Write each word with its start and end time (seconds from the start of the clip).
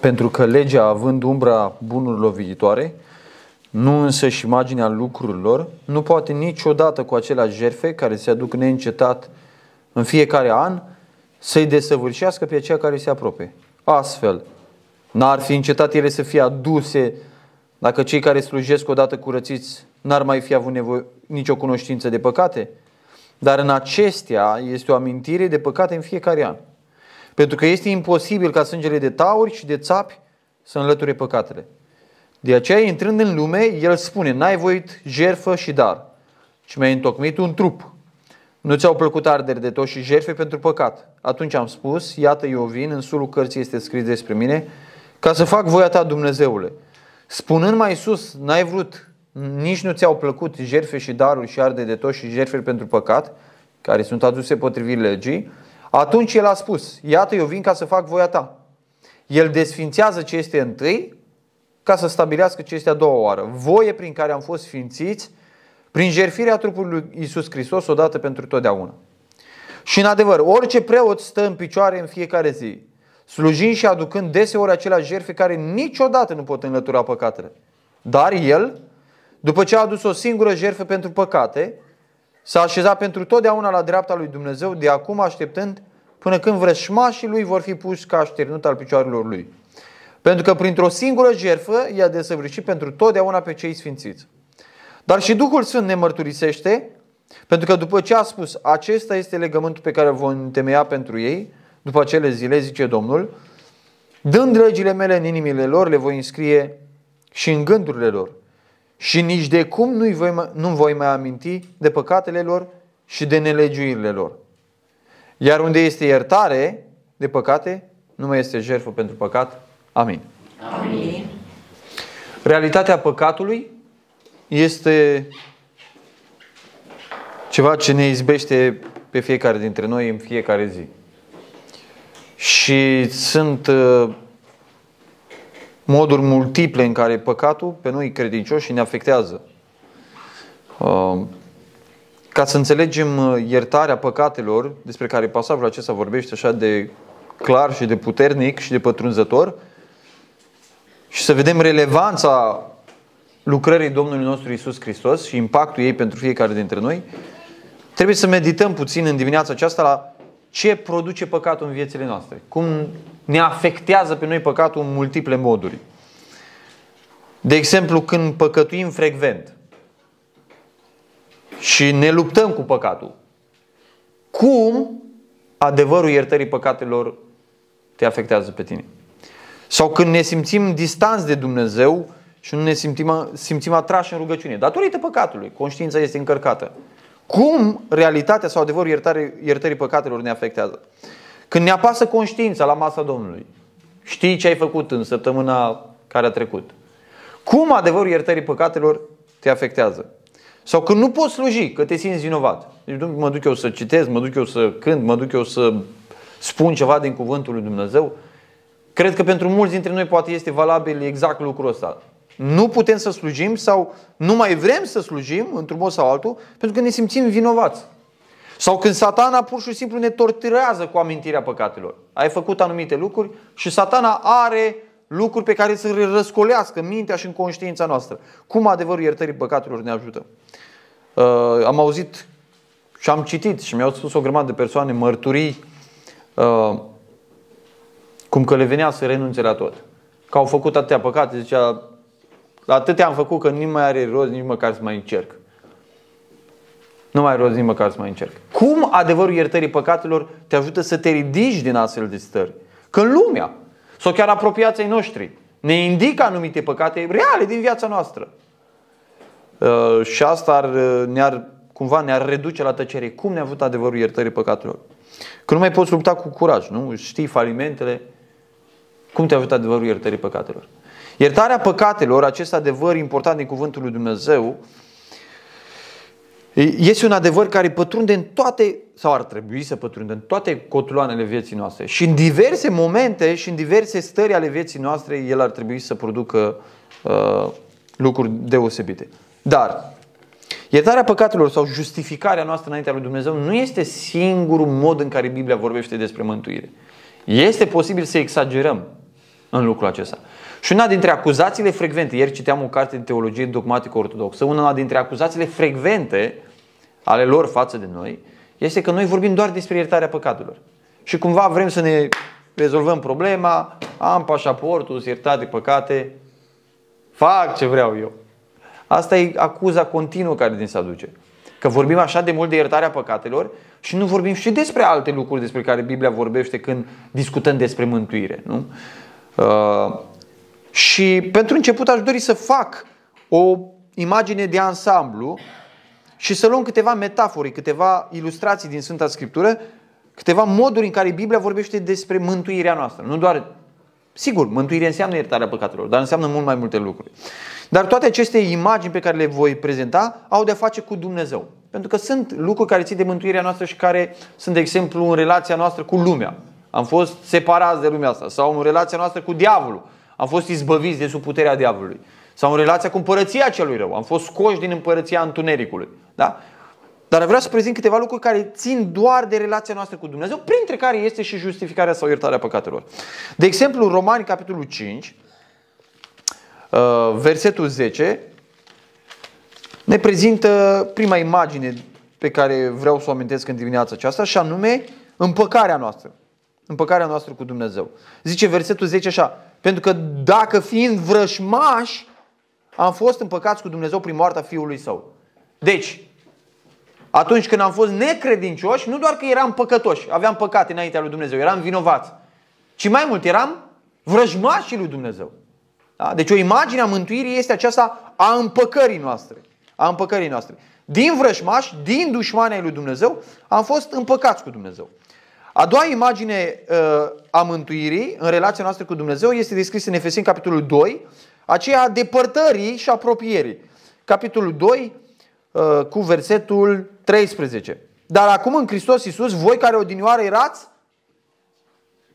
Pentru 0.00 0.28
că 0.28 0.44
legea, 0.44 0.84
având 0.84 1.22
umbra 1.22 1.72
bunurilor 1.78 2.32
viitoare, 2.32 2.94
nu 3.70 4.02
însă 4.02 4.28
și 4.28 4.46
imaginea 4.46 4.88
lucrurilor, 4.88 5.66
nu 5.84 6.02
poate 6.02 6.32
niciodată 6.32 7.04
cu 7.04 7.14
aceleași 7.14 7.56
jerfe 7.56 7.94
care 7.94 8.16
se 8.16 8.30
aduc 8.30 8.54
neîncetat 8.54 9.30
în 9.92 10.04
fiecare 10.04 10.50
an 10.50 10.82
să-i 11.38 11.66
desăvârșească 11.66 12.44
pe 12.44 12.54
aceia 12.54 12.78
care 12.78 12.96
se 12.96 13.10
apropie. 13.10 13.54
Astfel, 13.84 14.42
n-ar 15.10 15.40
fi 15.40 15.54
încetat 15.54 15.94
ele 15.94 16.08
să 16.08 16.22
fie 16.22 16.40
aduse 16.40 17.14
dacă 17.78 18.02
cei 18.02 18.20
care 18.20 18.40
slujesc 18.40 18.88
odată 18.88 19.18
curățiți 19.18 19.84
n-ar 20.00 20.22
mai 20.22 20.40
fi 20.40 20.54
avut 20.54 20.72
nevoie, 20.72 21.04
nicio 21.26 21.56
cunoștință 21.56 22.08
de 22.08 22.18
păcate? 22.18 22.68
Dar 23.38 23.58
în 23.58 23.70
acestea 23.70 24.60
este 24.70 24.92
o 24.92 24.94
amintire 24.94 25.46
de 25.46 25.58
păcate 25.58 25.94
în 25.94 26.00
fiecare 26.00 26.44
an. 26.44 26.56
Pentru 27.38 27.56
că 27.56 27.66
este 27.66 27.88
imposibil 27.88 28.50
ca 28.50 28.62
sângele 28.62 28.98
de 28.98 29.10
tauri 29.10 29.52
și 29.52 29.66
de 29.66 29.76
țapi 29.76 30.18
să 30.62 30.78
înlăture 30.78 31.14
păcatele. 31.14 31.66
De 32.40 32.54
aceea, 32.54 32.78
intrând 32.78 33.20
în 33.20 33.34
lume, 33.34 33.64
el 33.80 33.96
spune, 33.96 34.32
n-ai 34.32 34.56
voit 34.56 35.00
jerfă 35.04 35.56
și 35.56 35.72
dar, 35.72 36.06
ci 36.64 36.76
mi-ai 36.76 36.92
întocmit 36.92 37.38
un 37.38 37.54
trup. 37.54 37.92
Nu 38.60 38.74
ți-au 38.74 38.96
plăcut 38.96 39.26
arderi 39.26 39.60
de 39.60 39.70
tot 39.70 39.86
și 39.86 40.02
jerfe 40.02 40.32
pentru 40.32 40.58
păcat. 40.58 41.08
Atunci 41.20 41.54
am 41.54 41.66
spus, 41.66 42.16
iată 42.16 42.46
eu 42.46 42.64
vin, 42.64 42.90
în 42.90 43.00
sulul 43.00 43.28
cărții 43.28 43.60
este 43.60 43.78
scris 43.78 44.04
despre 44.04 44.34
mine, 44.34 44.66
ca 45.18 45.32
să 45.32 45.44
fac 45.44 45.66
voia 45.66 45.88
ta, 45.88 46.04
Dumnezeule. 46.04 46.72
Spunând 47.26 47.76
mai 47.76 47.94
sus, 47.94 48.36
n-ai 48.42 48.64
vrut, 48.64 49.08
nici 49.56 49.82
nu 49.82 49.92
ți-au 49.92 50.16
plăcut 50.16 50.56
jerfe 50.56 50.98
și 50.98 51.12
daruri 51.12 51.48
și 51.48 51.60
arde 51.60 51.84
de 51.84 51.96
tot 51.96 52.14
și 52.14 52.30
jerfe 52.30 52.58
pentru 52.58 52.86
păcat, 52.86 53.36
care 53.80 54.02
sunt 54.02 54.22
aduse 54.22 54.56
potrivit 54.56 54.98
legii, 54.98 55.50
atunci 55.90 56.34
el 56.34 56.46
a 56.46 56.54
spus, 56.54 56.98
iată 57.02 57.34
eu 57.34 57.44
vin 57.44 57.62
ca 57.62 57.74
să 57.74 57.84
fac 57.84 58.06
voia 58.06 58.28
ta. 58.28 58.60
El 59.26 59.50
desfințează 59.50 60.22
ce 60.22 60.36
este 60.36 60.60
întâi 60.60 61.18
ca 61.82 61.96
să 61.96 62.06
stabilească 62.06 62.62
ce 62.62 62.74
este 62.74 62.90
a 62.90 62.94
doua 62.94 63.16
oară. 63.16 63.50
Voie 63.52 63.92
prin 63.92 64.12
care 64.12 64.32
am 64.32 64.40
fost 64.40 64.62
sfințiți 64.64 65.30
prin 65.90 66.10
jertfirea 66.10 66.56
trupului 66.56 66.90
lui 66.90 67.22
Isus 67.22 67.50
Hristos 67.50 67.86
odată 67.86 68.18
pentru 68.18 68.46
totdeauna. 68.46 68.94
Și 69.82 70.00
în 70.00 70.04
adevăr, 70.04 70.40
orice 70.44 70.82
preot 70.82 71.20
stă 71.20 71.46
în 71.46 71.54
picioare 71.54 72.00
în 72.00 72.06
fiecare 72.06 72.50
zi, 72.50 72.80
slujind 73.24 73.74
și 73.74 73.86
aducând 73.86 74.32
deseori 74.32 74.70
aceleași 74.70 75.06
jertfe 75.06 75.34
care 75.34 75.54
niciodată 75.54 76.34
nu 76.34 76.42
pot 76.42 76.62
înlătura 76.62 77.02
păcatele. 77.02 77.52
Dar 78.02 78.32
el, 78.32 78.80
după 79.40 79.64
ce 79.64 79.76
a 79.76 79.80
adus 79.80 80.02
o 80.02 80.12
singură 80.12 80.54
jertfă 80.54 80.84
pentru 80.84 81.10
păcate, 81.10 81.74
s-a 82.48 82.60
așezat 82.60 82.98
pentru 82.98 83.24
totdeauna 83.24 83.70
la 83.70 83.82
dreapta 83.82 84.14
lui 84.14 84.26
Dumnezeu, 84.26 84.74
de 84.74 84.88
acum 84.88 85.20
așteptând 85.20 85.82
până 86.18 86.38
când 86.38 86.58
vrășmașii 86.58 87.28
lui 87.28 87.44
vor 87.44 87.60
fi 87.60 87.74
puși 87.74 88.06
ca 88.06 88.18
așternut 88.18 88.64
al 88.64 88.76
picioarelor 88.76 89.24
lui. 89.24 89.52
Pentru 90.20 90.42
că 90.42 90.54
printr-o 90.54 90.88
singură 90.88 91.32
jertfă 91.32 91.88
i-a 91.94 92.08
desăvârșit 92.08 92.64
pentru 92.64 92.90
totdeauna 92.90 93.40
pe 93.40 93.54
cei 93.54 93.74
sfințiți. 93.74 94.26
Dar 95.04 95.20
și 95.20 95.34
Duhul 95.34 95.62
Sfânt 95.62 95.86
ne 95.86 95.94
mărturisește, 95.94 96.90
pentru 97.46 97.66
că 97.66 97.76
după 97.76 98.00
ce 98.00 98.14
a 98.14 98.22
spus, 98.22 98.58
acesta 98.62 99.16
este 99.16 99.36
legământul 99.36 99.82
pe 99.82 99.90
care 99.90 100.08
îl 100.08 100.14
vom 100.14 100.28
întemeia 100.28 100.84
pentru 100.84 101.18
ei, 101.18 101.52
după 101.82 102.00
acele 102.00 102.30
zile, 102.30 102.58
zice 102.58 102.86
Domnul, 102.86 103.34
dând 104.20 104.56
legile 104.56 104.92
mele 104.92 105.16
în 105.16 105.24
inimile 105.24 105.66
lor, 105.66 105.88
le 105.88 105.96
voi 105.96 106.16
înscrie 106.16 106.78
și 107.32 107.50
în 107.50 107.64
gândurile 107.64 108.06
lor. 108.06 108.30
Și 109.00 109.20
nici 109.20 109.46
de 109.46 109.64
cum 109.64 109.92
nu 109.92 110.10
voi, 110.10 110.50
nu 110.52 110.68
voi 110.68 110.92
mai 110.92 111.06
aminti 111.06 111.60
de 111.76 111.90
păcatele 111.90 112.42
lor 112.42 112.66
și 113.06 113.26
de 113.26 113.38
nelegiuirile 113.38 114.10
lor. 114.10 114.32
Iar 115.36 115.60
unde 115.60 115.80
este 115.80 116.04
iertare 116.04 116.86
de 117.16 117.28
păcate, 117.28 117.88
nu 118.14 118.26
mai 118.26 118.38
este 118.38 118.58
jertfă 118.58 118.90
pentru 118.90 119.14
păcat. 119.14 119.68
Amin. 119.92 120.20
Amin. 120.80 121.24
Realitatea 122.42 122.98
păcatului 122.98 123.70
este 124.48 125.26
ceva 127.50 127.76
ce 127.76 127.92
ne 127.92 128.08
izbește 128.08 128.80
pe 129.10 129.20
fiecare 129.20 129.58
dintre 129.58 129.86
noi 129.86 130.08
în 130.08 130.18
fiecare 130.18 130.66
zi. 130.66 130.86
Și 132.36 133.10
sunt 133.10 133.66
uh, 133.66 134.08
moduri 135.90 136.22
multiple 136.22 136.84
în 136.84 136.92
care 136.92 137.18
păcatul 137.18 137.74
pe 137.80 137.90
noi 137.90 138.12
credincioși 138.12 138.72
ne 138.72 138.80
afectează. 138.80 139.40
Uh, 140.78 141.20
ca 142.28 142.44
să 142.44 142.56
înțelegem 142.56 143.18
uh, 143.18 143.44
iertarea 143.48 143.98
păcatelor, 143.98 144.72
despre 144.82 145.06
care 145.06 145.28
pasajul 145.28 145.64
acesta 145.64 145.92
vorbește 145.92 146.34
așa 146.34 146.52
de 146.52 146.90
clar 147.36 147.74
și 147.74 147.84
de 147.84 147.96
puternic 147.96 148.58
și 148.58 148.70
de 148.70 148.78
pătrunzător, 148.78 149.54
și 151.08 151.22
să 151.22 151.32
vedem 151.32 151.60
relevanța 151.60 152.66
lucrării 153.42 153.90
Domnului 153.90 154.24
nostru 154.24 154.52
Isus 154.52 154.80
Hristos 154.80 155.26
și 155.26 155.36
impactul 155.36 155.82
ei 155.82 155.94
pentru 155.94 156.18
fiecare 156.18 156.54
dintre 156.54 156.80
noi, 156.80 157.02
trebuie 157.94 158.16
să 158.16 158.26
medităm 158.26 158.74
puțin 158.74 159.06
în 159.06 159.16
dimineața 159.16 159.52
aceasta 159.52 159.82
la 159.82 160.14
ce 160.50 160.76
produce 160.76 161.26
păcatul 161.26 161.66
în 161.66 161.72
viețile 161.72 162.04
noastre. 162.04 162.42
Cum 162.48 162.66
ne 163.28 163.38
afectează 163.38 164.14
pe 164.14 164.26
noi 164.26 164.40
păcatul 164.40 164.82
în 164.82 164.94
multiple 164.94 165.36
moduri. 165.36 165.78
De 167.40 167.54
exemplu, 167.54 168.00
când 168.00 168.34
păcătuim 168.34 168.90
frecvent 168.90 169.56
și 171.58 171.92
ne 171.92 172.10
luptăm 172.10 172.50
cu 172.52 172.62
păcatul, 172.62 173.14
cum 174.30 175.02
adevărul 175.58 176.10
iertării 176.10 176.46
păcatelor 176.48 177.14
te 177.96 178.04
afectează 178.04 178.50
pe 178.50 178.62
tine? 178.62 178.84
Sau 179.66 179.90
când 179.90 180.10
ne 180.10 180.22
simțim 180.22 180.74
distanți 180.74 181.26
de 181.26 181.34
Dumnezeu 181.34 182.10
și 182.40 182.54
nu 182.54 182.62
ne 182.62 182.72
simțim, 182.72 183.28
simțim 183.32 183.72
atrași 183.72 184.12
în 184.12 184.18
rugăciune. 184.18 184.56
Datorită 184.56 184.98
păcatului. 184.98 185.52
Conștiința 185.58 185.98
este 185.98 186.18
încărcată. 186.18 186.72
Cum 187.26 187.84
realitatea 187.88 188.48
sau 188.48 188.62
adevărul 188.62 188.88
iertării, 188.88 189.32
iertării 189.44 189.76
păcatelor 189.76 190.20
ne 190.22 190.30
afectează? 190.30 190.80
Când 191.48 191.64
ne 191.64 191.70
apasă 191.70 192.06
conștiința 192.06 192.64
la 192.64 192.74
masa 192.74 193.02
Domnului. 193.02 193.46
Știi 194.02 194.36
ce 194.36 194.46
ai 194.46 194.56
făcut 194.56 194.90
în 194.90 195.04
săptămâna 195.04 195.86
care 196.06 196.26
a 196.26 196.30
trecut. 196.30 196.70
Cum 197.44 197.72
adevărul 197.72 198.08
iertării 198.08 198.42
păcatelor 198.42 199.00
te 199.38 199.50
afectează? 199.50 200.06
Sau 200.62 200.82
când 200.82 201.00
nu 201.00 201.10
poți 201.10 201.34
sluji, 201.34 201.72
că 201.72 201.84
te 201.84 201.96
simți 201.96 202.22
vinovat. 202.22 202.72
Deci 202.84 202.96
mă 203.16 203.30
duc 203.30 203.44
eu 203.44 203.54
să 203.54 203.70
citesc, 203.70 204.08
mă 204.08 204.20
duc 204.20 204.34
eu 204.34 204.44
să 204.44 204.70
cânt, 204.70 205.02
mă 205.02 205.16
duc 205.16 205.32
eu 205.32 205.44
să 205.44 205.74
spun 206.38 206.74
ceva 206.74 206.98
din 206.98 207.12
cuvântul 207.12 207.52
lui 207.52 207.62
Dumnezeu. 207.62 208.12
Cred 208.92 209.14
că 209.14 209.22
pentru 209.22 209.48
mulți 209.48 209.72
dintre 209.72 209.92
noi 209.92 210.04
poate 210.04 210.30
este 210.30 210.50
valabil 210.50 211.02
exact 211.02 211.40
lucrul 211.40 211.68
ăsta. 211.68 212.02
Nu 212.36 212.68
putem 212.68 212.96
să 212.96 213.10
slujim 213.10 213.54
sau 213.54 213.94
nu 214.16 214.34
mai 214.34 214.54
vrem 214.54 214.84
să 214.84 215.00
slujim 215.00 215.46
într-un 215.54 215.78
mod 215.78 215.92
sau 215.92 216.10
altul 216.10 216.36
pentru 216.58 216.78
că 216.78 216.84
ne 216.84 216.90
simțim 216.90 217.28
vinovați. 217.28 217.84
Sau 218.58 218.78
când 218.78 218.94
satana 218.94 219.42
pur 219.42 219.60
și 219.60 219.72
simplu 219.72 219.98
ne 219.98 220.10
torturează 220.10 220.86
cu 220.86 220.98
amintirea 220.98 221.42
păcatelor. 221.42 221.94
Ai 222.12 222.28
făcut 222.28 222.60
anumite 222.60 222.96
lucruri 222.96 223.30
și 223.54 223.70
satana 223.70 224.20
are 224.22 224.76
lucruri 225.06 225.44
pe 225.44 225.52
care 225.52 225.74
să 225.74 225.92
le 225.92 226.04
răscolească 226.04 226.82
mintea 226.82 227.16
și 227.16 227.26
în 227.26 227.32
conștiința 227.32 227.86
noastră. 227.86 228.20
Cum 228.46 228.66
adevărul 228.66 229.02
iertării 229.02 229.34
păcatelor 229.34 229.82
ne 229.82 229.90
ajută? 229.90 230.26
Uh, 231.14 231.24
am 231.66 231.78
auzit 231.78 232.26
și 232.98 233.10
am 233.10 233.22
citit 233.22 233.60
și 233.60 233.74
mi-au 233.74 233.90
spus 233.90 234.14
o 234.14 234.20
grămadă 234.20 234.46
de 234.46 234.52
persoane 234.52 234.92
mărturii 234.92 235.64
uh, 236.34 236.78
cum 238.28 238.44
că 238.44 238.56
le 238.56 238.64
venea 238.64 238.90
să 238.90 239.06
renunțe 239.06 239.40
la 239.40 239.54
tot. 239.54 239.74
Că 240.30 240.38
au 240.38 240.44
făcut 240.44 240.76
atâtea 240.76 241.00
păcate, 241.00 241.40
zicea, 241.40 241.82
atâtea 242.66 243.06
am 243.06 243.14
făcut 243.14 243.40
că 243.40 243.50
nu 243.50 243.70
mai 243.70 243.82
are 243.82 244.08
rost 244.10 244.30
nici 244.30 244.44
măcar 244.44 244.74
să 244.74 244.80
mai 244.82 244.94
încerc. 244.94 245.37
Nu 247.10 247.22
mai 247.22 247.32
are 247.32 247.42
rost 247.42 247.54
nici 247.54 247.64
măcar 247.64 247.90
să 247.90 247.96
mai 247.98 248.08
încerc. 248.08 248.32
Cum 248.52 248.88
adevărul 248.90 249.34
iertării 249.34 249.70
păcatelor 249.70 250.28
te 250.46 250.56
ajută 250.56 250.80
să 250.80 250.98
te 250.98 251.10
ridici 251.10 251.62
din 251.62 251.74
astfel 251.74 252.08
de 252.08 252.16
stări? 252.16 252.52
Că 252.90 253.00
în 253.00 253.12
lumea, 253.12 253.50
sau 253.98 254.12
chiar 254.12 254.28
apropiații 254.28 254.86
noștri, 254.86 255.30
ne 255.60 255.72
indică 255.72 256.22
anumite 256.22 256.62
păcate 256.62 257.08
reale 257.10 257.44
din 257.46 257.60
viața 257.60 257.86
noastră. 257.86 258.28
Uh, 259.58 260.00
și 260.02 260.22
asta 260.22 260.52
ar, 260.52 260.64
ne-ar, 261.06 261.44
cumva 261.72 262.00
ne-ar 262.00 262.26
reduce 262.26 262.62
la 262.62 262.72
tăcere. 262.72 263.10
Cum 263.10 263.32
ne-a 263.32 263.42
avut 263.42 263.62
adevărul 263.62 263.98
iertării 263.98 264.30
păcatelor? 264.30 264.78
Că 265.44 265.54
nu 265.54 265.60
mai 265.60 265.70
poți 265.70 265.90
lupta 265.90 266.14
cu 266.14 266.28
curaj, 266.28 266.68
nu? 266.68 266.94
Știi 266.96 267.26
falimentele, 267.26 268.00
cum 269.12 269.26
te 269.26 269.34
ajută 269.34 269.54
adevărul 269.54 269.86
iertării 269.86 270.18
păcatelor? 270.18 270.68
Iertarea 271.16 271.58
păcatelor, 271.58 272.24
acest 272.24 272.54
adevăr 272.54 272.96
important 272.96 273.36
din 273.36 273.46
Cuvântul 273.46 273.82
lui 273.82 273.90
Dumnezeu, 273.90 274.56
este 276.62 277.06
un 277.06 277.12
adevăr 277.12 277.48
care 277.48 277.70
pătrunde 277.70 278.14
în 278.14 278.22
toate, 278.34 278.76
sau 278.94 279.12
ar 279.12 279.24
trebui 279.24 279.62
să 279.62 279.76
pătrunde 279.76 280.12
în 280.12 280.18
toate 280.18 280.60
cotloanele 280.68 281.22
vieții 281.22 281.56
noastre. 281.56 281.86
Și 281.86 282.04
în 282.04 282.14
diverse 282.14 282.70
momente 282.70 283.34
și 283.34 283.48
în 283.48 283.54
diverse 283.54 284.00
stări 284.00 284.34
ale 284.34 284.48
vieții 284.48 284.80
noastre, 284.80 285.16
el 285.16 285.40
ar 285.40 285.50
trebui 285.50 285.78
să 285.78 285.94
producă 285.94 286.56
uh, 287.02 287.48
lucruri 287.96 288.30
deosebite. 288.42 289.08
Dar, 289.42 289.92
iertarea 290.70 291.04
păcatelor 291.04 291.50
sau 291.50 291.66
justificarea 291.66 292.44
noastră 292.44 292.68
înaintea 292.68 292.92
lui 292.92 293.02
Dumnezeu 293.02 293.36
nu 293.36 293.54
este 293.54 293.82
singurul 293.82 294.66
mod 294.66 295.00
în 295.00 295.08
care 295.08 295.28
Biblia 295.28 295.56
vorbește 295.56 295.96
despre 295.96 296.22
mântuire. 296.22 296.70
Este 297.24 297.66
posibil 297.66 298.04
să 298.04 298.18
exagerăm 298.18 298.86
în 299.50 299.64
lucrul 299.64 299.88
acesta. 299.88 300.18
Și 300.60 300.72
una 300.72 300.86
dintre 300.86 301.10
acuzațiile 301.10 301.70
frecvente, 301.70 302.16
ieri 302.16 302.32
citeam 302.32 302.62
o 302.62 302.68
carte 302.68 302.96
de 302.96 303.02
teologie 303.02 303.46
dogmatică 303.46 303.98
ortodoxă, 303.98 304.44
una 304.44 304.72
dintre 304.72 304.98
acuzațiile 304.98 305.44
frecvente 305.44 306.34
ale 307.08 307.24
lor 307.24 307.46
față 307.46 307.76
de 307.76 307.88
noi, 307.92 308.18
este 308.58 308.80
că 308.80 308.90
noi 308.90 309.04
vorbim 309.04 309.34
doar 309.34 309.50
despre 309.50 309.76
iertarea 309.76 310.08
păcatelor. 310.08 310.56
Și 311.02 311.18
cumva 311.18 311.48
vrem 311.52 311.68
să 311.68 311.80
ne 311.80 312.08
rezolvăm 312.54 312.98
problema, 312.98 313.78
am 313.98 314.24
pașaportul, 314.24 314.94
sunt 314.94 315.06
iertat 315.06 315.38
de 315.38 315.44
păcate, 315.44 316.12
fac 317.12 317.56
ce 317.56 317.66
vreau 317.66 317.98
eu. 317.98 318.12
Asta 318.86 319.18
e 319.18 319.32
acuza 319.36 319.84
continuă 319.84 320.34
care 320.34 320.54
din 320.54 320.66
se 320.66 320.78
aduce. 320.78 321.08
Că 321.58 321.68
vorbim 321.68 321.98
așa 321.98 322.20
de 322.20 322.32
mult 322.32 322.50
de 322.50 322.56
iertarea 322.56 322.90
păcatelor 322.90 323.50
și 323.80 323.96
nu 323.96 324.06
vorbim 324.06 324.34
și 324.34 324.50
despre 324.50 324.82
alte 324.82 325.10
lucruri 325.10 325.40
despre 325.40 325.62
care 325.62 325.80
Biblia 325.80 326.10
vorbește 326.10 326.60
când 326.60 326.86
discutăm 327.10 327.56
despre 327.56 327.84
mântuire. 327.84 328.42
Nu? 328.46 328.64
Uh, 329.34 329.98
și 330.70 331.28
pentru 331.32 331.54
început 331.54 331.88
aș 331.88 332.02
dori 332.02 332.18
să 332.18 332.32
fac 332.32 332.86
o 333.28 333.58
imagine 333.94 334.46
de 334.46 334.58
ansamblu 334.58 335.38
și 336.20 336.34
să 336.34 336.46
luăm 336.46 336.62
câteva 336.62 336.94
metafore, 336.94 337.50
câteva 337.50 338.08
ilustrații 338.10 338.68
din 338.68 338.80
Sfânta 338.80 339.06
Scriptură, 339.06 339.58
câteva 340.14 340.42
moduri 340.42 340.84
în 340.84 340.92
care 340.92 341.10
Biblia 341.10 341.38
vorbește 341.38 341.78
despre 341.78 342.18
mântuirea 342.18 342.74
noastră. 342.74 343.04
Nu 343.06 343.16
doar, 343.16 343.46
sigur, 344.12 344.46
mântuirea 344.46 344.86
înseamnă 344.86 345.14
iertarea 345.14 345.48
păcatelor, 345.48 345.86
dar 345.86 346.00
înseamnă 346.00 346.26
mult 346.26 346.44
mai 346.44 346.54
multe 346.54 346.78
lucruri. 346.78 347.10
Dar 347.68 347.86
toate 347.86 348.06
aceste 348.06 348.38
imagini 348.38 348.92
pe 348.92 348.98
care 348.98 349.16
le 349.16 349.26
voi 349.26 349.54
prezenta 349.54 350.26
au 350.28 350.44
de-a 350.44 350.54
face 350.54 350.80
cu 350.80 350.94
Dumnezeu. 350.94 351.48
Pentru 351.70 351.88
că 351.88 351.96
sunt 351.96 352.34
lucruri 352.36 352.68
care 352.68 352.82
țin 352.82 352.96
de 352.96 353.02
mântuirea 353.02 353.42
noastră 353.42 353.64
și 353.64 353.76
care 353.76 354.16
sunt, 354.36 354.54
de 354.54 354.60
exemplu, 354.60 355.04
în 355.08 355.14
relația 355.14 355.56
noastră 355.56 355.82
cu 355.82 355.96
lumea. 355.96 356.36
Am 356.70 356.84
fost 356.84 357.12
separați 357.24 357.80
de 357.80 357.88
lumea 357.88 358.08
asta. 358.08 358.28
Sau 358.28 358.56
în 358.56 358.62
relația 358.62 358.98
noastră 358.98 359.20
cu 359.20 359.32
diavolul. 359.32 359.86
Am 360.16 360.26
fost 360.26 360.48
izbăviți 360.48 360.98
de 360.98 361.06
sub 361.06 361.22
puterea 361.22 361.56
diavolului. 361.56 362.00
Sau 362.38 362.50
în 362.50 362.56
relația 362.56 362.90
cu 362.90 362.96
împărăția 362.96 363.48
celui 363.48 363.76
rău. 363.76 363.94
Am 363.94 364.02
fost 364.02 364.24
scoși 364.24 364.58
din 364.58 364.70
împărăția 364.70 365.22
întunericului. 365.22 365.88
Da? 366.14 366.40
Dar 367.08 367.24
vreau 367.24 367.40
să 367.40 367.48
prezint 367.48 367.74
câteva 367.74 367.98
lucruri 367.98 368.20
care 368.20 368.52
țin 368.54 368.92
doar 368.92 369.24
de 369.24 369.36
relația 369.36 369.74
noastră 369.74 369.96
cu 369.96 370.06
Dumnezeu, 370.06 370.36
printre 370.36 370.76
care 370.76 370.96
este 370.96 371.22
și 371.22 371.36
justificarea 371.36 371.92
sau 371.92 372.08
iertarea 372.08 372.38
păcatelor. 372.38 372.82
De 373.36 373.46
exemplu, 373.46 373.88
Romani, 373.88 374.24
capitolul 374.24 374.62
5, 374.62 375.14
uh, 376.70 376.80
versetul 377.16 377.68
10, 377.68 378.20
ne 379.84 379.98
prezintă 379.98 380.90
prima 380.94 381.16
imagine 381.16 381.74
pe 382.18 382.30
care 382.30 382.68
vreau 382.68 383.00
să 383.00 383.04
o 383.08 383.12
amintesc 383.12 383.48
în 383.48 383.56
dimineața 383.56 383.94
aceasta, 383.94 384.24
și 384.24 384.38
anume 384.38 384.84
împăcarea 385.16 385.76
noastră. 385.76 386.12
Împăcarea 386.66 387.06
noastră 387.06 387.32
cu 387.32 387.44
Dumnezeu. 387.44 387.90
Zice 388.22 388.46
versetul 388.46 388.86
10 388.86 389.08
așa, 389.08 389.44
pentru 389.60 389.80
că 389.80 389.92
dacă 390.24 390.60
fiind 390.60 390.98
vrășmași, 390.98 392.06
am 392.80 392.92
fost 392.92 393.20
împăcați 393.20 393.62
cu 393.62 393.68
Dumnezeu 393.68 394.00
prin 394.00 394.14
moartea 394.14 394.42
Fiului 394.42 394.78
Său. 394.78 395.12
Deci, 395.58 396.00
atunci 397.10 397.48
când 397.48 397.60
am 397.60 397.72
fost 397.72 397.92
necredincioși, 397.92 398.88
nu 398.88 398.98
doar 398.98 399.12
că 399.12 399.24
eram 399.24 399.54
păcătoși, 399.54 400.06
aveam 400.10 400.36
păcate 400.36 400.72
înaintea 400.72 401.00
lui 401.00 401.10
Dumnezeu, 401.10 401.38
eram 401.38 401.60
vinovați, 401.60 402.12
ci 402.74 402.88
mai 402.88 403.04
mult 403.08 403.24
eram 403.24 403.56
vrăjmașii 404.02 404.76
lui 404.76 404.86
Dumnezeu. 404.86 405.32
Da? 405.96 406.14
Deci 406.14 406.30
o 406.30 406.34
imagine 406.34 406.80
a 406.80 406.84
mântuirii 406.84 407.38
este 407.38 407.52
aceasta 407.52 408.12
a 408.16 408.34
împăcării 408.34 408.98
noastre. 408.98 409.36
A 409.76 409.88
împăcării 409.88 410.28
noastre. 410.28 410.54
Din 410.84 411.16
vrăjmași, 411.18 411.74
din 411.84 412.10
dușmanii 412.12 412.60
lui 412.60 412.70
Dumnezeu, 412.70 413.22
am 413.48 413.64
fost 413.64 413.92
împăcați 413.92 414.42
cu 414.42 414.50
Dumnezeu. 414.50 414.88
A 415.52 415.66
doua 415.66 415.84
imagine 415.84 416.62
uh, 416.68 416.76
a 417.30 417.42
mântuirii 417.42 418.16
în 418.18 418.30
relația 418.30 418.64
noastră 418.64 418.84
cu 418.84 418.94
Dumnezeu 418.94 419.30
este 419.30 419.54
descrisă 419.54 419.88
în 419.88 419.94
Efeseni 419.94 420.26
capitolul 420.26 420.66
2, 420.66 421.06
aceea 421.50 421.82
a 421.82 421.88
depărtării 421.88 422.76
și 422.76 422.90
apropierii. 422.90 423.60
Capitolul 424.04 424.56
2 424.56 424.92
uh, 425.50 425.84
cu 425.90 426.00
versetul 426.00 426.90
13. 427.04 427.80
Dar 428.06 428.28
acum 428.28 428.54
în 428.54 428.66
Hristos 428.66 429.04
Iisus, 429.04 429.32
voi 429.32 429.56
care 429.56 429.76
odinioară 429.76 430.22
erați 430.22 430.68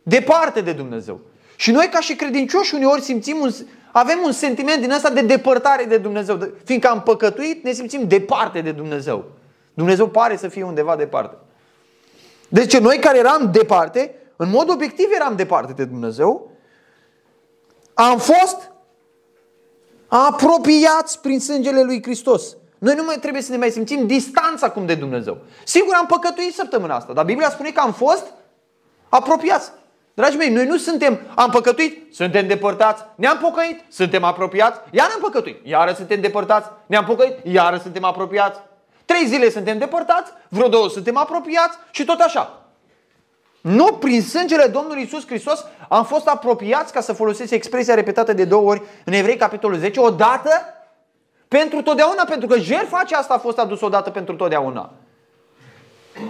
departe 0.04 0.62
de 0.62 0.74
Dumnezeu. 0.74 1.20
Și 1.56 1.72
noi 1.72 1.90
ca 1.92 2.00
și 2.00 2.16
credincioși 2.16 2.76
uneori 2.76 3.02
simțim 3.02 3.38
un, 3.40 3.50
avem 3.92 4.20
un 4.24 4.32
sentiment 4.32 4.82
din 4.82 4.92
ăsta 4.92 5.10
de 5.10 5.22
depărtare 5.22 5.84
de 5.84 5.98
Dumnezeu. 5.98 6.40
Fiindcă 6.64 6.88
am 6.88 7.02
păcătuit, 7.02 7.64
ne 7.64 7.72
simțim 7.72 8.08
departe 8.08 8.62
de 8.62 8.72
Dumnezeu. 8.72 9.26
Dumnezeu 9.74 10.08
pare 10.08 10.36
să 10.36 10.48
fie 10.48 10.64
undeva 10.64 10.96
departe. 10.96 11.36
Deci 12.50 12.78
noi 12.78 12.98
care 12.98 13.18
eram 13.18 13.50
departe, 13.52 14.16
în 14.36 14.50
mod 14.50 14.70
obiectiv 14.70 15.06
eram 15.16 15.36
departe 15.36 15.74
de 15.74 15.86
Dumnezeu, 15.86 16.52
am 17.94 18.18
fost 18.18 18.73
apropiați 20.16 21.22
prin 21.22 21.40
sângele 21.40 21.84
lui 21.84 22.02
Hristos. 22.02 22.56
Noi 22.78 22.96
nu 22.96 23.04
mai 23.04 23.16
trebuie 23.16 23.42
să 23.42 23.52
ne 23.52 23.58
mai 23.58 23.70
simțim 23.70 24.08
distanța 24.08 24.66
acum 24.66 24.86
de 24.86 24.96
Dumnezeu. 24.96 25.38
Sigur, 25.64 25.94
am 25.94 26.06
păcătuit 26.06 26.54
săptămâna 26.54 26.96
asta, 26.96 27.14
dar 27.14 27.26
Biblia 27.26 27.50
spune 27.50 27.70
că 27.70 27.80
am 27.80 27.94
fost 27.94 28.26
apropiați. 29.10 29.72
Dragii 30.14 30.38
mei, 30.38 30.50
noi 30.50 30.66
nu 30.66 30.78
suntem, 30.78 31.20
am 31.36 31.50
păcătuit, 31.50 32.16
suntem 32.16 32.48
depărtați, 32.48 33.04
ne-am 33.16 33.38
pocăit, 33.38 33.82
suntem 33.90 34.24
apropiați, 34.24 34.80
iar 34.92 35.10
am 35.14 35.22
păcătuit, 35.22 35.60
iară 35.64 35.94
suntem 35.94 36.22
depărtați, 36.22 36.70
ne-am 36.86 37.06
pocăit, 37.06 37.34
iară 37.44 37.80
suntem 37.82 38.04
apropiați. 38.04 38.60
Trei 39.06 39.26
zile 39.28 39.50
suntem 39.50 39.78
depărtați, 39.78 40.32
vreo 40.50 40.68
două 40.68 40.90
suntem 40.90 41.18
apropiați 41.18 41.78
și 41.92 42.06
tot 42.06 42.20
așa. 42.20 42.63
Nu, 43.64 43.94
prin 43.94 44.22
sângele 44.22 44.66
Domnului 44.66 45.04
Isus 45.04 45.26
Hristos 45.26 45.66
am 45.90 46.06
fost 46.06 46.28
apropiați, 46.28 46.94
ca 46.94 47.02
să 47.02 47.14
folosesc 47.14 47.52
expresia 47.52 47.94
repetată 47.94 48.34
de 48.34 48.46
două 48.46 48.70
ori 48.70 48.82
în 49.06 49.14
Evrei, 49.14 49.38
capitolul 49.38 49.78
10, 49.78 50.00
odată 50.00 50.50
pentru 51.48 51.82
totdeauna, 51.82 52.24
pentru 52.24 52.48
că 52.48 52.58
jertfa 52.60 53.00
aceasta 53.00 53.34
a 53.34 53.38
fost 53.38 53.58
adusă 53.58 53.86
odată 53.86 54.10
pentru 54.10 54.36
totdeauna. 54.36 54.92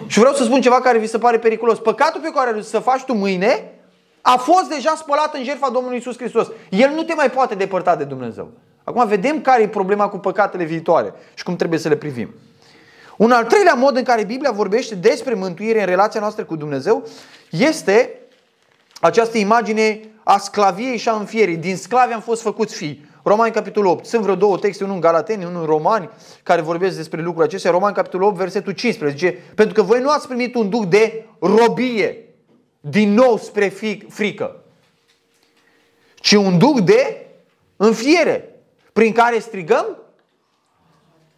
Și 0.07 0.19
vreau 0.19 0.33
să 0.33 0.44
spun 0.44 0.62
ceva 0.62 0.81
care 0.81 0.97
vi 0.97 1.07
se 1.07 1.18
pare 1.18 1.39
periculos. 1.39 1.80
Păcatul 1.80 2.21
pe 2.21 2.31
care 2.33 2.62
să 2.62 2.80
faci 2.80 3.03
tu 3.03 3.13
mâine 3.13 3.74
a 4.21 4.38
fost 4.38 4.69
deja 4.69 4.94
spălat 4.97 5.35
în 5.35 5.44
jertfa 5.44 5.69
Domnului 5.69 5.97
Isus 5.97 6.18
Hristos. 6.18 6.47
El 6.69 6.89
nu 6.89 7.03
te 7.03 7.13
mai 7.13 7.30
poate 7.30 7.56
depărta 7.56 7.95
de 7.95 8.03
Dumnezeu. 8.03 8.51
Acum 8.83 9.07
vedem 9.07 9.41
care 9.41 9.62
e 9.62 9.68
problema 9.68 10.09
cu 10.09 10.18
păcatele 10.18 10.63
viitoare 10.63 11.13
și 11.33 11.44
cum 11.44 11.56
trebuie 11.56 11.80
să 11.80 11.89
le 11.89 11.95
privim. 11.95 12.33
Un 13.18 13.31
al 13.31 13.45
treilea 13.45 13.74
mod 13.74 13.95
în 13.98 14.04
care 14.04 14.24
Biblia 14.24 14.51
vorbește 14.51 14.95
despre 14.95 15.33
mântuire 15.33 15.80
în 15.80 15.86
relația 15.86 16.19
noastră 16.19 16.44
cu 16.44 16.56
Dumnezeu 16.56 17.07
este 17.50 18.19
această 19.01 19.38
imagine 19.38 20.00
a 20.24 20.38
sclaviei 20.38 20.98
și 20.98 21.10
a 21.10 21.15
înfierii. 21.15 21.57
Din 21.57 21.77
sclavi 21.77 22.13
am 22.13 22.21
fost 22.21 22.42
făcuți 22.42 22.75
fii. 22.75 23.06
Romani, 23.24 23.54
capitolul 23.54 23.92
8. 23.92 24.06
Sunt 24.06 24.21
vreo 24.21 24.35
două 24.35 24.57
texte, 24.57 24.83
unul 24.83 24.95
în 24.95 25.02
Galateni, 25.02 25.45
unul 25.45 25.59
în 25.59 25.66
Romani, 25.66 26.09
care 26.44 26.61
vorbesc 26.61 26.95
despre 26.95 27.21
lucrul 27.21 27.44
acestea. 27.44 27.71
Romani, 27.71 27.95
capitolul 27.95 28.28
8, 28.28 28.38
versetul 28.38 28.73
15. 28.73 29.31
Pentru 29.56 29.73
că 29.73 29.81
voi 29.81 30.02
nu 30.02 30.09
ați 30.09 30.28
primit 30.28 30.56
un 30.56 30.69
duc 30.69 30.85
de 30.85 31.26
robie, 31.40 32.18
din 32.80 33.14
nou 33.14 33.38
spre 33.38 33.73
frică, 34.09 34.64
ci 36.16 36.33
un 36.33 36.57
duc 36.57 36.80
de 36.80 37.28
înfiere, 37.76 38.61
prin 38.94 39.14
care 39.14 39.40
strigăm, 39.40 39.97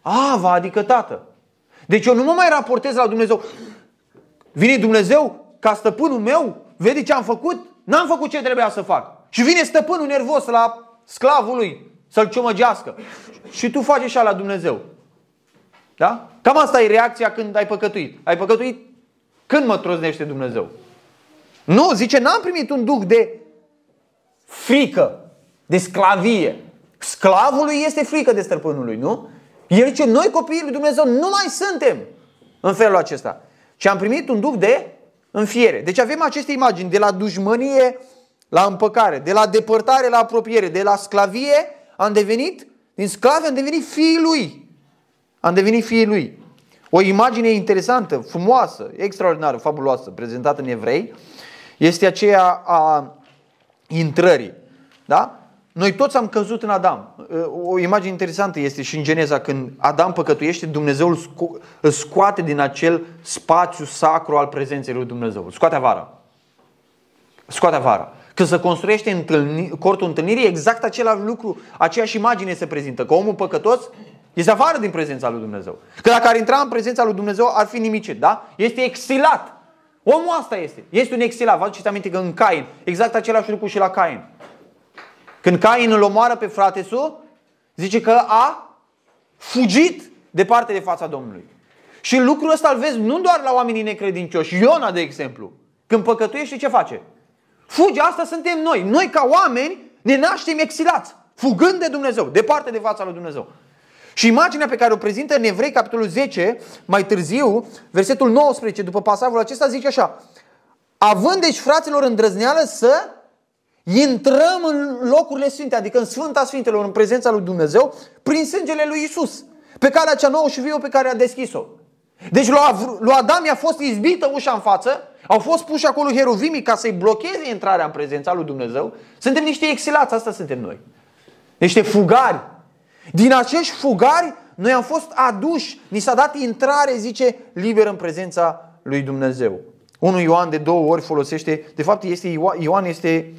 Ava, 0.02 0.52
adică 0.52 0.82
Tată. 0.82 1.26
Deci 1.86 2.06
eu 2.06 2.14
nu 2.14 2.24
mă 2.24 2.32
mai 2.32 2.48
raportez 2.50 2.94
la 2.94 3.06
Dumnezeu. 3.06 3.42
Vine 4.52 4.76
Dumnezeu 4.76 5.46
ca 5.58 5.74
stăpânul 5.74 6.18
meu, 6.18 6.64
vede 6.76 7.02
ce 7.02 7.12
am 7.12 7.22
făcut, 7.22 7.66
n-am 7.84 8.06
făcut 8.06 8.30
ce 8.30 8.42
trebuia 8.42 8.70
să 8.70 8.82
fac. 8.82 9.16
Și 9.28 9.42
vine 9.42 9.62
stăpânul 9.62 10.06
nervos 10.06 10.46
la 10.46 10.96
sclavul 11.04 11.56
lui 11.56 11.90
să-l 12.08 12.28
ciomăgească. 12.28 12.94
Și 13.50 13.70
tu 13.70 13.82
faci 13.82 14.02
așa 14.02 14.22
la 14.22 14.32
Dumnezeu. 14.32 14.80
Da? 15.96 16.30
Cam 16.42 16.56
asta 16.56 16.82
e 16.82 16.86
reacția 16.86 17.32
când 17.32 17.56
ai 17.56 17.66
păcătuit. 17.66 18.18
Ai 18.24 18.36
păcătuit 18.36 18.86
când 19.46 19.66
mă 19.66 19.78
troznește 19.78 20.24
Dumnezeu. 20.24 20.68
Nu, 21.64 21.92
zice, 21.94 22.18
n-am 22.18 22.40
primit 22.40 22.70
un 22.70 22.84
duc 22.84 23.04
de 23.04 23.40
frică, 24.44 25.20
de 25.66 25.78
sclavie. 25.78 26.56
Sclavului 26.98 27.82
este 27.86 28.04
frică 28.04 28.32
de 28.32 28.42
stăpânului, 28.42 28.96
nu? 28.96 29.28
El 29.66 29.86
zice, 29.86 30.04
noi 30.04 30.30
copiii 30.30 30.62
lui 30.62 30.72
Dumnezeu 30.72 31.06
nu 31.06 31.28
mai 31.30 31.46
suntem 31.48 31.98
în 32.60 32.74
felul 32.74 32.96
acesta. 32.96 33.40
Și 33.76 33.88
am 33.88 33.98
primit 33.98 34.28
un 34.28 34.40
duc 34.40 34.56
de 34.56 34.86
înfiere. 35.30 35.80
Deci 35.80 35.98
avem 35.98 36.22
aceste 36.22 36.52
imagini 36.52 36.90
de 36.90 36.98
la 36.98 37.10
dușmănie 37.10 37.98
la 38.48 38.64
împăcare, 38.64 39.18
de 39.18 39.32
la 39.32 39.46
depărtare 39.46 40.08
la 40.08 40.18
apropiere, 40.18 40.68
de 40.68 40.82
la 40.82 40.96
sclavie 40.96 41.66
am 41.96 42.12
devenit, 42.12 42.66
din 42.94 43.08
sclavi 43.08 43.46
am 43.46 43.54
devenit 43.54 43.84
fiii 43.86 44.20
lui. 44.22 44.68
Am 45.40 45.54
devenit 45.54 45.84
fiii 45.84 46.06
lui. 46.06 46.38
O 46.90 47.00
imagine 47.00 47.48
interesantă, 47.48 48.18
frumoasă, 48.18 48.90
extraordinară, 48.96 49.56
fabuloasă, 49.56 50.10
prezentată 50.10 50.62
în 50.62 50.68
evrei, 50.68 51.14
este 51.76 52.06
aceea 52.06 52.62
a 52.66 53.14
intrării. 53.88 54.54
Da? 55.04 55.45
Noi 55.76 55.94
toți 55.94 56.16
am 56.16 56.28
căzut 56.28 56.62
în 56.62 56.68
Adam. 56.68 57.08
O 57.62 57.78
imagine 57.78 58.10
interesantă 58.10 58.60
este 58.60 58.82
și 58.82 58.96
în 58.96 59.02
Geneza, 59.02 59.38
când 59.40 59.70
Adam 59.76 60.12
păcătuiește, 60.12 60.66
Dumnezeu 60.66 61.08
îl, 61.08 61.16
sco- 61.16 61.80
îl 61.80 61.90
scoate 61.90 62.42
din 62.42 62.58
acel 62.58 63.02
spațiu 63.22 63.84
sacru 63.84 64.36
al 64.36 64.46
prezenței 64.46 64.94
lui 64.94 65.04
Dumnezeu. 65.04 65.44
Îl 65.44 65.50
scoate 65.50 65.74
afară. 65.74 66.18
Scoate 67.46 67.76
afară. 67.76 68.12
Când 68.34 68.48
se 68.48 68.60
construiește 68.60 69.10
întâlni, 69.10 69.68
cortul 69.78 70.06
întâlnirii, 70.06 70.46
exact 70.46 70.84
același 70.84 71.20
lucru, 71.24 71.60
aceeași 71.78 72.16
imagine 72.16 72.54
se 72.54 72.66
prezintă. 72.66 73.06
Că 73.06 73.14
omul 73.14 73.34
păcătos 73.34 73.80
este 74.32 74.50
afară 74.50 74.78
din 74.78 74.90
prezența 74.90 75.28
lui 75.28 75.40
Dumnezeu. 75.40 75.78
Că 76.02 76.10
dacă 76.10 76.28
ar 76.28 76.36
intra 76.36 76.56
în 76.56 76.68
prezența 76.68 77.04
lui 77.04 77.14
Dumnezeu, 77.14 77.50
ar 77.54 77.66
fi 77.66 77.78
nimicit, 77.78 78.20
da? 78.20 78.48
Este 78.56 78.80
exilat. 78.80 79.56
Omul 80.02 80.36
asta 80.40 80.56
este. 80.56 80.84
Este 80.88 81.14
un 81.14 81.20
exilat. 81.20 81.58
Vă 81.58 81.64
aduceți 81.64 81.88
aminte 81.88 82.10
că 82.10 82.18
în 82.18 82.34
Cain, 82.34 82.66
exact 82.84 83.14
același 83.14 83.50
lucru 83.50 83.66
și 83.66 83.78
la 83.78 83.90
Cain. 83.90 84.24
Când 85.46 85.58
Cain 85.58 85.92
îl 85.92 86.02
omoară 86.02 86.36
pe 86.36 86.46
frate 86.46 86.82
său, 86.82 87.24
zice 87.76 88.00
că 88.00 88.22
a 88.26 88.76
fugit 89.36 90.02
departe 90.30 90.72
de 90.72 90.78
fața 90.78 91.06
Domnului. 91.06 91.44
Și 92.00 92.18
lucrul 92.18 92.50
ăsta 92.50 92.68
îl 92.68 92.78
vezi 92.78 92.98
nu 92.98 93.20
doar 93.20 93.40
la 93.44 93.52
oamenii 93.52 93.82
necredincioși. 93.82 94.56
Iona, 94.56 94.90
de 94.90 95.00
exemplu, 95.00 95.52
când 95.86 96.04
păcătuiește, 96.04 96.56
ce 96.56 96.68
face? 96.68 97.02
Fuge, 97.66 98.00
asta 98.00 98.24
suntem 98.24 98.62
noi. 98.62 98.82
Noi 98.82 99.08
ca 99.10 99.28
oameni 99.30 99.90
ne 100.02 100.16
naștem 100.16 100.58
exilați, 100.58 101.14
fugând 101.34 101.78
de 101.80 101.88
Dumnezeu, 101.88 102.24
departe 102.24 102.70
de 102.70 102.78
fața 102.78 103.04
lui 103.04 103.12
Dumnezeu. 103.12 103.52
Și 104.14 104.26
imaginea 104.26 104.68
pe 104.68 104.76
care 104.76 104.92
o 104.92 104.96
prezintă 104.96 105.36
în 105.36 105.44
Evrei, 105.44 105.72
capitolul 105.72 106.08
10, 106.08 106.58
mai 106.84 107.06
târziu, 107.06 107.66
versetul 107.90 108.30
19, 108.30 108.82
după 108.82 109.02
pasajul 109.02 109.38
acesta, 109.38 109.68
zice 109.68 109.86
așa. 109.86 110.22
Având 110.98 111.40
deci 111.40 111.58
fraților 111.58 112.02
îndrăzneală 112.02 112.60
să 112.64 112.90
intrăm 113.94 114.64
în 114.68 115.08
locurile 115.08 115.48
sfinte, 115.48 115.76
adică 115.76 115.98
în 115.98 116.04
Sfânta 116.04 116.44
Sfintelor, 116.44 116.84
în 116.84 116.90
prezența 116.90 117.30
lui 117.30 117.40
Dumnezeu, 117.40 117.94
prin 118.22 118.44
sângele 118.44 118.84
lui 118.88 119.02
Isus, 119.02 119.44
pe 119.78 119.88
calea 119.88 120.14
cea 120.14 120.28
nouă 120.28 120.48
și 120.48 120.60
viu 120.60 120.78
pe 120.78 120.88
care 120.88 121.08
a 121.08 121.14
deschis-o. 121.14 121.64
Deci 122.30 122.48
lui 122.98 123.12
Adam 123.12 123.44
i-a 123.44 123.54
fost 123.54 123.78
izbită 123.78 124.30
ușa 124.34 124.52
în 124.52 124.60
față, 124.60 125.00
au 125.26 125.38
fost 125.38 125.64
puși 125.64 125.86
acolo 125.86 126.10
heruvimii 126.10 126.62
ca 126.62 126.76
să-i 126.76 126.92
blocheze 126.92 127.48
intrarea 127.50 127.84
în 127.84 127.90
prezența 127.90 128.32
lui 128.32 128.44
Dumnezeu. 128.44 128.94
Suntem 129.18 129.44
niște 129.44 129.66
exilați, 129.66 130.14
asta 130.14 130.32
suntem 130.32 130.60
noi. 130.60 130.78
Niște 131.58 131.82
fugari. 131.82 132.40
Din 133.12 133.32
acești 133.32 133.74
fugari, 133.74 134.34
noi 134.54 134.72
am 134.72 134.82
fost 134.82 135.10
aduși, 135.14 135.80
ni 135.88 135.98
s-a 135.98 136.14
dat 136.14 136.36
intrare, 136.36 136.92
zice, 136.96 137.36
liber 137.52 137.86
în 137.86 137.96
prezența 137.96 138.72
lui 138.82 139.00
Dumnezeu. 139.00 139.60
1 139.98 140.20
Ioan 140.20 140.50
de 140.50 140.58
două 140.58 140.90
ori 140.90 141.02
folosește, 141.02 141.72
de 141.74 141.82
fapt 141.82 142.02
este 142.02 142.28
Ioan 142.58 142.84
este 142.84 143.32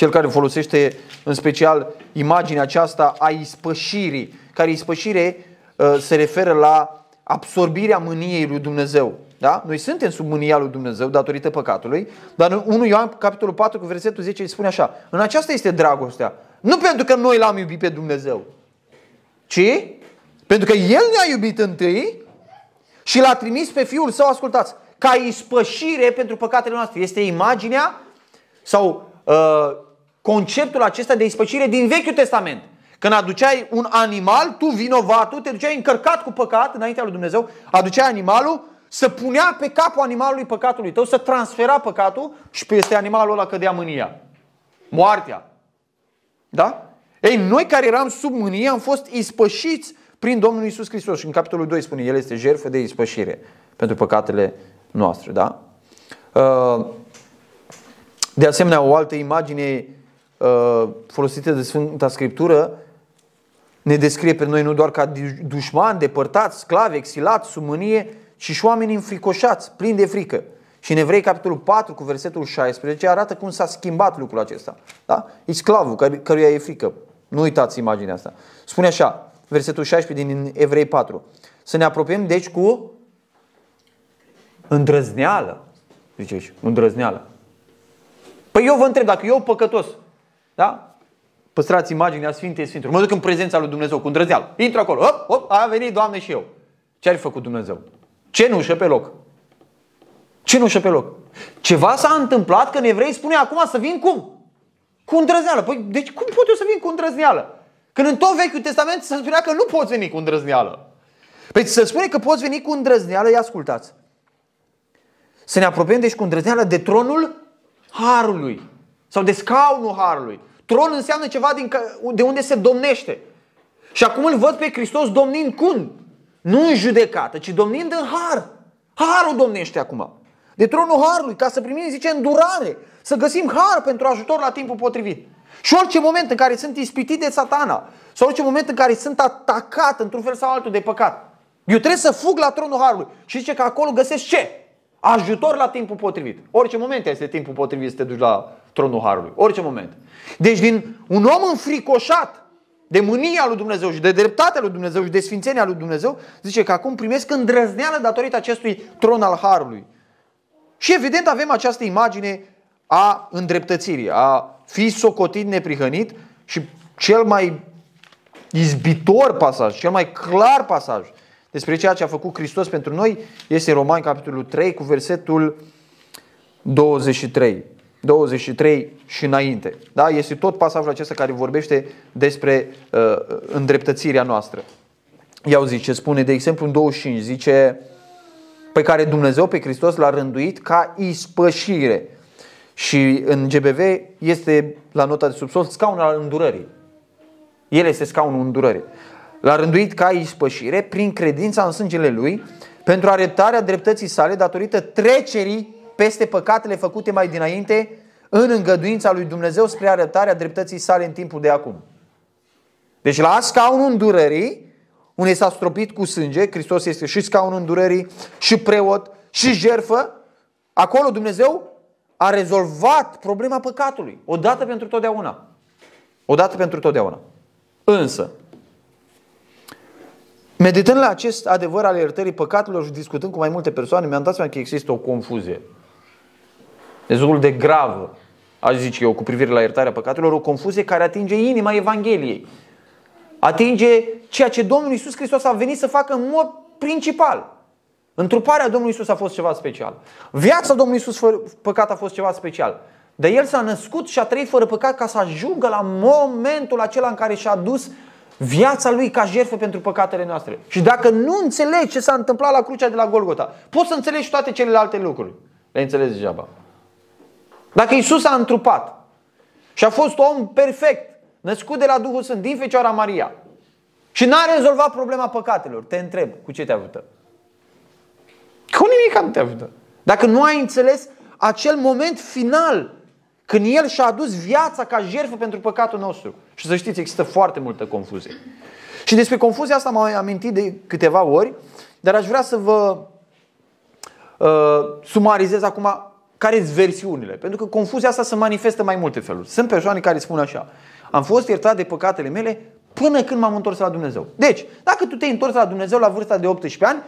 cel 0.00 0.10
care 0.10 0.26
folosește 0.26 0.96
în 1.24 1.34
special 1.34 1.94
imaginea 2.12 2.62
aceasta 2.62 3.14
a 3.18 3.28
ispășirii, 3.28 4.38
care 4.54 4.70
ispășire 4.70 5.36
uh, 5.76 5.96
se 5.98 6.14
referă 6.14 6.52
la 6.52 7.06
absorbirea 7.22 7.98
mâniei 7.98 8.46
lui 8.46 8.58
Dumnezeu. 8.58 9.18
Da? 9.38 9.62
Noi 9.66 9.78
suntem 9.78 10.10
sub 10.10 10.26
mânia 10.26 10.58
lui 10.58 10.68
Dumnezeu 10.68 11.08
datorită 11.08 11.50
păcatului, 11.50 12.08
dar 12.34 12.52
în 12.52 12.62
1 12.66 12.84
Ioan 12.84 13.08
capitolul 13.08 13.54
4 13.54 13.78
cu 13.78 13.86
versetul 13.86 14.22
10 14.22 14.42
îi 14.42 14.48
spune 14.48 14.68
așa, 14.68 14.94
în 15.10 15.20
aceasta 15.20 15.52
este 15.52 15.70
dragostea, 15.70 16.34
nu 16.60 16.76
pentru 16.76 17.04
că 17.04 17.14
noi 17.14 17.38
l-am 17.38 17.56
iubit 17.56 17.78
pe 17.78 17.88
Dumnezeu, 17.88 18.44
ci 19.46 19.84
pentru 20.46 20.66
că 20.66 20.76
El 20.76 20.88
ne-a 20.88 21.30
iubit 21.30 21.58
întâi 21.58 22.22
și 23.02 23.20
l-a 23.20 23.34
trimis 23.34 23.68
pe 23.68 23.84
Fiul 23.84 24.10
Său, 24.10 24.26
ascultați, 24.26 24.74
ca 24.98 25.14
ispășire 25.14 26.10
pentru 26.10 26.36
păcatele 26.36 26.74
noastre. 26.74 27.00
Este 27.00 27.20
imaginea 27.20 28.00
sau 28.62 29.10
uh, 29.24 29.88
conceptul 30.22 30.82
acesta 30.82 31.14
de 31.14 31.24
ispășire 31.24 31.66
din 31.66 31.88
Vechiul 31.88 32.12
Testament. 32.12 32.62
Când 32.98 33.12
aduceai 33.12 33.66
un 33.70 33.86
animal, 33.88 34.54
tu 34.58 34.66
vinovatul, 34.66 35.40
te 35.40 35.50
duceai 35.50 35.76
încărcat 35.76 36.22
cu 36.22 36.32
păcat 36.32 36.74
înaintea 36.74 37.02
lui 37.02 37.12
Dumnezeu, 37.12 37.48
aduceai 37.70 38.08
animalul, 38.08 38.68
să 38.88 39.08
punea 39.08 39.56
pe 39.60 39.68
capul 39.68 40.02
animalului 40.02 40.44
păcatului 40.44 40.92
tău, 40.92 41.04
să 41.04 41.18
transfera 41.18 41.78
păcatul 41.78 42.32
și 42.50 42.66
peste 42.66 42.94
animalul 42.94 43.32
ăla 43.32 43.46
cădea 43.46 43.70
mânia. 43.70 44.20
Moartea. 44.88 45.50
Da? 46.48 46.90
Ei, 47.20 47.36
noi 47.36 47.66
care 47.66 47.86
eram 47.86 48.08
sub 48.08 48.32
mânie 48.32 48.68
am 48.68 48.78
fost 48.78 49.06
ispășiți 49.06 49.94
prin 50.18 50.38
Domnul 50.38 50.64
Isus 50.64 50.88
Hristos. 50.88 51.18
Și 51.18 51.26
în 51.26 51.32
capitolul 51.32 51.66
2 51.66 51.82
spune, 51.82 52.02
El 52.02 52.16
este 52.16 52.34
jertfă 52.34 52.68
de 52.68 52.78
ispășire 52.78 53.38
pentru 53.76 53.96
păcatele 53.96 54.54
noastre. 54.90 55.32
Da? 55.32 55.62
Uh, 56.32 56.86
de 58.34 58.46
asemenea, 58.46 58.80
o 58.80 58.94
altă 58.94 59.14
imagine 59.14 59.86
uh, 60.40 60.88
folosită 61.06 61.52
de 61.52 61.62
Sfânta 61.62 62.08
Scriptură 62.08 62.78
ne 63.82 63.96
descrie 63.96 64.34
pe 64.34 64.44
noi 64.44 64.62
nu 64.62 64.72
doar 64.72 64.90
ca 64.90 65.12
dușmani, 65.46 65.98
depărtați, 65.98 66.58
sclavi, 66.58 66.96
exilați, 66.96 67.50
sub 67.50 67.64
mânie, 67.64 68.16
ci 68.36 68.50
și 68.50 68.64
oameni 68.64 68.94
înfricoșați, 68.94 69.72
plini 69.72 69.96
de 69.96 70.06
frică. 70.06 70.42
Și 70.80 70.92
în 70.92 70.98
Evrei, 70.98 71.20
capitolul 71.20 71.56
4, 71.56 71.94
cu 71.94 72.04
versetul 72.04 72.44
16, 72.44 73.08
arată 73.08 73.34
cum 73.34 73.50
s-a 73.50 73.66
schimbat 73.66 74.18
lucrul 74.18 74.38
acesta. 74.38 74.76
Da? 75.06 75.26
E 75.44 75.52
sclavul 75.52 76.20
căruia 76.22 76.48
e 76.48 76.58
frică. 76.58 76.92
Nu 77.28 77.40
uitați 77.40 77.78
imaginea 77.78 78.14
asta. 78.14 78.32
Spune 78.64 78.86
așa, 78.86 79.32
versetul 79.48 79.84
16 79.84 80.26
din 80.26 80.52
Evrei 80.54 80.86
4. 80.86 81.24
Să 81.62 81.76
ne 81.76 81.84
apropiem, 81.84 82.26
deci, 82.26 82.48
cu 82.48 82.92
îndrăzneală. 84.68 85.64
Zice 86.16 86.34
aici, 86.34 86.52
îndrăzneală. 86.60 87.26
Păi 88.50 88.66
eu 88.66 88.76
vă 88.76 88.84
întreb, 88.84 89.06
dacă 89.06 89.26
eu 89.26 89.40
păcătos, 89.40 89.86
da? 90.60 90.94
Păstrați 91.52 91.92
imaginea 91.92 92.32
Sfintei 92.32 92.66
Sfintelor. 92.66 92.94
Mă 92.94 93.00
duc 93.00 93.10
în 93.10 93.20
prezența 93.20 93.58
lui 93.58 93.68
Dumnezeu 93.68 94.00
cu 94.00 94.06
îndrăzneală. 94.06 94.54
Intru 94.56 94.80
acolo. 94.80 95.00
Hop, 95.02 95.26
hop, 95.26 95.50
a 95.50 95.66
venit 95.66 95.92
Doamne 95.92 96.18
și 96.18 96.30
eu. 96.30 96.44
Ce 96.98 97.08
ar 97.08 97.14
fi 97.14 97.20
făcut 97.20 97.42
Dumnezeu? 97.42 97.80
Cenușă 98.30 98.76
pe 98.76 98.86
loc. 98.86 99.10
Cenușă 100.42 100.80
pe 100.80 100.88
loc. 100.88 101.06
Ceva 101.60 101.96
s-a 101.96 102.14
întâmplat 102.18 102.70
că 102.70 102.78
evrei 102.82 103.12
spune 103.12 103.34
acum 103.34 103.62
să 103.70 103.78
vin 103.78 103.98
cum? 103.98 104.44
Cu 105.04 105.16
îndrăzneală. 105.16 105.62
Păi, 105.62 105.84
deci 105.88 106.12
cum 106.12 106.26
pot 106.34 106.48
eu 106.48 106.54
să 106.54 106.64
vin 106.70 106.80
cu 106.80 106.88
îndrăzneală? 106.88 107.58
Când 107.92 108.06
în 108.06 108.16
tot 108.16 108.36
Vechiul 108.36 108.60
Testament 108.60 109.02
se 109.02 109.16
spunea 109.16 109.40
că 109.40 109.52
nu 109.52 109.64
poți 109.70 109.90
veni 109.90 110.08
cu 110.08 110.16
îndrăzneală. 110.16 110.90
Păi 111.52 111.66
să 111.66 111.84
spune 111.84 112.06
că 112.06 112.18
poți 112.18 112.42
veni 112.42 112.62
cu 112.62 112.70
îndrăzneală, 112.72 113.30
ia 113.30 113.38
ascultați. 113.38 113.92
Să 115.44 115.58
ne 115.58 115.64
apropiem 115.64 116.00
deci 116.00 116.14
cu 116.14 116.22
îndrăzneală 116.22 116.64
de 116.64 116.78
tronul 116.78 117.36
Harului. 117.90 118.62
Sau 119.08 119.22
de 119.22 119.32
scaunul 119.32 119.94
Harului. 119.96 120.40
Tron 120.70 120.92
înseamnă 120.92 121.26
ceva 121.26 121.52
din, 121.54 121.70
de 122.14 122.22
unde 122.22 122.40
se 122.40 122.54
domnește. 122.54 123.18
Și 123.92 124.04
acum 124.04 124.24
îl 124.24 124.36
văd 124.36 124.54
pe 124.54 124.70
Hristos 124.72 125.12
domnind 125.12 125.54
cum? 125.54 125.92
Nu 126.40 126.66
în 126.66 126.74
judecată, 126.74 127.38
ci 127.38 127.48
domnind 127.48 127.92
în 127.92 128.06
har. 128.06 128.48
Harul 128.94 129.36
domnește 129.36 129.78
acum. 129.78 130.12
De 130.54 130.66
tronul 130.66 131.04
harului, 131.04 131.36
ca 131.36 131.48
să 131.48 131.60
primim, 131.60 131.90
zice, 131.90 132.08
îndurare. 132.08 132.76
Să 133.02 133.14
găsim 133.16 133.52
har 133.54 133.82
pentru 133.82 134.06
ajutor 134.06 134.40
la 134.40 134.50
timpul 134.50 134.76
potrivit. 134.76 135.28
Și 135.62 135.74
orice 135.74 136.00
moment 136.00 136.30
în 136.30 136.36
care 136.36 136.56
sunt 136.56 136.76
ispitit 136.76 137.20
de 137.20 137.30
satana, 137.30 137.88
sau 138.12 138.26
orice 138.26 138.42
moment 138.42 138.68
în 138.68 138.74
care 138.74 138.94
sunt 138.94 139.20
atacat 139.20 140.00
într-un 140.00 140.22
fel 140.22 140.34
sau 140.34 140.50
altul 140.50 140.70
de 140.70 140.80
păcat, 140.80 141.34
eu 141.64 141.78
trebuie 141.78 141.96
să 141.96 142.12
fug 142.12 142.38
la 142.38 142.50
tronul 142.50 142.80
harului. 142.80 143.06
Și 143.24 143.38
zice 143.38 143.54
că 143.54 143.62
acolo 143.62 143.90
găsesc 143.90 144.24
ce? 144.24 144.50
Ajutor 145.00 145.56
la 145.56 145.68
timpul 145.68 145.96
potrivit. 145.96 146.38
Orice 146.50 146.76
moment 146.76 147.06
este 147.06 147.26
timpul 147.26 147.54
potrivit 147.54 147.90
să 147.90 147.96
te 147.96 148.04
duci 148.04 148.18
la 148.18 148.59
tronul 148.72 149.00
harului. 149.00 149.32
Orice 149.34 149.60
moment. 149.60 149.92
Deci 150.38 150.58
din 150.58 150.96
un 151.06 151.24
om 151.24 151.42
înfricoșat 151.50 152.46
de 152.86 153.00
mânia 153.00 153.44
lui 153.46 153.56
Dumnezeu 153.56 153.90
și 153.90 154.00
de 154.00 154.12
dreptatea 154.12 154.60
lui 154.60 154.70
Dumnezeu 154.70 155.02
și 155.02 155.10
de 155.10 155.20
sfințenia 155.20 155.64
lui 155.64 155.74
Dumnezeu, 155.74 156.18
zice 156.42 156.62
că 156.62 156.72
acum 156.72 156.94
primesc 156.94 157.30
îndrăzneală 157.30 157.98
datorită 158.02 158.36
acestui 158.36 158.82
tron 158.98 159.22
al 159.22 159.38
Harului. 159.42 159.84
Și 160.76 160.94
evident 160.94 161.26
avem 161.26 161.50
această 161.50 161.84
imagine 161.84 162.40
a 162.86 163.28
îndreptățirii, 163.30 164.10
a 164.12 164.60
fi 164.66 164.88
socotit 164.88 165.46
neprihănit 165.46 166.14
și 166.44 166.60
cel 166.96 167.24
mai 167.24 167.60
izbitor 168.50 169.36
pasaj, 169.36 169.78
cel 169.78 169.90
mai 169.90 170.12
clar 170.12 170.64
pasaj 170.66 171.06
despre 171.50 171.76
ceea 171.76 171.92
ce 171.92 172.04
a 172.04 172.06
făcut 172.06 172.38
Hristos 172.38 172.68
pentru 172.68 172.94
noi 172.94 173.18
este 173.48 173.72
Romani 173.72 174.02
capitolul 174.02 174.44
3 174.44 174.74
cu 174.74 174.82
versetul 174.82 175.56
23. 176.62 177.64
23 178.00 178.92
și 179.06 179.24
înainte. 179.24 179.74
Da? 179.92 180.08
Este 180.08 180.34
tot 180.34 180.58
pasajul 180.58 180.90
acesta 180.90 181.14
care 181.14 181.32
vorbește 181.32 181.86
despre 182.12 182.68
uh, 182.92 183.00
îndreptățirea 183.46 184.22
noastră. 184.22 184.64
Iau 185.44 185.64
zice, 185.64 185.92
spune, 185.92 186.22
de 186.22 186.32
exemplu, 186.32 186.66
în 186.66 186.72
25, 186.72 187.20
zice, 187.20 187.80
pe 188.72 188.82
care 188.82 189.04
Dumnezeu 189.04 189.46
pe 189.46 189.60
Hristos 189.60 189.96
l-a 189.96 190.10
rânduit 190.10 190.62
ca 190.62 190.94
ispășire. 190.96 192.08
Și 192.74 193.22
în 193.26 193.48
GBV 193.48 193.78
este 194.18 194.76
la 194.92 195.04
nota 195.04 195.28
de 195.28 195.34
subsol 195.36 195.64
scaunul 195.64 196.00
al 196.00 196.18
îndurării. 196.22 196.68
El 197.68 197.86
este 197.86 198.04
scaunul 198.04 198.40
îndurării. 198.40 198.84
L-a 199.40 199.56
rânduit 199.56 199.92
ca 199.92 200.10
ispășire 200.10 200.82
prin 200.82 201.12
credința 201.12 201.62
în 201.62 201.72
sângele 201.72 202.08
Lui 202.08 202.42
pentru 202.84 203.10
arătarea 203.10 203.60
dreptății 203.60 204.06
sale 204.06 204.34
datorită 204.34 204.80
trecerii 204.80 205.74
peste 206.00 206.26
păcatele 206.26 206.76
făcute 206.76 207.10
mai 207.10 207.28
dinainte 207.28 207.98
în 208.28 208.50
îngăduința 208.50 209.12
lui 209.12 209.24
Dumnezeu 209.24 209.66
spre 209.66 209.88
arătarea 209.88 210.34
dreptății 210.34 210.78
sale 210.78 211.04
în 211.04 211.12
timpul 211.12 211.40
de 211.40 211.48
acum. 211.48 211.82
Deci 213.02 213.20
la 213.20 213.38
scaunul 213.40 213.90
îndurării, 213.90 214.74
unde 215.14 215.34
s-a 215.34 215.50
stropit 215.50 215.92
cu 215.92 216.04
sânge, 216.04 216.50
Hristos 216.50 216.84
este 216.84 217.06
și 217.06 217.20
scaunul 217.20 217.58
îndurării, 217.58 218.06
și 218.38 218.56
preot, 218.56 219.10
și 219.30 219.52
jerfă, 219.52 220.14
acolo 220.72 221.10
Dumnezeu 221.10 221.72
a 222.16 222.30
rezolvat 222.30 223.16
problema 223.16 223.60
păcatului, 223.60 224.18
odată 224.24 224.64
pentru 224.64 224.88
totdeauna. 224.88 225.46
Odată 226.24 226.56
pentru 226.56 226.78
totdeauna. 226.78 227.18
Însă, 227.84 228.30
meditând 230.56 230.98
la 230.98 231.08
acest 231.08 231.46
adevăr 231.46 231.84
al 231.84 231.96
iertării 231.96 232.32
păcatelor 232.32 232.84
și 232.84 232.90
discutând 232.90 233.32
cu 233.32 233.38
mai 233.38 233.48
multe 233.48 233.70
persoane, 233.70 234.06
mi-am 234.06 234.22
dat 234.22 234.34
seama 234.34 234.50
că 234.50 234.58
există 234.58 234.92
o 234.92 234.96
confuzie. 234.96 235.60
Destul 237.10 237.40
de 237.40 237.50
gravă, 237.50 238.16
aș 238.58 238.76
zice 238.76 239.04
eu, 239.04 239.12
cu 239.12 239.22
privire 239.22 239.50
la 239.50 239.60
iertarea 239.60 239.92
păcatelor, 239.92 240.32
o 240.32 240.38
confuzie 240.38 240.84
care 240.84 241.02
atinge 241.02 241.34
inima 241.34 241.72
Evangheliei. 241.72 242.46
Atinge 243.38 244.04
ceea 244.28 244.48
ce 244.48 244.62
Domnul 244.62 244.90
Iisus 244.90 245.16
Hristos 245.16 245.44
a 245.44 245.52
venit 245.52 245.78
să 245.78 245.86
facă 245.86 246.12
în 246.14 246.28
mod 246.32 246.50
principal. 246.78 247.52
Întruparea 248.14 248.68
Domnului 248.68 248.90
Isus 248.94 249.08
a 249.08 249.14
fost 249.14 249.34
ceva 249.34 249.52
special. 249.52 249.94
Viața 250.30 250.74
Domnului 250.74 251.00
Isus 251.00 251.18
fără 251.18 251.40
păcat 251.62 251.90
a 251.90 251.94
fost 251.94 252.14
ceva 252.14 252.32
special. 252.32 252.80
Dar 253.14 253.30
El 253.30 253.44
s-a 253.44 253.60
născut 253.60 254.08
și 254.08 254.18
a 254.18 254.24
trăit 254.24 254.48
fără 254.48 254.66
păcat 254.66 254.96
ca 254.96 255.06
să 255.06 255.18
ajungă 255.18 255.68
la 255.68 255.80
momentul 255.82 256.80
acela 256.80 257.08
în 257.08 257.14
care 257.14 257.34
și-a 257.34 257.56
dus 257.56 257.90
viața 258.36 258.90
Lui 258.90 259.10
ca 259.10 259.24
jertfă 259.24 259.56
pentru 259.56 259.80
păcatele 259.80 260.24
noastre. 260.24 260.58
Și 260.68 260.80
dacă 260.80 261.08
nu 261.08 261.38
înțelegi 261.42 261.88
ce 261.88 262.00
s-a 262.00 262.14
întâmplat 262.14 262.52
la 262.52 262.62
crucea 262.62 262.88
de 262.88 262.94
la 262.94 263.06
Golgota, 263.06 263.54
poți 263.70 263.88
să 263.88 263.94
înțelegi 263.94 264.30
toate 264.30 264.52
celelalte 264.52 264.98
lucruri. 264.98 265.32
Le 265.72 265.82
înțelegi 265.82 266.12
degeaba. 266.12 266.48
Dacă 267.72 267.94
Isus 267.94 268.24
a 268.24 268.34
întrupat 268.34 268.94
și 269.72 269.84
a 269.84 269.90
fost 269.90 270.18
om 270.18 270.48
perfect, 270.48 271.10
născut 271.40 271.78
de 271.78 271.84
la 271.86 271.98
Duhul 271.98 272.22
Sfânt, 272.22 272.42
din 272.42 272.56
Fecioara 272.56 272.90
Maria, 272.90 273.32
și 274.12 274.24
n-a 274.24 274.54
rezolvat 274.56 274.90
problema 274.90 275.28
păcatelor, 275.28 275.84
te 275.84 275.96
întreb, 275.96 276.30
cu 276.44 276.52
ce 276.52 276.64
te 276.64 276.72
ajută? 276.72 277.04
Cu 278.70 278.86
nimic 278.86 279.26
nu 279.26 279.30
te 279.30 279.38
ajută. 279.38 279.70
Dacă 280.02 280.26
nu 280.26 280.42
ai 280.42 280.60
înțeles 280.60 281.08
acel 281.36 281.76
moment 281.76 282.18
final 282.18 282.94
când 283.44 283.66
El 283.68 283.86
și-a 283.86 284.04
adus 284.04 284.44
viața 284.44 284.84
ca 284.84 285.00
jertfă 285.00 285.36
pentru 285.36 285.60
păcatul 285.60 285.98
nostru. 285.98 286.34
Și 286.54 286.66
să 286.66 286.76
știți, 286.76 287.00
există 287.00 287.22
foarte 287.22 287.60
multă 287.60 287.86
confuzie. 287.86 288.32
Și 289.04 289.14
despre 289.14 289.36
confuzia 289.36 289.76
asta 289.76 289.90
m-am 289.90 290.14
amintit 290.14 290.54
de 290.54 290.74
câteva 290.86 291.22
ori, 291.22 291.52
dar 292.00 292.14
aș 292.14 292.26
vrea 292.26 292.42
să 292.42 292.56
vă 292.56 292.98
uh, 294.36 294.48
sumarizez 295.04 295.62
acum 295.62 296.09
care 296.40 296.56
sunt 296.56 296.68
versiunile. 296.68 297.32
Pentru 297.32 297.58
că 297.58 297.70
confuzia 297.70 298.08
asta 298.08 298.22
se 298.22 298.34
manifestă 298.34 298.82
mai 298.82 298.96
multe 298.96 299.20
feluri. 299.20 299.48
Sunt 299.48 299.68
persoane 299.68 300.00
care 300.00 300.18
spun 300.18 300.38
așa, 300.38 300.68
am 301.10 301.22
fost 301.22 301.48
iertat 301.48 301.76
de 301.76 301.84
păcatele 301.84 302.28
mele 302.28 302.60
până 302.92 303.22
când 303.22 303.40
m-am 303.40 303.54
întors 303.54 303.78
la 303.78 303.88
Dumnezeu. 303.88 304.26
Deci, 304.36 304.64
dacă 304.82 305.06
tu 305.06 305.16
te-ai 305.16 305.30
întors 305.30 305.54
la 305.54 305.64
Dumnezeu 305.64 305.98
la 305.98 306.08
vârsta 306.08 306.38
de 306.38 306.46
18 306.46 306.84
ani, 306.84 307.02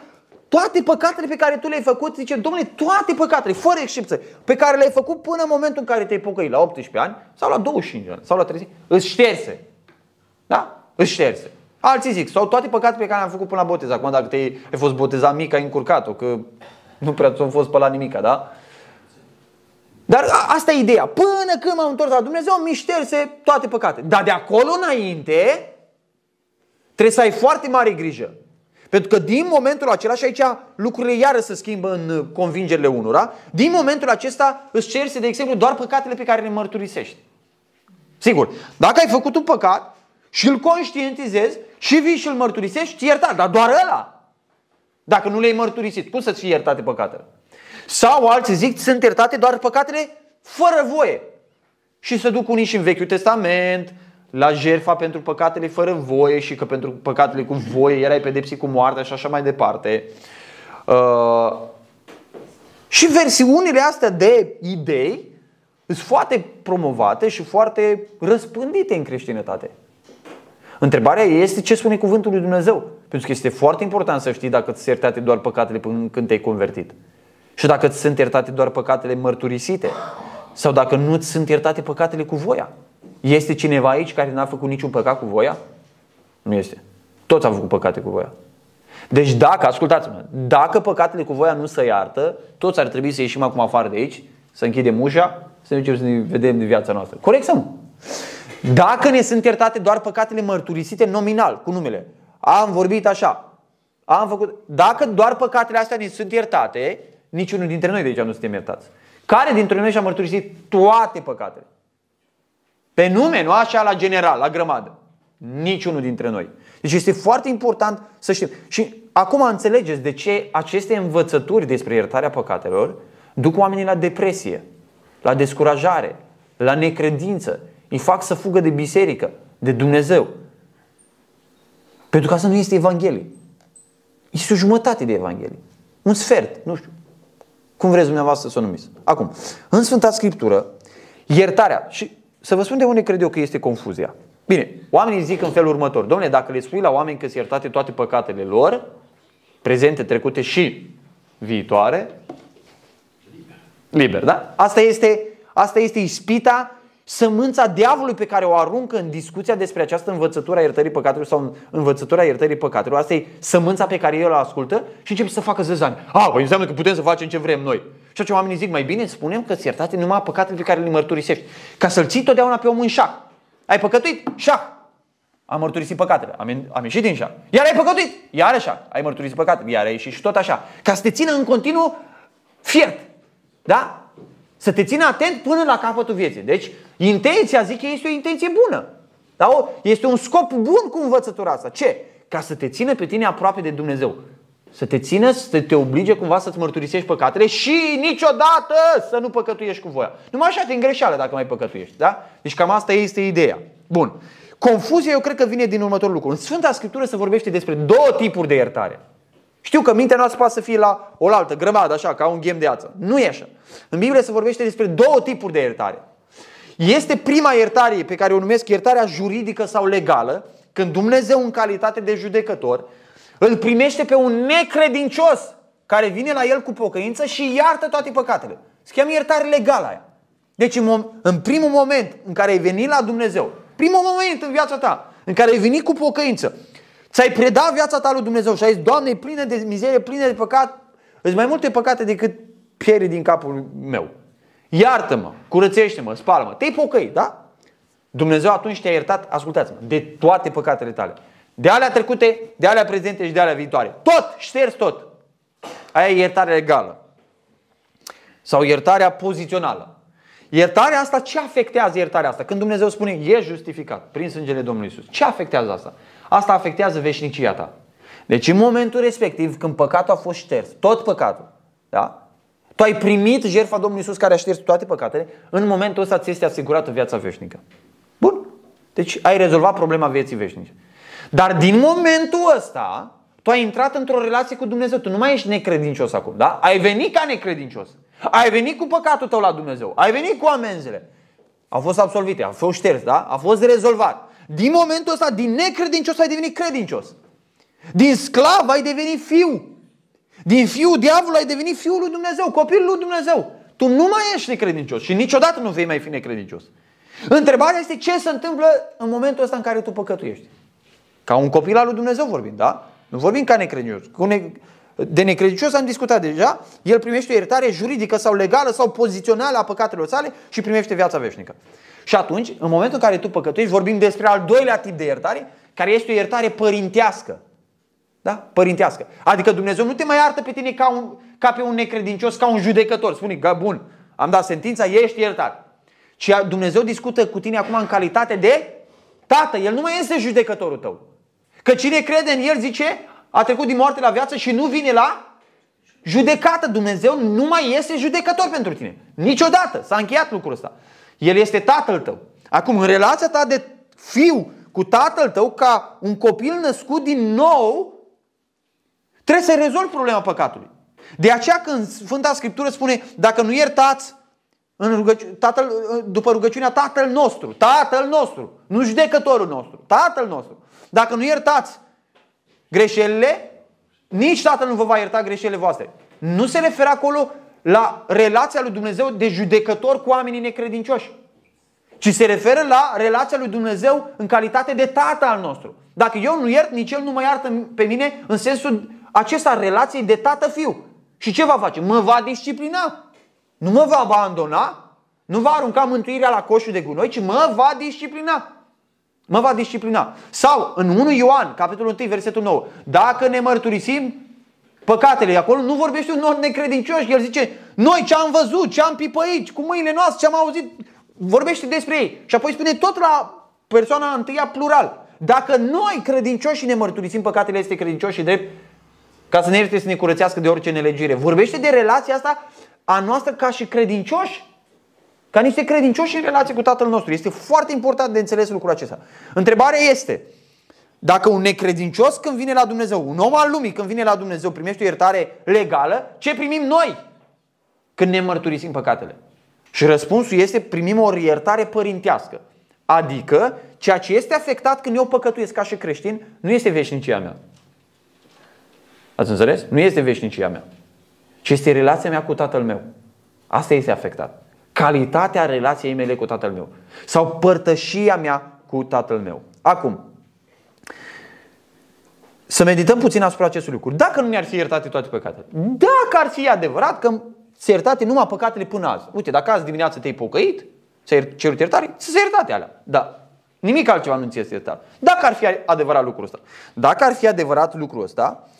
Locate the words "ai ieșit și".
179.84-180.20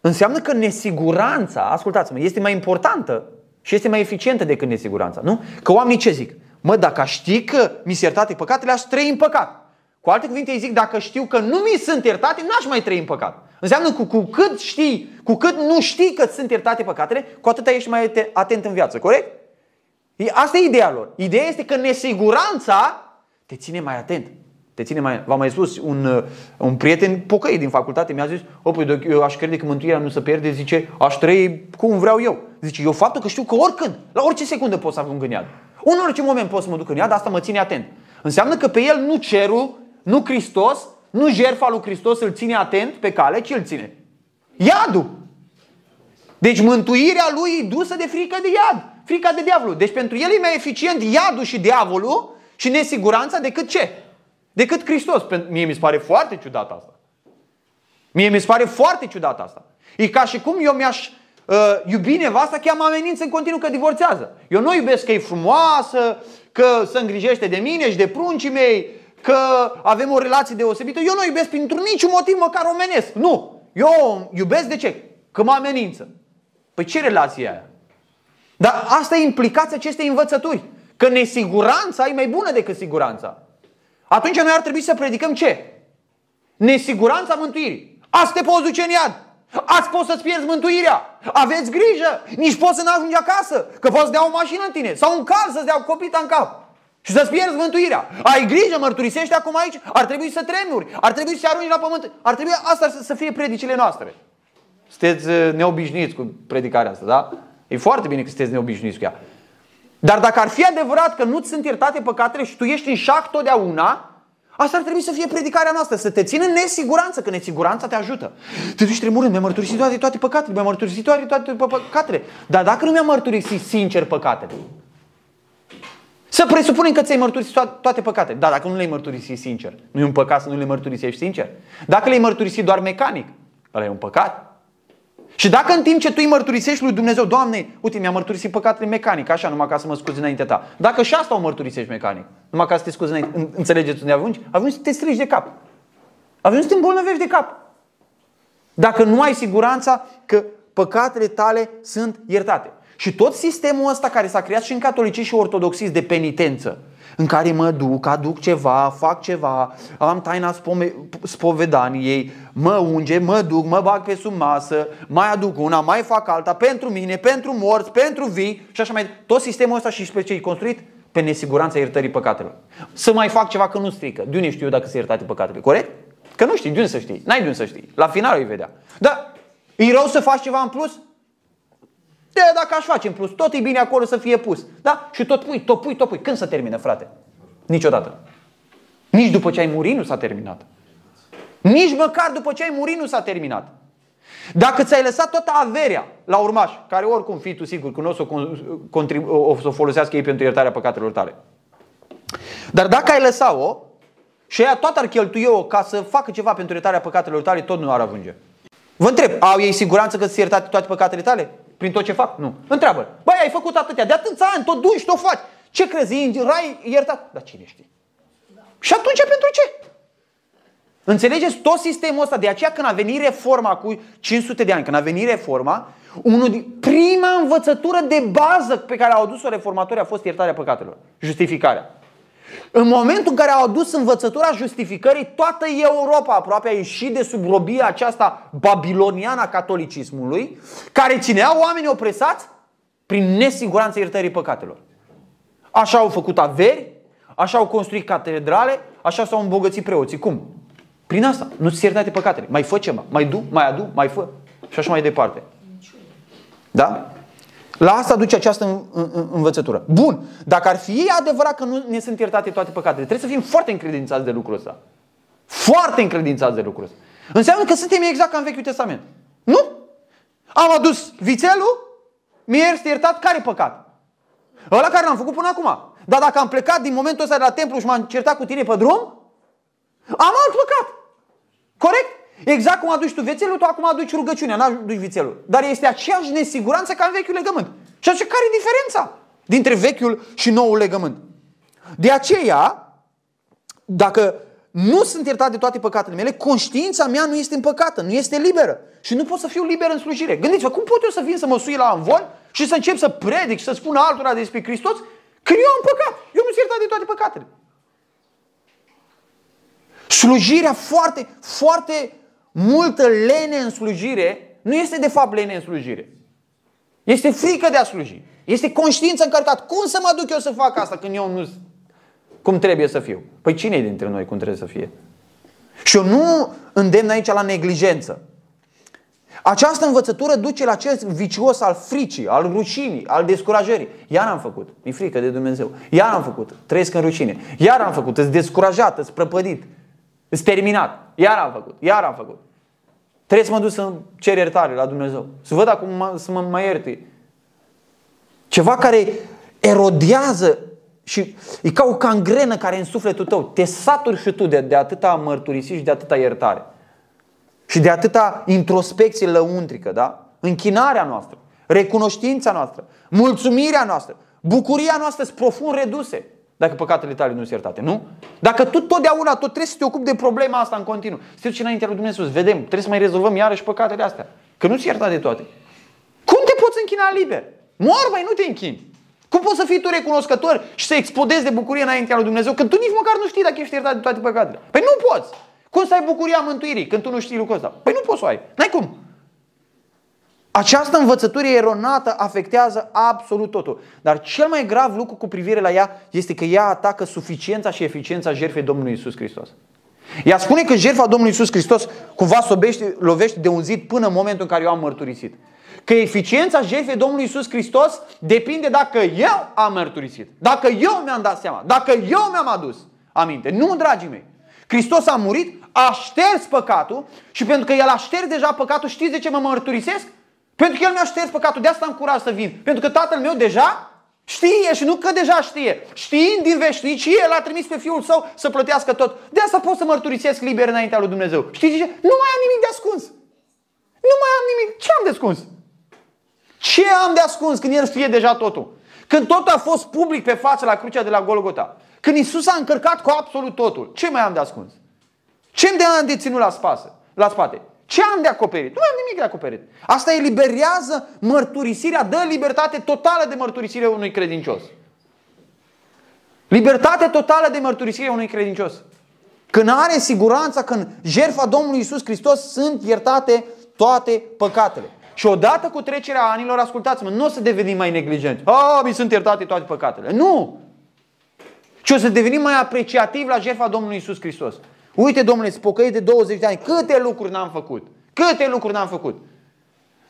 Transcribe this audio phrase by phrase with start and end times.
[0.00, 3.24] înseamnă că nesiguranța, ascultați-mă, este mai importantă
[3.62, 5.40] și este mai eficientă decât nesiguranța, nu?
[5.62, 6.32] Că oamenii ce zic?
[6.60, 9.64] Mă, dacă aș ști că mi se iertate păcatele, aș trăi în păcat.
[10.00, 12.98] Cu alte cuvinte îi zic, dacă știu că nu mi sunt iertate, n-aș mai trăi
[12.98, 13.42] în păcat.
[13.60, 17.66] Înseamnă că cu cât știi, cu cât nu știi că sunt iertate păcatele, cu atât
[17.66, 19.40] ești mai atent în viață, corect?
[20.32, 21.12] Asta e ideea lor.
[21.16, 23.04] Ideea este că nesiguranța
[23.46, 24.26] te ține mai atent.
[24.74, 25.22] Te ține mai...
[25.26, 26.24] V-am mai spus, un, uh,
[26.56, 30.08] un prieten pocăit din facultate mi-a zis, o, păi, eu aș crede că mântuirea nu
[30.08, 32.38] se pierde, zice, aș trăi cum vreau eu.
[32.60, 35.44] Zice, eu faptul că știu că oricând, la orice secundă pot să ajung în iad.
[35.84, 37.84] În orice moment pot să mă duc în iad, asta mă ține atent.
[38.22, 40.78] Înseamnă că pe el nu cerul, nu Hristos,
[41.10, 43.96] nu jertfa lui Hristos îl ține atent pe cale, ci îl ține.
[44.56, 45.10] Iadul.
[46.38, 49.74] Deci mântuirea lui e dusă de frică de iad, frica de diavol.
[49.74, 53.90] Deci pentru el e mai eficient iadul și diavolul și nesiguranța decât ce?
[54.54, 55.22] Decât Hristos.
[55.48, 56.94] Mie mi se pare foarte ciudat asta.
[58.12, 59.64] Mie mi se pare foarte ciudat asta.
[59.96, 61.08] E ca și cum eu mi-aș
[61.44, 64.36] uh, iubi nevasta că mă amenință în continuu că divorțează.
[64.48, 66.18] Eu nu iubesc că e frumoasă,
[66.52, 68.86] că se îngrijește de mine și de pruncii mei,
[69.20, 69.36] că
[69.82, 71.00] avem o relație deosebită.
[71.00, 73.12] Eu nu iubesc pentru niciun motiv măcar omenesc.
[73.12, 73.62] Nu.
[73.72, 75.02] Eu iubesc de ce?
[75.32, 76.08] Că mă amenință.
[76.74, 77.64] Păi ce relație e aia?
[78.56, 80.62] Dar asta e implicația acestei învățături.
[80.96, 83.43] Că nesiguranța e mai bună decât siguranța.
[84.16, 85.50] Atunci noi ar trebui să predicăm ce?
[86.56, 88.00] Nesiguranța mântuirii.
[88.10, 89.14] Asta te poți duce în iad.
[89.64, 91.18] Azi poți să-ți pierzi mântuirea.
[91.32, 92.10] Aveți grijă.
[92.36, 93.56] Nici poți să nu ajungi acasă.
[93.80, 94.94] Că poți să dea o mașină în tine.
[94.94, 96.48] Sau un cal să-ți dea o copita în cap.
[97.00, 98.08] Și să-ți pierzi mântuirea.
[98.22, 99.80] Ai grijă, mărturisești acum aici.
[99.92, 100.86] Ar trebui să tremuri.
[101.00, 102.10] Ar trebui să te arunci la pământ.
[102.22, 104.14] Ar trebui asta să fie predicile noastre.
[104.88, 107.30] Sunteți uh, neobișnuiți cu predicarea asta, da?
[107.68, 109.14] E foarte bine că sunteți neobișnuiți cu ea.
[110.04, 113.30] Dar dacă ar fi adevărat că nu-ți sunt iertate păcatele și tu ești în șac
[113.30, 114.10] totdeauna,
[114.56, 117.94] asta ar trebui să fie predicarea noastră, să te țină în nesiguranță, că nesiguranța te
[117.94, 118.32] ajută.
[118.76, 122.22] Te duci tremurând, mi-a mărturisit toate, toate păcatele, mi-a mărturisit toate, toate păcatele.
[122.46, 124.52] Dar dacă nu mi-a mărturisit sincer păcatele,
[126.28, 128.38] să presupunem că ți-ai mărturisit toate păcatele.
[128.38, 131.48] Da, dacă nu le-ai mărturisit sincer, nu e un păcat să nu le mărturisești sincer.
[131.86, 133.26] Dacă le-ai mărturisit doar mecanic,
[133.74, 134.53] ăla e un păcat.
[135.36, 138.88] Și dacă în timp ce tu îi mărturisești lui Dumnezeu, Doamne, uite, mi-a mărturisit păcatele
[138.88, 140.66] mecanic, așa, numai ca să mă scuzi înainte ta.
[140.76, 144.40] Dacă și asta o mărturisești mecanic, numai ca să te scuzi înainte, înțelegeți unde ajungi?
[144.50, 145.52] Ajungi să te strigi de cap.
[146.40, 147.56] Ajungi să te îmbolnăvești de cap.
[148.74, 152.70] Dacă nu ai siguranța că păcatele tale sunt iertate.
[152.96, 156.78] Și tot sistemul ăsta care s-a creat și în catolicism și ortodoxism de penitență,
[157.16, 160.54] în care mă duc, aduc ceva, fac ceva, am taina
[161.22, 166.28] spovedaniei, mă unge, mă duc, mă bag pe sub masă, mai aduc una, mai fac
[166.28, 170.22] alta, pentru mine, pentru morți, pentru vii și așa mai Tot sistemul ăsta și spre
[170.22, 170.78] ce e construit?
[171.12, 172.54] Pe nesiguranța iertării păcatelor.
[172.92, 174.24] Să mai fac ceva că nu strică.
[174.28, 175.60] De unde știu eu dacă se iertate păcatele?
[175.60, 175.90] Corect?
[176.36, 177.22] Că nu știi, de unde să știi?
[177.24, 177.88] N-ai de unde să știi.
[177.94, 178.70] La final îi vedea.
[178.98, 179.32] Dar
[179.76, 181.00] e rău să faci ceva în plus?
[182.34, 184.66] De dacă aș face în plus, tot e bine acolo să fie pus.
[184.82, 185.08] Da?
[185.12, 186.20] Și tot pui, tot pui, tot pui.
[186.20, 187.08] Când să termină, frate?
[187.66, 188.18] Niciodată.
[189.10, 190.60] Nici după ce ai murit nu s-a terminat.
[191.60, 193.68] Nici măcar după ce ai murit nu s-a terminat.
[194.52, 198.12] Dacă ți-ai lăsat toată averea la urmaș, care oricum fii tu sigur că nu o
[198.12, 201.34] să o, o, să o folosească ei pentru iertarea păcatelor tale.
[202.72, 203.76] Dar dacă ai lăsat-o
[204.46, 207.92] și ea toată ar cheltui-o ca să facă ceva pentru iertarea păcatelor tale, tot nu
[207.92, 208.34] ar ajunge.
[208.96, 211.50] Vă întreb, au ei siguranță că ți iertate toate păcatele tale?
[211.76, 212.38] Prin tot ce fac?
[212.38, 212.54] Nu.
[212.68, 213.08] Întreabă.
[213.22, 215.38] Băi, ai făcut atâtea, de atâția ani, tot duci, tot faci.
[215.70, 216.14] Ce crezi?
[216.14, 217.30] În rai iertat?
[217.32, 217.88] Dar cine știe?
[218.54, 218.62] Da.
[218.80, 219.90] Și atunci pentru ce?
[221.04, 222.36] Înțelegeți tot sistemul ăsta.
[222.36, 225.88] De aceea când a venit reforma cu 500 de ani, când a venit reforma,
[226.22, 230.96] unul din, prima învățătură de bază pe care au adus-o reformatorii a fost iertarea păcatelor.
[231.18, 231.90] Justificarea.
[232.70, 237.46] În momentul în care au adus învățătura justificării, toată Europa aproape a ieșit de sub
[237.48, 240.60] robia aceasta babiloniană a catolicismului,
[240.92, 242.46] care ținea oamenii opresați
[243.06, 244.76] prin nesiguranța iertării păcatelor.
[245.70, 246.92] Așa au făcut averi,
[247.34, 250.18] așa au construit catedrale, așa s-au îmbogățit preoții.
[250.18, 250.42] Cum?
[251.06, 251.48] Prin asta.
[251.56, 252.46] Nu ți iertate păcatele.
[252.50, 253.04] Mai fă ceva.
[253.08, 254.26] Mai du, mai adu, mai fă.
[254.68, 255.42] Și așa mai departe.
[256.70, 257.12] Da?
[257.84, 258.84] La asta duce această
[259.32, 259.84] învățătură.
[259.86, 263.40] Bun, dacă ar fi adevărat că nu ne sunt iertate toate păcatele, trebuie să fim
[263.40, 264.76] foarte încredințați de lucrul ăsta.
[265.46, 266.96] Foarte încredințați de lucrul ăsta.
[267.32, 269.00] Înseamnă că suntem exact ca în Vechiul Testament.
[269.42, 269.60] Nu?
[270.52, 272.02] Am adus vițelul,
[272.44, 273.88] mi-e iertat care păcat?
[274.70, 275.92] Ăla care l-am făcut până acum.
[276.04, 278.62] Dar dacă am plecat din momentul ăsta de la templu și m-am certat cu tine
[278.62, 278.98] pe drum,
[280.08, 280.94] am alt păcat.
[281.78, 282.08] Corect?
[282.44, 285.44] Exact cum aduci tu vițelul, tu acum aduci rugăciunea, nu aduci vițelul.
[285.46, 287.66] Dar este aceeași nesiguranță ca în vechiul legământ.
[287.98, 291.16] Și atunci care e diferența dintre vechiul și noul legământ?
[291.96, 292.92] De aceea,
[293.84, 294.34] dacă
[294.70, 298.80] nu sunt iertat de toate păcatele mele, conștiința mea nu este împăcată, nu este liberă.
[299.00, 300.36] Și nu pot să fiu liber în slujire.
[300.36, 303.08] Gândiți-vă, cum pot eu să vin să mă sui la învon și să încep să
[303.08, 304.96] predic și să spun altora despre Hristos
[305.42, 306.12] când eu am păcat?
[306.34, 307.46] Eu nu sunt iertat de toate păcatele.
[310.08, 312.12] Slujirea foarte, foarte
[312.56, 316.08] multă lene în slujire nu este de fapt lene în slujire.
[317.04, 318.22] Este frică de a sluji.
[318.44, 319.66] Este conștiință încărcat.
[319.66, 321.48] Cum să mă duc eu să fac asta când eu nu
[322.42, 323.22] cum trebuie să fiu.
[323.42, 324.90] Păi cine dintre noi cum trebuie să fie?
[325.84, 328.20] Și eu nu îndemn aici la neglijență.
[329.42, 333.88] Această învățătură duce la acest vicios al fricii, al rușinii, al descurajării.
[334.08, 335.70] Iar am făcut, mi frică de Dumnezeu.
[335.90, 337.36] Iar am făcut, trăiesc în rușine.
[337.58, 339.62] Iar am făcut, îți descurajat, îți prăpădit,
[340.28, 340.98] îți terminat.
[341.14, 342.38] Iar am făcut, iar am făcut.
[343.26, 345.26] Trebuie să mă duc să cer iertare la Dumnezeu.
[345.42, 347.06] Să văd acum mă, să mă mai ierte.
[348.48, 349.08] Ceva care
[349.60, 350.58] erodează
[351.04, 353.42] și e ca o cangrenă care în sufletul tău.
[353.42, 356.64] Te saturi și tu de, de atâta mărturisiri și de atâta iertare.
[357.66, 360.26] Și de atâta introspecție lăuntrică, da?
[360.40, 366.26] Închinarea noastră, recunoștința noastră, mulțumirea noastră, bucuria noastră sunt profund reduse
[366.66, 368.02] dacă păcatele tale nu sunt iertate, nu?
[368.38, 371.48] Dacă tu totdeauna tot trebuie să te ocupi de problema asta în continuu, să te
[371.48, 374.26] duci înaintea lui Dumnezeu, să vedem, trebuie să mai rezolvăm iarăși păcatele astea,
[374.58, 375.42] că nu ți iertat de toate.
[376.24, 377.44] Cum te poți închina liber?
[377.76, 378.92] Mor, mai nu te închini.
[379.28, 382.70] Cum poți să fii tu recunoscător și să explodezi de bucurie înaintea lui Dumnezeu când
[382.70, 384.60] tu nici măcar nu știi dacă ești iertat de toate păcatele?
[384.70, 385.28] Păi nu poți!
[385.70, 387.68] Cum să ai bucuria mântuirii când tu nu știi lucrul ăsta?
[387.82, 388.40] Păi nu poți să o ai.
[388.56, 388.96] N-ai cum.
[390.56, 393.80] Această învățătură eronată afectează absolut totul.
[394.02, 397.84] Dar cel mai grav lucru cu privire la ea este că ea atacă suficiența și
[397.84, 399.48] eficiența jertfei Domnului Isus Hristos.
[400.24, 404.12] Ea spune că jertfa Domnului Isus Hristos cumva sobește, lovește de un zid până în
[404.12, 405.34] momentul în care eu am mărturisit.
[405.84, 411.40] Că eficiența jertfei Domnului Isus Hristos depinde dacă eu am mărturisit, dacă eu mi-am dat
[411.40, 412.76] seama, dacă eu mi-am adus
[413.12, 413.50] aminte.
[413.50, 414.24] Nu, dragii mei.
[414.66, 419.10] Hristos a murit, a șters păcatul și pentru că El a șters deja păcatul, știți
[419.10, 420.06] de ce mă mărturisesc?
[420.56, 422.60] Pentru că El mi-a șters păcatul, de asta am curaj să vin.
[422.64, 423.90] Pentru că Tatăl meu deja
[424.24, 425.86] știe și nu că deja știe.
[425.94, 429.16] Știind din veșnicie, El a trimis pe Fiul Său să plătească tot.
[429.30, 431.48] De asta pot să mărturisesc liber înaintea lui Dumnezeu.
[431.50, 431.84] Știți ce?
[431.84, 433.02] Nu mai am nimic de ascuns.
[434.08, 434.78] Nu mai am nimic.
[434.78, 435.38] Ce am de ascuns?
[436.58, 438.72] Ce am de ascuns când El știe deja totul?
[439.06, 441.76] Când totul a fost public pe față la crucea de la Golgota.
[442.00, 443.92] Când Isus a încărcat cu absolut totul.
[443.94, 444.72] Ce mai am de ascuns?
[445.52, 445.68] Ce
[446.00, 447.60] am de ținut la, spasă, la spate?
[447.86, 448.74] Ce am de acoperit?
[448.74, 449.60] Nu am nimic de acoperit.
[449.86, 454.62] Asta eliberează mărturisirea, dă libertate totală de mărturisire unui credincios.
[456.48, 458.72] Libertate totală de mărturisire unui credincios.
[459.50, 463.44] Când are siguranța că în jertfa Domnului Isus Hristos sunt iertate
[463.76, 464.90] toate păcatele.
[465.14, 468.42] Și odată cu trecerea anilor, ascultați-mă, nu o să devenim mai neglijenți.
[468.44, 470.12] A, mi sunt iertate toate păcatele.
[470.12, 470.60] Nu!
[471.82, 474.54] Ci o să devenim mai apreciativ la jertfa Domnului Isus Hristos.
[474.94, 477.86] Uite, domnule, spocăi de 20 de ani, câte lucruri n-am făcut.
[478.12, 479.22] Câte lucruri n-am făcut.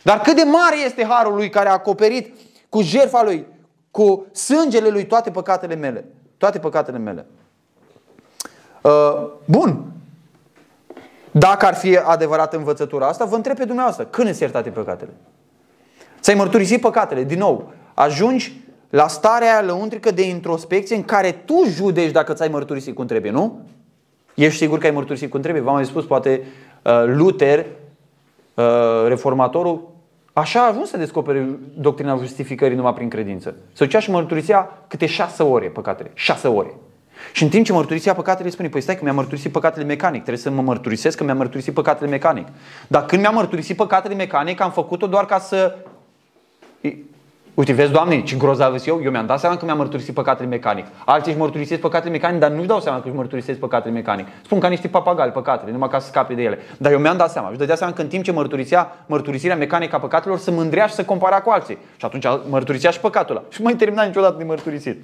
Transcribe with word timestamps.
Dar 0.03 0.21
cât 0.21 0.37
de 0.37 0.43
mare 0.43 0.77
este 0.85 1.05
harul 1.05 1.35
lui 1.35 1.49
care 1.49 1.69
a 1.69 1.73
acoperit 1.73 2.37
cu 2.69 2.83
jertfa 2.83 3.23
lui, 3.23 3.47
cu 3.91 4.27
sângele 4.33 4.89
lui 4.89 5.07
toate 5.07 5.31
păcatele 5.31 5.75
mele. 5.75 6.05
Toate 6.37 6.59
păcatele 6.59 6.99
mele. 6.99 7.27
Uh, 8.83 9.31
bun. 9.45 9.85
Dacă 11.31 11.67
ar 11.67 11.75
fi 11.75 11.97
adevărată 11.97 12.57
învățătura 12.57 13.07
asta, 13.07 13.25
vă 13.25 13.35
întreb 13.35 13.57
pe 13.57 13.65
dumneavoastră, 13.65 14.05
când 14.05 14.29
îți 14.29 14.43
iertate 14.43 14.71
păcatele? 14.71 15.11
Ți-ai 16.21 16.37
mărturisit 16.37 16.81
păcatele, 16.81 17.25
din 17.25 17.39
nou. 17.39 17.73
Ajungi 17.95 18.63
la 18.91 19.09
starea 19.09 19.63
lăuntrică 19.63 20.11
de 20.11 20.29
introspecție 20.29 20.97
în 20.97 21.05
care 21.05 21.33
tu 21.33 21.55
judeci 21.67 22.11
dacă 22.11 22.33
ți-ai 22.33 22.49
mărturisit 22.49 22.95
cum 22.95 23.07
trebuie, 23.07 23.31
nu? 23.31 23.61
Ești 24.35 24.59
sigur 24.59 24.79
că 24.79 24.87
ai 24.87 24.93
mărturisit 24.93 25.31
cum 25.31 25.41
trebuie? 25.41 25.63
V-am 25.63 25.75
mai 25.75 25.85
spus, 25.85 26.05
poate 26.05 26.43
uh, 26.83 27.03
Luther, 27.07 27.67
uh, 28.55 28.65
reformatorul, 29.07 29.93
așa 30.33 30.61
a 30.61 30.69
ajuns 30.69 30.89
să 30.89 30.97
descopere 30.97 31.49
doctrina 31.75 32.17
justificării 32.17 32.77
numai 32.77 32.95
prin 32.95 33.09
credință. 33.09 33.55
Să 33.73 33.85
ducea 33.85 33.99
și 33.99 34.11
mărturisea 34.11 34.85
câte 34.89 35.07
șase 35.07 35.43
ore 35.43 35.67
păcatele. 35.67 36.11
Șase 36.15 36.49
ore. 36.49 36.75
Și 37.33 37.43
în 37.43 37.49
timp 37.49 37.65
ce 37.65 37.73
mărturisea 37.73 38.15
păcatele, 38.15 38.51
spune, 38.51 38.69
păi 38.69 38.81
stai 38.81 38.97
că 38.97 39.01
mi-a 39.05 39.13
mărturisit 39.13 39.53
păcatele 39.53 39.85
mecanic, 39.85 40.21
trebuie 40.21 40.43
să 40.43 40.51
mă 40.51 40.63
mărturisesc 40.63 41.17
că 41.17 41.25
mi-a 41.25 41.35
mărturisit 41.35 41.75
păcatele 41.75 42.11
mecanic. 42.11 42.47
Dar 42.89 43.05
când 43.05 43.21
mi-a 43.21 43.31
mărturisit 43.31 43.77
păcatele 43.77 44.15
mecanic, 44.15 44.61
am 44.61 44.71
făcut-o 44.71 45.07
doar 45.07 45.27
ca 45.27 45.39
să 45.39 45.77
Uite, 47.55 47.73
vezi, 47.73 47.93
Doamne, 47.93 48.23
ce 48.23 48.37
grozav 48.37 48.87
eu, 48.87 49.01
eu 49.03 49.11
mi-am 49.11 49.27
dat 49.27 49.41
seama 49.41 49.57
că 49.57 49.65
mi-am 49.65 49.77
mărturisit 49.77 50.15
păcatele 50.15 50.49
mecanic. 50.49 50.87
Alții 51.05 51.31
își 51.31 51.41
mărturisesc 51.41 51.81
păcatele 51.81 52.11
mecanic, 52.11 52.41
dar 52.41 52.51
nu-și 52.51 52.67
dau 52.67 52.81
seama 52.81 53.01
că 53.01 53.07
își 53.07 53.17
mărturisesc 53.17 53.59
păcatele 53.59 53.95
mecanic. 53.95 54.27
Spun 54.45 54.59
ca 54.61 54.69
niște 54.69 54.89
papagali 54.89 55.31
păcatele, 55.31 55.73
numai 55.73 55.89
ca 55.89 55.99
să 55.99 56.07
scape 56.07 56.35
de 56.35 56.43
ele. 56.43 56.59
Dar 56.79 56.93
eu 56.93 56.99
mi-am 56.99 57.17
dat 57.17 57.31
seama. 57.31 57.51
Și 57.51 57.59
dădea 57.59 57.77
seama 57.77 57.93
că 57.93 58.03
în 58.03 58.09
timp 58.09 58.25
ce 58.25 58.33
mărturisea 58.33 59.05
mărturisirea 59.07 59.57
mecanică 59.57 59.97
a 59.97 59.99
păcatelor, 59.99 60.39
să 60.39 60.51
mândrea 60.51 60.87
și 60.87 60.95
să 60.95 61.05
compara 61.05 61.41
cu 61.41 61.51
alții. 61.51 61.79
Și 61.97 62.05
atunci 62.05 62.27
mărturisea 62.49 62.91
și 62.91 63.01
păcatul 63.01 63.37
ăla. 63.37 63.45
Și 63.49 63.63
mai 63.63 63.75
termina 63.75 64.03
niciodată 64.03 64.35
de 64.39 64.45
mărturisit. 64.45 65.01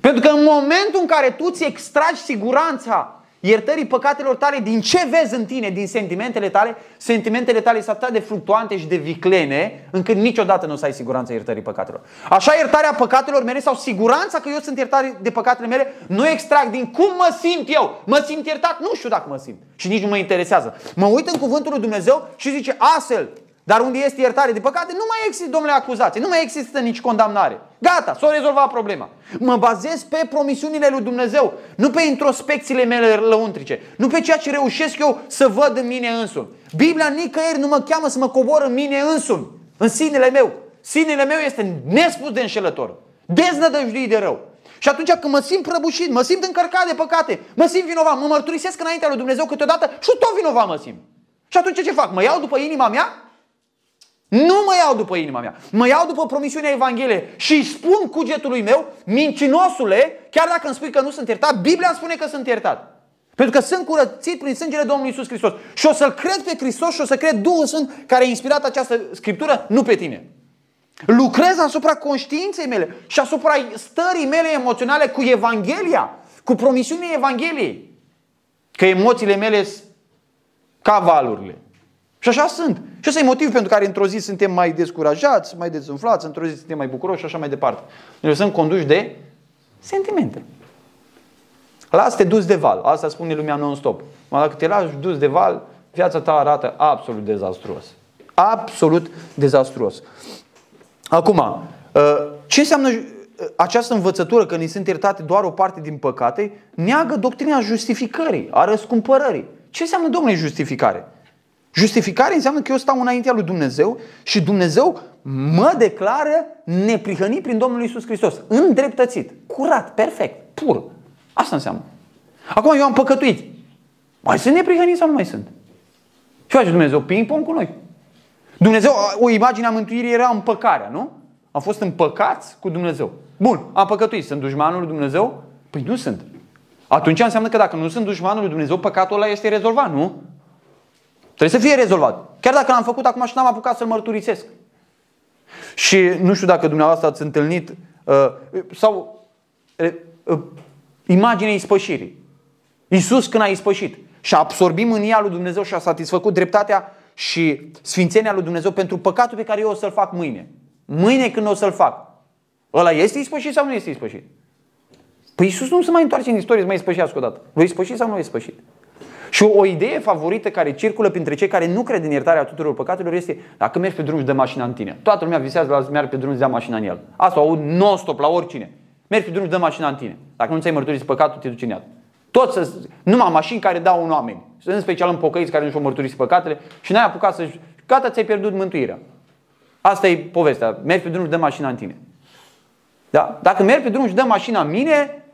Pentru 0.00 0.20
că 0.20 0.28
în 0.28 0.42
momentul 0.44 1.00
în 1.00 1.06
care 1.06 1.30
tu 1.30 1.50
ți 1.50 1.64
extragi 1.64 2.20
siguranța 2.24 3.17
iertării 3.40 3.86
păcatelor 3.86 4.36
tale, 4.36 4.58
din 4.58 4.80
ce 4.80 5.06
vezi 5.10 5.34
în 5.34 5.44
tine, 5.44 5.70
din 5.70 5.86
sentimentele 5.86 6.48
tale, 6.48 6.76
sentimentele 6.96 7.60
tale 7.60 7.82
sunt 7.82 7.96
atât 7.96 8.12
de 8.12 8.18
fluctuante 8.18 8.78
și 8.78 8.86
de 8.86 8.96
viclene, 8.96 9.88
încât 9.90 10.16
niciodată 10.16 10.66
nu 10.66 10.72
o 10.72 10.76
să 10.76 10.84
ai 10.84 10.92
siguranța 10.92 11.32
iertării 11.32 11.62
păcatelor. 11.62 12.00
Așa 12.30 12.54
iertarea 12.54 12.92
păcatelor 12.92 13.44
mele 13.44 13.60
sau 13.60 13.74
siguranța 13.74 14.38
că 14.38 14.48
eu 14.48 14.58
sunt 14.62 14.78
iertat 14.78 15.04
de 15.20 15.30
păcatele 15.30 15.66
mele, 15.66 15.92
nu 16.06 16.28
extrag 16.28 16.70
din 16.70 16.90
cum 16.90 17.10
mă 17.16 17.36
simt 17.40 17.74
eu. 17.74 18.02
Mă 18.06 18.24
simt 18.26 18.46
iertat? 18.46 18.80
Nu 18.80 18.90
știu 18.94 19.08
dacă 19.08 19.24
mă 19.28 19.36
simt. 19.36 19.58
Și 19.76 19.88
nici 19.88 20.02
nu 20.02 20.08
mă 20.08 20.16
interesează. 20.16 20.76
Mă 20.94 21.06
uit 21.06 21.28
în 21.28 21.38
cuvântul 21.38 21.72
lui 21.72 21.80
Dumnezeu 21.80 22.28
și 22.36 22.50
zice 22.50 22.76
astfel, 22.78 23.28
dar 23.68 23.80
unde 23.80 23.98
este 23.98 24.20
iertare 24.20 24.52
de 24.52 24.60
păcate, 24.60 24.92
nu 24.92 25.04
mai 25.08 25.18
există, 25.26 25.50
domnule, 25.50 25.72
acuzație, 25.72 26.20
nu 26.20 26.28
mai 26.28 26.42
există 26.42 26.78
nici 26.78 27.00
condamnare. 27.00 27.60
Gata, 27.78 28.16
s-a 28.20 28.30
rezolvat 28.30 28.68
problema. 28.68 29.08
Mă 29.38 29.56
bazez 29.56 30.02
pe 30.02 30.26
promisiunile 30.30 30.88
lui 30.90 31.00
Dumnezeu, 31.00 31.52
nu 31.76 31.90
pe 31.90 32.02
introspecțiile 32.02 32.84
mele 32.84 33.14
lăuntrice, 33.14 33.80
nu 33.96 34.06
pe 34.06 34.20
ceea 34.20 34.36
ce 34.36 34.50
reușesc 34.50 34.98
eu 34.98 35.20
să 35.26 35.48
văd 35.48 35.76
în 35.76 35.86
mine 35.86 36.08
însumi. 36.08 36.48
Biblia 36.76 37.08
nicăieri 37.08 37.58
nu 37.58 37.66
mă 37.66 37.80
cheamă 37.80 38.08
să 38.08 38.18
mă 38.18 38.28
cobor 38.28 38.62
în 38.62 38.72
mine 38.72 38.98
însumi, 38.98 39.46
în 39.76 39.88
sinele 39.88 40.30
meu. 40.30 40.52
Sinele 40.80 41.24
meu 41.24 41.38
este 41.38 41.82
nespus 41.88 42.30
de 42.32 42.40
înșelător, 42.40 42.94
deznădăjduit 43.26 44.08
de 44.08 44.18
rău. 44.18 44.40
Și 44.78 44.88
atunci 44.88 45.10
când 45.10 45.32
mă 45.32 45.40
simt 45.40 45.62
prăbușit, 45.62 46.10
mă 46.10 46.22
simt 46.22 46.44
încărcat 46.44 46.86
de 46.88 46.94
păcate, 46.94 47.40
mă 47.54 47.66
simt 47.66 47.84
vinovat, 47.84 48.18
mă 48.20 48.26
mărturisesc 48.26 48.80
înaintea 48.80 49.08
lui 49.08 49.16
Dumnezeu 49.16 49.44
câteodată 49.44 49.90
și 50.00 50.10
tot 50.18 50.34
vinovat 50.36 50.66
mă 50.66 50.76
simt. 50.82 50.98
Și 51.48 51.58
atunci 51.58 51.82
ce 51.82 51.92
fac? 51.92 52.12
Mă 52.12 52.22
iau 52.22 52.40
după 52.40 52.58
inima 52.58 52.88
mea 52.88 53.27
nu 54.28 54.54
mă 54.66 54.74
iau 54.84 54.96
după 54.96 55.16
inima 55.16 55.40
mea, 55.40 55.56
mă 55.70 55.86
iau 55.86 56.06
după 56.06 56.26
promisiunea 56.26 56.70
Evangheliei 56.70 57.24
și 57.36 57.52
îi 57.52 57.64
spun 57.64 58.08
cugetului 58.10 58.62
meu, 58.62 58.92
mincinosule, 59.04 60.28
chiar 60.30 60.46
dacă 60.48 60.60
îmi 60.64 60.74
spui 60.74 60.90
că 60.90 61.00
nu 61.00 61.10
sunt 61.10 61.28
iertat, 61.28 61.60
Biblia 61.60 61.88
îmi 61.88 61.96
spune 61.96 62.14
că 62.14 62.28
sunt 62.28 62.46
iertat. 62.46 63.02
Pentru 63.34 63.58
că 63.60 63.66
sunt 63.66 63.86
curățit 63.86 64.38
prin 64.38 64.54
sângele 64.54 64.82
Domnului 64.82 65.10
Isus 65.10 65.26
Hristos. 65.26 65.52
Și 65.74 65.86
o 65.86 65.92
să-L 65.92 66.10
cred 66.10 66.42
pe 66.44 66.56
Hristos 66.58 66.94
și 66.94 67.00
o 67.00 67.04
să 67.04 67.16
cred 67.16 67.34
Duhul 67.34 67.66
Sfânt 67.66 67.90
care 68.06 68.24
a 68.24 68.26
inspirat 68.26 68.64
această 68.64 69.00
scriptură, 69.12 69.66
nu 69.68 69.82
pe 69.82 69.94
tine. 69.94 70.30
Lucrez 71.06 71.58
asupra 71.58 71.94
conștiinței 71.94 72.66
mele 72.66 72.96
și 73.06 73.20
asupra 73.20 73.52
stării 73.74 74.26
mele 74.26 74.48
emoționale 74.52 75.06
cu 75.06 75.22
Evanghelia, 75.22 76.18
cu 76.44 76.54
promisiunea 76.54 77.08
Evangheliei. 77.14 77.92
Că 78.70 78.86
emoțiile 78.86 79.36
mele 79.36 79.64
sunt 79.64 79.84
ca 80.82 80.98
valurile. 80.98 81.58
Și 82.18 82.28
așa 82.28 82.46
sunt. 82.46 82.80
Și 83.00 83.08
ăsta 83.08 83.20
e 83.20 83.24
motiv 83.24 83.52
pentru 83.52 83.68
care 83.68 83.86
într-o 83.86 84.06
zi 84.06 84.18
suntem 84.18 84.52
mai 84.52 84.72
descurajați, 84.72 85.56
mai 85.56 85.70
dezumflați, 85.70 86.26
într-o 86.26 86.46
zi 86.46 86.56
suntem 86.56 86.76
mai 86.76 86.86
bucuroși 86.86 87.18
și 87.18 87.24
așa 87.24 87.38
mai 87.38 87.48
departe. 87.48 87.82
Noi 88.20 88.34
sunt 88.36 88.52
conduși 88.52 88.84
de 88.84 89.16
sentimente. 89.78 90.42
Lasă 91.90 92.16
te 92.16 92.24
dus 92.24 92.46
de 92.46 92.54
val. 92.54 92.80
Asta 92.82 93.08
spune 93.08 93.34
lumea 93.34 93.56
non-stop. 93.56 94.02
Mă, 94.28 94.38
dacă 94.38 94.54
te 94.54 94.66
lași 94.66 94.94
dus 95.00 95.18
de 95.18 95.26
val, 95.26 95.62
viața 95.92 96.20
ta 96.20 96.32
arată 96.32 96.74
absolut 96.76 97.24
dezastruos. 97.24 97.84
Absolut 98.34 99.10
dezastruos. 99.34 100.02
Acum, 101.08 101.38
uh, 101.38 102.02
ce 102.46 102.60
înseamnă 102.60 102.88
uh, 102.88 103.02
această 103.56 103.94
învățătură 103.94 104.46
că 104.46 104.56
ni 104.56 104.66
sunt 104.66 104.86
iertate 104.86 105.22
doar 105.22 105.44
o 105.44 105.50
parte 105.50 105.80
din 105.80 105.96
păcate? 105.96 106.52
Neagă 106.74 107.16
doctrina 107.16 107.60
justificării, 107.60 108.48
a 108.50 108.64
răscumpărării. 108.64 109.44
Ce 109.70 109.82
înseamnă, 109.82 110.08
domnule, 110.08 110.34
justificare? 110.34 111.08
Justificare 111.72 112.34
înseamnă 112.34 112.60
că 112.60 112.72
eu 112.72 112.78
stau 112.78 113.00
înaintea 113.00 113.32
lui 113.32 113.42
Dumnezeu 113.42 113.98
și 114.22 114.42
Dumnezeu 114.42 115.00
mă 115.54 115.74
declară 115.78 116.46
neprihănit 116.64 117.42
prin 117.42 117.58
Domnul 117.58 117.82
Isus 117.82 118.04
Hristos. 118.04 118.34
Îndreptățit, 118.46 119.30
curat, 119.46 119.94
perfect, 119.94 120.36
pur. 120.54 120.82
Asta 121.32 121.56
înseamnă. 121.56 121.80
Acum 122.54 122.76
eu 122.76 122.84
am 122.84 122.92
păcătuit. 122.92 123.44
Mai 124.20 124.38
sunt 124.38 124.54
neprihănit 124.54 124.96
sau 124.96 125.06
nu 125.06 125.12
mai 125.12 125.24
sunt? 125.24 125.46
Ce 126.46 126.56
face 126.56 126.70
Dumnezeu? 126.70 127.00
Ping-pong 127.00 127.44
cu 127.44 127.52
noi. 127.52 127.68
Dumnezeu, 128.58 128.92
o 129.20 129.30
imagine 129.30 129.66
a 129.66 129.70
mântuirii 129.70 130.12
era 130.12 130.30
împăcarea, 130.32 130.88
nu? 130.92 131.10
Am 131.50 131.60
fost 131.60 131.80
împăcați 131.80 132.56
cu 132.58 132.68
Dumnezeu. 132.68 133.12
Bun, 133.36 133.64
am 133.72 133.86
păcătuit. 133.86 134.24
Sunt 134.24 134.40
dușmanul 134.40 134.78
lui 134.78 134.88
Dumnezeu? 134.88 135.42
Păi 135.70 135.82
nu 135.86 135.96
sunt. 135.96 136.20
Atunci 136.88 137.20
înseamnă 137.20 137.48
că 137.48 137.56
dacă 137.56 137.76
nu 137.76 137.88
sunt 137.88 138.04
dușmanul 138.04 138.40
lui 138.40 138.48
Dumnezeu, 138.48 138.78
păcatul 138.78 139.16
ăla 139.16 139.26
este 139.26 139.48
rezolvat, 139.48 139.92
nu? 139.92 140.22
Trebuie 141.38 141.60
să 141.60 141.66
fie 141.66 141.74
rezolvat. 141.74 142.36
Chiar 142.40 142.54
dacă 142.54 142.72
l-am 142.72 142.82
făcut 142.82 143.04
acum 143.04 143.26
și 143.26 143.32
n-am 143.36 143.46
apucat 143.46 143.76
să-l 143.76 143.86
mărturisesc. 143.86 144.44
Și 145.74 145.98
nu 145.98 146.34
știu 146.34 146.46
dacă 146.46 146.68
dumneavoastră 146.68 147.06
ați 147.06 147.22
întâlnit 147.22 147.74
uh, 148.04 148.14
sau 148.74 149.24
uh, 149.76 149.92
uh, 150.22 150.38
imaginea 151.06 151.52
ispășirii. 151.52 152.18
Iisus 152.88 153.26
când 153.26 153.42
a 153.42 153.46
ispășit 153.46 153.96
și 154.20 154.34
a 154.34 154.38
absorbit 154.38 154.86
mânia 154.86 155.20
lui 155.20 155.30
Dumnezeu 155.30 155.62
și 155.62 155.74
a 155.74 155.78
satisfăcut 155.78 156.34
dreptatea 156.34 156.96
și 157.14 157.70
sfințenia 157.82 158.32
lui 158.32 158.42
Dumnezeu 158.42 158.70
pentru 158.70 158.98
păcatul 158.98 159.36
pe 159.36 159.44
care 159.44 159.60
eu 159.60 159.70
o 159.70 159.74
să-l 159.74 159.90
fac 159.90 160.12
mâine. 160.12 160.48
Mâine 160.84 161.30
când 161.30 161.46
o 161.46 161.54
să-l 161.54 161.72
fac. 161.72 162.06
Ăla 162.72 162.90
este 162.90 163.18
ispășit 163.18 163.52
sau 163.52 163.64
nu 163.64 163.72
este 163.72 163.90
ispășit? 163.90 164.24
Păi 165.34 165.46
Iisus 165.46 165.70
nu 165.70 165.82
se 165.82 165.90
mai 165.90 166.02
întoarce 166.02 166.30
în 166.30 166.36
istorie 166.36 166.60
să 166.62 166.66
mai 166.66 166.76
ispășească 166.76 167.18
odată. 167.18 167.40
L-a 167.52 167.62
ispășit 167.62 167.96
sau 167.96 168.06
nu 168.06 168.12
l-a 168.12 168.18
ispășit? 168.18 168.58
Și 169.30 169.42
o 169.42 169.64
idee 169.64 169.98
favorită 169.98 170.50
care 170.50 170.72
circulă 170.72 171.08
printre 171.08 171.34
cei 171.34 171.48
care 171.48 171.66
nu 171.72 171.82
cred 171.82 172.04
în 172.04 172.10
iertarea 172.10 172.44
tuturor 172.44 172.74
păcatelor 172.74 173.12
este 173.12 173.38
dacă 173.56 173.78
mergi 173.78 173.96
pe 173.96 174.02
drum 174.02 174.18
și 174.18 174.24
dă 174.24 174.32
mașina 174.32 174.64
în 174.64 174.72
tine. 174.72 174.98
Toată 175.02 175.24
lumea 175.24 175.38
visează 175.38 175.70
la 175.70 175.82
să 175.82 175.90
meargă 175.90 176.10
pe 176.10 176.16
drum 176.16 176.32
și 176.32 176.38
dea 176.38 176.48
mașina 176.48 176.76
în 176.76 176.84
el. 176.84 176.98
Asta 177.16 177.40
o 177.40 177.54
non-stop 177.54 178.20
la 178.20 178.28
oricine. 178.28 178.70
Mergi 179.06 179.26
pe 179.26 179.32
drum 179.32 179.44
și 179.44 179.50
dă 179.50 179.58
mașina 179.58 179.88
în 179.88 179.94
tine. 179.94 180.16
Dacă 180.36 180.54
nu 180.54 180.60
ți-ai 180.60 180.72
mărturisit 180.72 181.06
păcatul, 181.06 181.40
te 181.40 181.48
duci 181.48 181.62
în 181.62 181.68
iad. 181.68 181.82
Tot 182.30 182.52
să, 182.52 182.68
numai 183.02 183.30
mașini 183.32 183.60
care 183.60 183.78
dau 183.78 184.04
un 184.04 184.10
oameni. 184.10 184.42
În 184.64 184.80
special 184.80 185.08
în 185.08 185.16
pocăiți 185.16 185.50
care 185.50 185.64
nu 185.64 185.70
și-au 185.70 185.82
mărturisit 185.82 186.16
păcatele 186.16 186.60
și 186.80 186.92
n-ai 186.92 187.04
apucat 187.04 187.34
să 187.34 187.48
Gata, 187.88 188.10
ți-ai 188.10 188.24
pierdut 188.24 188.52
mântuirea. 188.52 188.98
Asta 189.80 190.08
e 190.08 190.16
povestea. 190.16 190.78
Mergi 190.84 191.02
pe 191.02 191.08
drum 191.08 191.24
și 191.24 191.30
dă 191.30 191.36
mașina 191.36 191.68
în 191.68 191.76
tine. 191.76 191.96
Da? 193.10 193.38
Dacă 193.42 193.62
mergi 193.62 193.82
pe 193.82 193.88
drum 193.88 194.06
și 194.06 194.14
dă 194.14 194.22
mașina 194.22 194.60
în 194.60 194.70
mine 194.70 195.24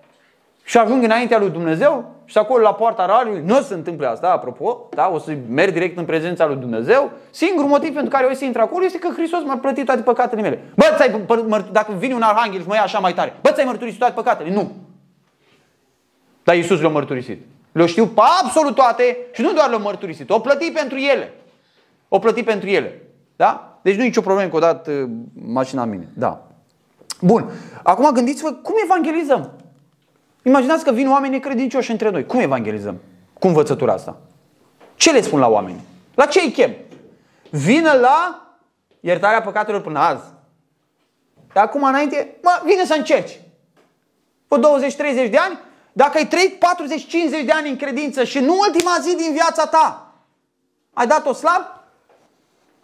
și 0.65 0.79
ajung 0.79 1.03
înaintea 1.03 1.39
lui 1.39 1.51
Dumnezeu, 1.51 2.14
și 2.25 2.39
acolo 2.39 2.63
la 2.63 2.75
poarta 2.75 3.07
raiului 3.07 3.43
nu 3.47 3.61
se 3.61 3.75
întâmplă 3.75 4.09
asta, 4.09 4.31
apropo, 4.31 4.89
da? 4.91 5.11
o 5.13 5.19
să 5.19 5.37
merg 5.49 5.73
direct 5.73 5.99
în 5.99 6.05
prezența 6.05 6.47
lui 6.47 6.57
Dumnezeu. 6.57 7.11
Singurul 7.31 7.69
motiv 7.69 7.93
pentru 7.93 8.11
care 8.11 8.27
o 8.27 8.35
să 8.35 8.45
intru 8.45 8.61
acolo 8.61 8.85
este 8.85 8.99
că 8.99 9.09
Hristos 9.09 9.43
m-a 9.43 9.57
plătit 9.57 9.85
toate 9.85 10.03
păcatele 10.03 10.43
mele. 10.43 10.63
Bă, 10.77 10.85
ți-ai, 10.97 11.25
dacă 11.73 11.93
vine 11.93 12.15
un 12.15 12.23
arhanghel 12.23 12.61
și 12.61 12.67
mă 12.67 12.75
ia 12.75 12.83
așa 12.83 12.99
mai 12.99 13.15
tare, 13.15 13.37
bă, 13.43 13.51
ți-ai 13.51 13.67
mărturisit 13.67 13.99
toate 13.99 14.15
păcatele? 14.15 14.55
Nu. 14.55 14.73
Dar 16.43 16.55
Iisus 16.55 16.81
le-a 16.81 16.89
mărturisit. 16.89 17.43
Le-o 17.73 17.87
știu 17.87 18.07
pe 18.07 18.21
absolut 18.43 18.75
toate 18.75 19.17
și 19.33 19.43
nu 19.43 19.53
doar 19.53 19.69
le-a 19.69 19.79
mărturisit, 19.79 20.31
o 20.31 20.39
plătit 20.39 20.75
pentru 20.75 20.99
ele. 20.99 21.33
O 22.09 22.19
plătit 22.19 22.45
pentru 22.45 22.69
ele. 22.69 23.03
Da? 23.37 23.79
Deci 23.83 23.97
nu 23.97 24.03
e 24.03 24.07
nicio 24.07 24.21
problemă 24.21 24.51
că 24.51 24.57
o 24.57 24.59
dat 24.59 24.87
uh, 24.87 25.05
mașina 25.47 25.83
în 25.83 25.89
mine. 25.89 26.09
Da. 26.17 26.47
Bun. 27.21 27.51
Acum 27.83 28.11
gândiți-vă 28.13 28.51
cum 28.51 28.75
evangelizăm. 28.85 29.51
Imaginați 30.45 30.85
că 30.85 30.93
vin 30.93 31.11
oameni 31.11 31.33
necredincioși 31.33 31.91
între 31.91 32.11
noi. 32.11 32.27
Cum 32.27 32.41
evangelizăm? 32.41 33.01
Cu 33.39 33.47
învățătura 33.47 33.93
asta. 33.93 34.17
Ce 34.97 35.13
le 35.13 35.21
spun 35.21 35.39
la 35.39 35.49
oameni? 35.49 35.81
La 36.15 36.27
ce 36.27 36.41
îi 36.41 36.51
chem? 36.51 36.75
Vină 37.51 37.93
la 37.93 38.49
iertarea 39.01 39.43
păcatelor 39.43 39.81
până 39.81 39.99
azi. 39.99 40.25
De 41.53 41.61
acum 41.61 41.83
înainte, 41.83 42.37
mă, 42.43 42.63
vine 42.65 42.85
să 42.85 42.95
încerci. 42.95 43.41
Pe 44.49 44.57
20-30 44.57 45.31
de 45.31 45.37
ani, 45.37 45.59
dacă 45.93 46.17
ai 46.17 46.27
trăit 46.27 46.65
40-50 47.43 47.45
de 47.45 47.53
ani 47.53 47.69
în 47.69 47.77
credință 47.77 48.25
și 48.25 48.39
nu 48.39 48.59
ultima 48.59 48.97
zi 49.01 49.17
din 49.17 49.33
viața 49.33 49.67
ta, 49.67 50.15
ai 50.93 51.07
dat-o 51.07 51.33
slab, 51.33 51.63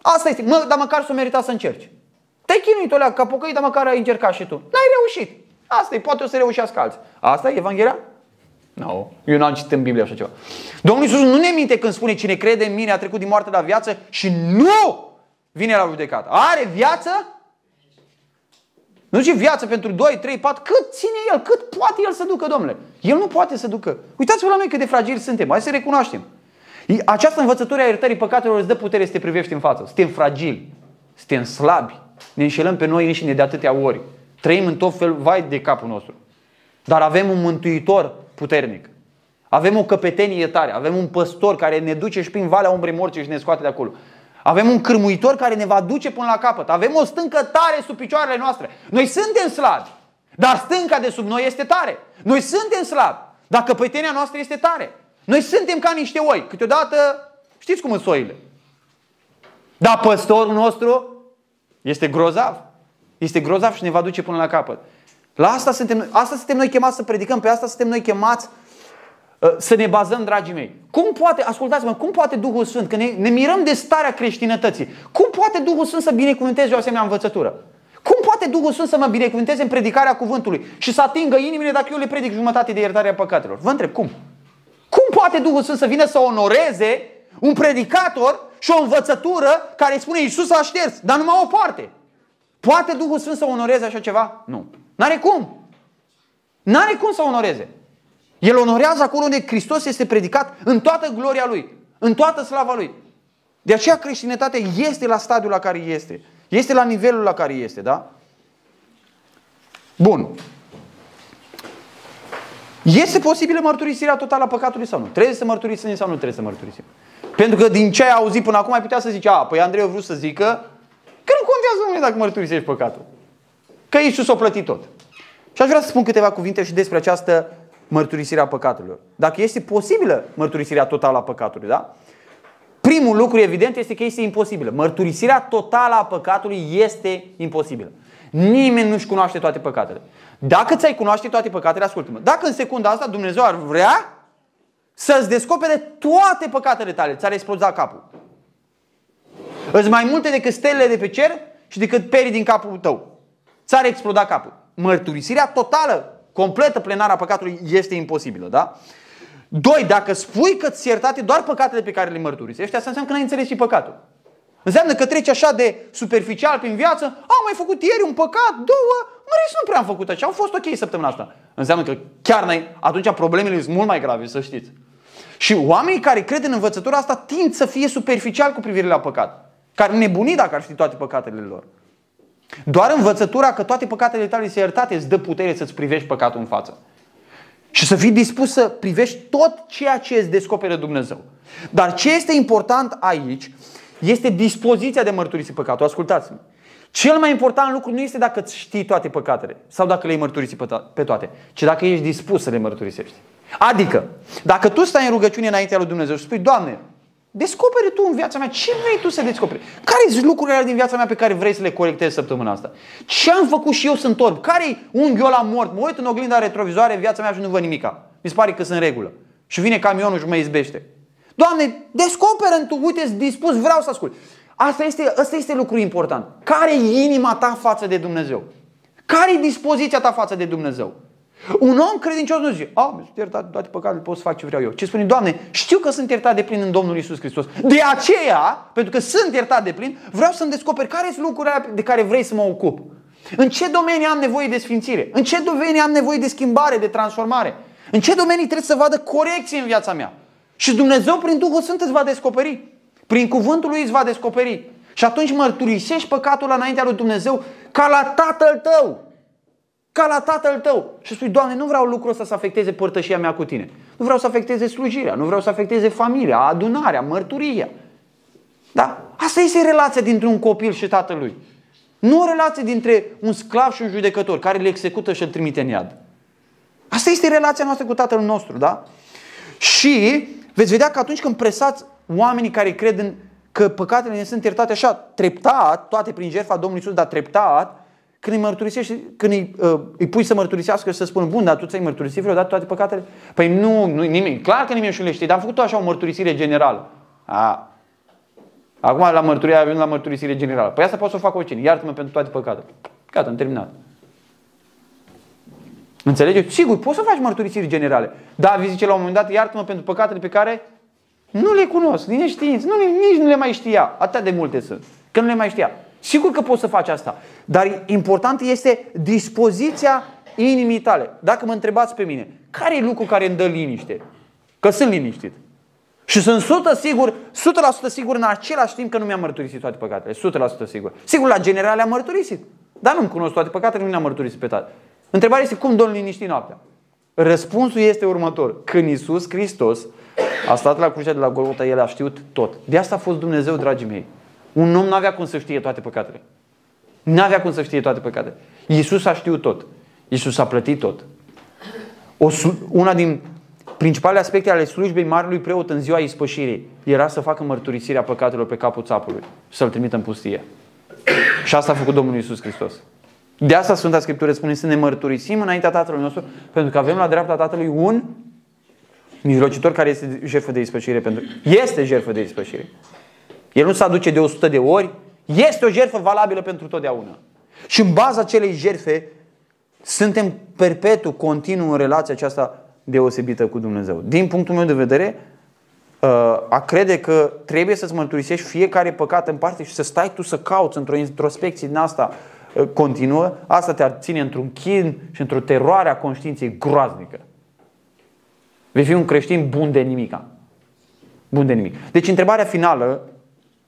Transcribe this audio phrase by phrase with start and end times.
[0.03, 0.43] asta este.
[0.43, 1.91] Mă, dar măcar să o merita să încerci.
[2.45, 4.55] Te-ai chinuit, olea, ca pocăit, dar măcar ai încercat și tu.
[4.55, 5.45] N-ai reușit.
[5.79, 6.99] Asta e, poate o să reușească alții.
[7.21, 7.99] Asta e Evanghelia?
[8.73, 10.29] Nu, no, eu n-am citit în Biblie așa ceva.
[10.83, 13.51] Domnul Iisus nu ne minte când spune cine crede în mine a trecut din moarte
[13.51, 15.09] la viață și nu
[15.53, 16.29] vine la judecată.
[16.31, 17.11] Are viață?
[19.09, 22.47] Nu zice viață pentru 2, 3, 4, cât ține el, cât poate el să ducă,
[22.47, 22.77] domnule.
[23.01, 23.99] El nu poate să ducă.
[24.17, 26.23] Uitați-vă la noi cât de fragili suntem, hai să recunoaștem.
[27.05, 29.83] Această învățătură a iertării păcatelor îți dă putere să te privești în față.
[29.87, 30.73] Suntem fragili,
[31.17, 32.01] suntem slabi,
[32.35, 34.01] ne înșelăm pe noi înșine de atâtea ori.
[34.41, 36.15] Trăim în tot fel, vai de capul nostru.
[36.85, 38.89] Dar avem un mântuitor puternic.
[39.49, 43.23] Avem o căpetenie tare, avem un păstor care ne duce și prin valea umbrei morții
[43.23, 43.93] și ne scoate de acolo.
[44.43, 46.69] Avem un cârmuitor care ne va duce până la capăt.
[46.69, 48.71] Avem o stâncă tare sub picioarele noastre.
[48.91, 49.89] Noi suntem slabi,
[50.35, 51.99] dar stânca de sub noi este tare.
[52.23, 54.95] Noi suntem slabi, dar căpetenia noastră este tare.
[55.25, 56.47] Noi suntem ca niște oi.
[56.47, 56.97] Câteodată,
[57.59, 58.35] știți cum sunt soile.
[59.77, 61.17] Dar păstorul nostru
[61.83, 62.70] este grozav.
[63.21, 64.79] Este grozav și ne va duce până la capăt.
[65.35, 68.49] La asta suntem, asta suntem noi chemați să predicăm, pe asta suntem noi chemați
[69.39, 70.75] uh, să ne bazăm, dragii mei.
[70.91, 75.29] Cum poate, ascultați-mă, cum poate Duhul Sfânt, că ne, ne mirăm de starea creștinătății, cum
[75.31, 77.65] poate Duhul Sfânt să binecuvânteze o asemenea învățătură?
[78.03, 81.89] Cum poate Duhul Sfânt să mă binecuvânteze în predicarea cuvântului și să atingă inimile dacă
[81.91, 83.59] eu le predic jumătate de iertarea păcatelor?
[83.63, 84.11] Vă întreb, cum?
[84.89, 87.03] Cum poate Duhul Sfânt să vină să onoreze
[87.39, 91.89] un predicator și o învățătură care îi spune Iisus a șters, dar numai o parte?
[92.61, 94.43] Poate Duhul Sfânt să onoreze așa ceva?
[94.47, 94.67] Nu.
[94.95, 95.69] N-are cum.
[96.63, 97.69] N-are cum să onoreze.
[98.39, 102.95] El onorează acolo unde Hristos este predicat în toată gloria Lui, în toată slava Lui.
[103.63, 106.21] De aceea creștinătatea este la stadiul la care este.
[106.49, 108.11] Este la nivelul la care este, da?
[109.97, 110.29] Bun.
[112.83, 115.07] Este posibilă mărturisirea totală a păcatului sau nu?
[115.07, 116.85] Trebuie să mărturisim sau nu trebuie să mărturisim?
[117.37, 119.83] Pentru că din ce ai auzit până acum ai putea să zici, a, păi Andrei
[119.83, 120.71] a vrut să zică
[121.25, 123.05] că nu contează, domnule, dacă mărturisești păcatul.
[123.89, 124.83] Că Iisus a plătit tot.
[125.53, 127.53] Și aș vrea să spun câteva cuvinte și despre această
[127.89, 128.99] mărturisire a păcatelor.
[129.15, 131.95] Dacă este posibilă mărturisirea totală a păcatului, da?
[132.81, 134.71] Primul lucru evident este că este imposibilă.
[134.75, 137.91] Mărturisirea totală a păcatului este imposibilă.
[138.31, 140.01] Nimeni nu-și cunoaște toate păcatele.
[140.39, 142.19] Dacă ți-ai cunoaște toate păcatele, ascultă-mă.
[142.19, 144.25] Dacă în secunda asta Dumnezeu ar vrea
[144.95, 148.10] să-ți descopere toate păcatele tale, ți-ar exploza capul.
[149.73, 151.31] Îți mai multe decât stelele de pe cer
[151.69, 153.21] și decât perii din capul tău.
[153.67, 154.53] Ți-ar exploda capul.
[154.75, 158.77] Mărturisirea totală, completă, plenară a păcatului este imposibilă, da?
[159.49, 163.17] Doi, dacă spui că ți iertate doar păcatele pe care le mărturisești, asta înseamnă că
[163.17, 164.09] n-ai înțeles și păcatul.
[164.63, 168.97] Înseamnă că treci așa de superficial prin viață, am mai făcut ieri un păcat, două,
[169.03, 171.37] mă nu prea am făcut așa, au fost ok săptămâna asta.
[171.55, 174.73] Înseamnă că chiar n-ai, atunci problemele sunt mult mai grave, să știți.
[175.39, 179.50] Și oamenii care cred în învățătura asta tind să fie superficial cu privire la păcat.
[179.75, 181.65] Care nebuni dacă ar ști toate păcatele lor.
[182.65, 186.47] Doar învățătura că toate păcatele tale se iertate îți dă putere să-ți privești păcatul în
[186.47, 186.79] față.
[187.71, 191.21] Și să fii dispus să privești tot ceea ce îți descoperă Dumnezeu.
[191.71, 193.51] Dar ce este important aici
[193.99, 195.87] este dispoziția de mărturisi păcatul.
[195.87, 196.39] Ascultați-mă.
[196.91, 200.57] Cel mai important lucru nu este dacă îți știi toate păcatele sau dacă le-ai mărturisi
[200.95, 203.15] pe toate, ci dacă ești dispus să le mărturisești.
[203.59, 204.05] Adică,
[204.43, 206.79] dacă tu stai în rugăciune înaintea lui Dumnezeu și spui, Doamne,
[207.31, 209.61] descoperi tu în viața mea ce vrei tu să descoperi.
[209.85, 212.71] Care sunt lucrurile din viața mea pe care vrei să le corectezi săptămâna asta?
[213.07, 214.41] Ce am făcut și eu sunt orb?
[214.41, 215.75] Care-i unghiul la mort?
[215.75, 218.11] Mă uit în oglinda retrovizoare în viața mea și nu văd nimica.
[218.21, 219.13] Mi se pare că sunt în regulă.
[219.47, 220.87] Și vine camionul și mă izbește.
[221.35, 224.13] Doamne, descoperă tu, uite, dispus, vreau să ascult.
[224.55, 226.27] Asta este, asta este lucru important.
[226.45, 228.43] Care e inima ta față de Dumnezeu?
[229.07, 230.95] Care e dispoziția ta față de Dumnezeu?
[231.59, 234.63] Un om credincios nu zice, a, sunt iertat toate păcatele, pot să fac ce vreau
[234.63, 234.71] eu.
[234.71, 237.45] Ce spune, Doamne, știu că sunt iertat de plin în Domnul Isus Hristos.
[237.63, 241.83] De aceea, pentru că sunt iertat de plin, vreau să-mi descoper care sunt lucrurile de
[241.83, 242.79] care vrei să mă ocup.
[243.37, 245.11] În ce domenii am nevoie de sfințire?
[245.13, 247.55] În ce domenii am nevoie de schimbare, de transformare?
[247.91, 250.13] În ce domenii trebuie să vadă corecție în viața mea?
[250.57, 252.65] Și Dumnezeu prin Duhul Sfânt îți va descoperi.
[253.07, 254.71] Prin cuvântul lui îți va descoperi.
[254.93, 259.10] Și atunci mărturisești păcatul înaintea lui Dumnezeu ca la Tatăl tău.
[259.93, 260.99] Ca la Tatăl tău.
[261.03, 263.71] Și spui, Doamne, nu vreau lucrul ăsta să afecteze părtășia mea cu tine.
[263.97, 267.69] Nu vreau să afecteze slujirea, nu vreau să afecteze familia, adunarea, mărturia.
[268.73, 269.13] Da?
[269.17, 271.35] Asta este relația dintre un copil și tatălui.
[271.99, 275.61] Nu o relație dintre un sclav și un judecător care le execută și îl trimite
[275.61, 275.97] în iad.
[276.89, 278.85] Asta este relația noastră cu tatăl nostru, da?
[279.59, 281.85] Și veți vedea că atunci când presați
[282.17, 283.13] oamenii care cred în
[283.53, 287.85] că păcatele ne sunt iertate așa, treptat, toate prin jertfa Domnului Iisus, dar treptat,
[288.21, 291.57] când îi mărturisești, când îi, uh, îi pui să mărturisească și să spună, bun, dar
[291.57, 293.03] tu ți-ai mărturisit vreodată toate păcatele?
[293.35, 295.83] Păi nu, nu nimeni, clar că nimeni nu le știe, dar am făcut așa o
[295.83, 296.91] mărturisire generală.
[297.25, 297.71] A.
[298.81, 300.71] Acum la mărturie avem la mărturisire generală.
[300.71, 302.67] Păi asta pot să o fac oricine, iartă-mă pentru toate păcatele.
[303.11, 303.69] Gata, am terminat.
[306.05, 306.55] Înțelegeți?
[306.55, 308.13] Sigur, poți să faci mărturisiri generale.
[308.35, 310.63] Dar zice la un moment dat, iartă-mă pentru păcatele pe care
[311.31, 312.75] nu le cunosc, din neștiință, nu,
[313.11, 313.95] nici nu le mai știa.
[313.99, 315.71] Atât de multe sunt, că nu le mai știa.
[316.01, 320.03] Sigur că poți să faci asta, dar important este dispoziția
[320.37, 321.11] inimii tale.
[321.19, 324.01] Dacă mă întrebați pe mine, care e lucru care îmi dă liniște?
[324.61, 325.33] Că sunt liniștit.
[326.05, 327.15] Și sunt 100 sigur, 100%
[327.87, 330.15] sigur în același timp că nu mi-am mărturisit toate păcatele.
[330.65, 330.93] 100% sigur.
[331.05, 332.45] Sigur, la general le-am mărturisit.
[332.79, 334.73] Dar nu-mi cunosc toate păcatele, nu le-am mărturisit pe toate.
[335.11, 336.59] Întrebarea este cum dorm liniștit noaptea?
[337.15, 338.65] Răspunsul este următor.
[338.65, 339.87] Când Iisus Hristos
[340.49, 342.55] a stat la crucea de la Golgota, El a știut tot.
[342.65, 344.05] De asta a fost Dumnezeu, dragii mei.
[344.53, 346.21] Un om nu avea cum să știe toate păcatele.
[347.03, 348.35] Nu avea cum să știe toate păcatele.
[348.67, 349.67] Iisus a știut tot.
[350.09, 351.05] Iisus a plătit tot.
[352.17, 352.31] O,
[352.69, 353.21] una din
[353.77, 358.57] principalele aspecte ale slujbei Marelui Preot în ziua ispășirii era să facă mărturisirea păcatelor pe
[358.57, 359.21] capul țapului
[359.51, 360.45] și să-l trimită în pustie.
[361.45, 362.73] Și asta a făcut Domnul Iisus Hristos.
[363.39, 367.09] De asta Sfânta Scriptură spune să ne mărturisim înaintea Tatălui nostru, pentru că avem la
[367.09, 368.03] dreapta Tatălui un
[369.23, 371.01] mijlocitor care este jertfă de ispășire.
[371.01, 371.23] Pentru...
[371.43, 372.69] Este jertfă de ispășire.
[373.53, 374.91] El nu se aduce de 100 de ori,
[375.25, 377.19] este o jertfă valabilă pentru totdeauna.
[377.67, 379.07] Și în baza acelei jertfe
[379.83, 384.03] suntem perpetu, continuu în relația aceasta deosebită cu Dumnezeu.
[384.05, 385.21] Din punctul meu de vedere,
[386.01, 386.09] uh,
[386.49, 390.39] a crede că trebuie să-ți mărturisești fiecare păcat în parte și să stai tu să
[390.39, 392.13] cauți într-o introspecție din asta
[392.55, 397.21] uh, continuă, asta te-ar ține într-un chin și într-o teroare a conștiinței groaznică.
[398.73, 400.25] Vei fi un creștin bun de nimica.
[401.29, 401.75] Bun de nimic.
[401.91, 403.01] Deci întrebarea finală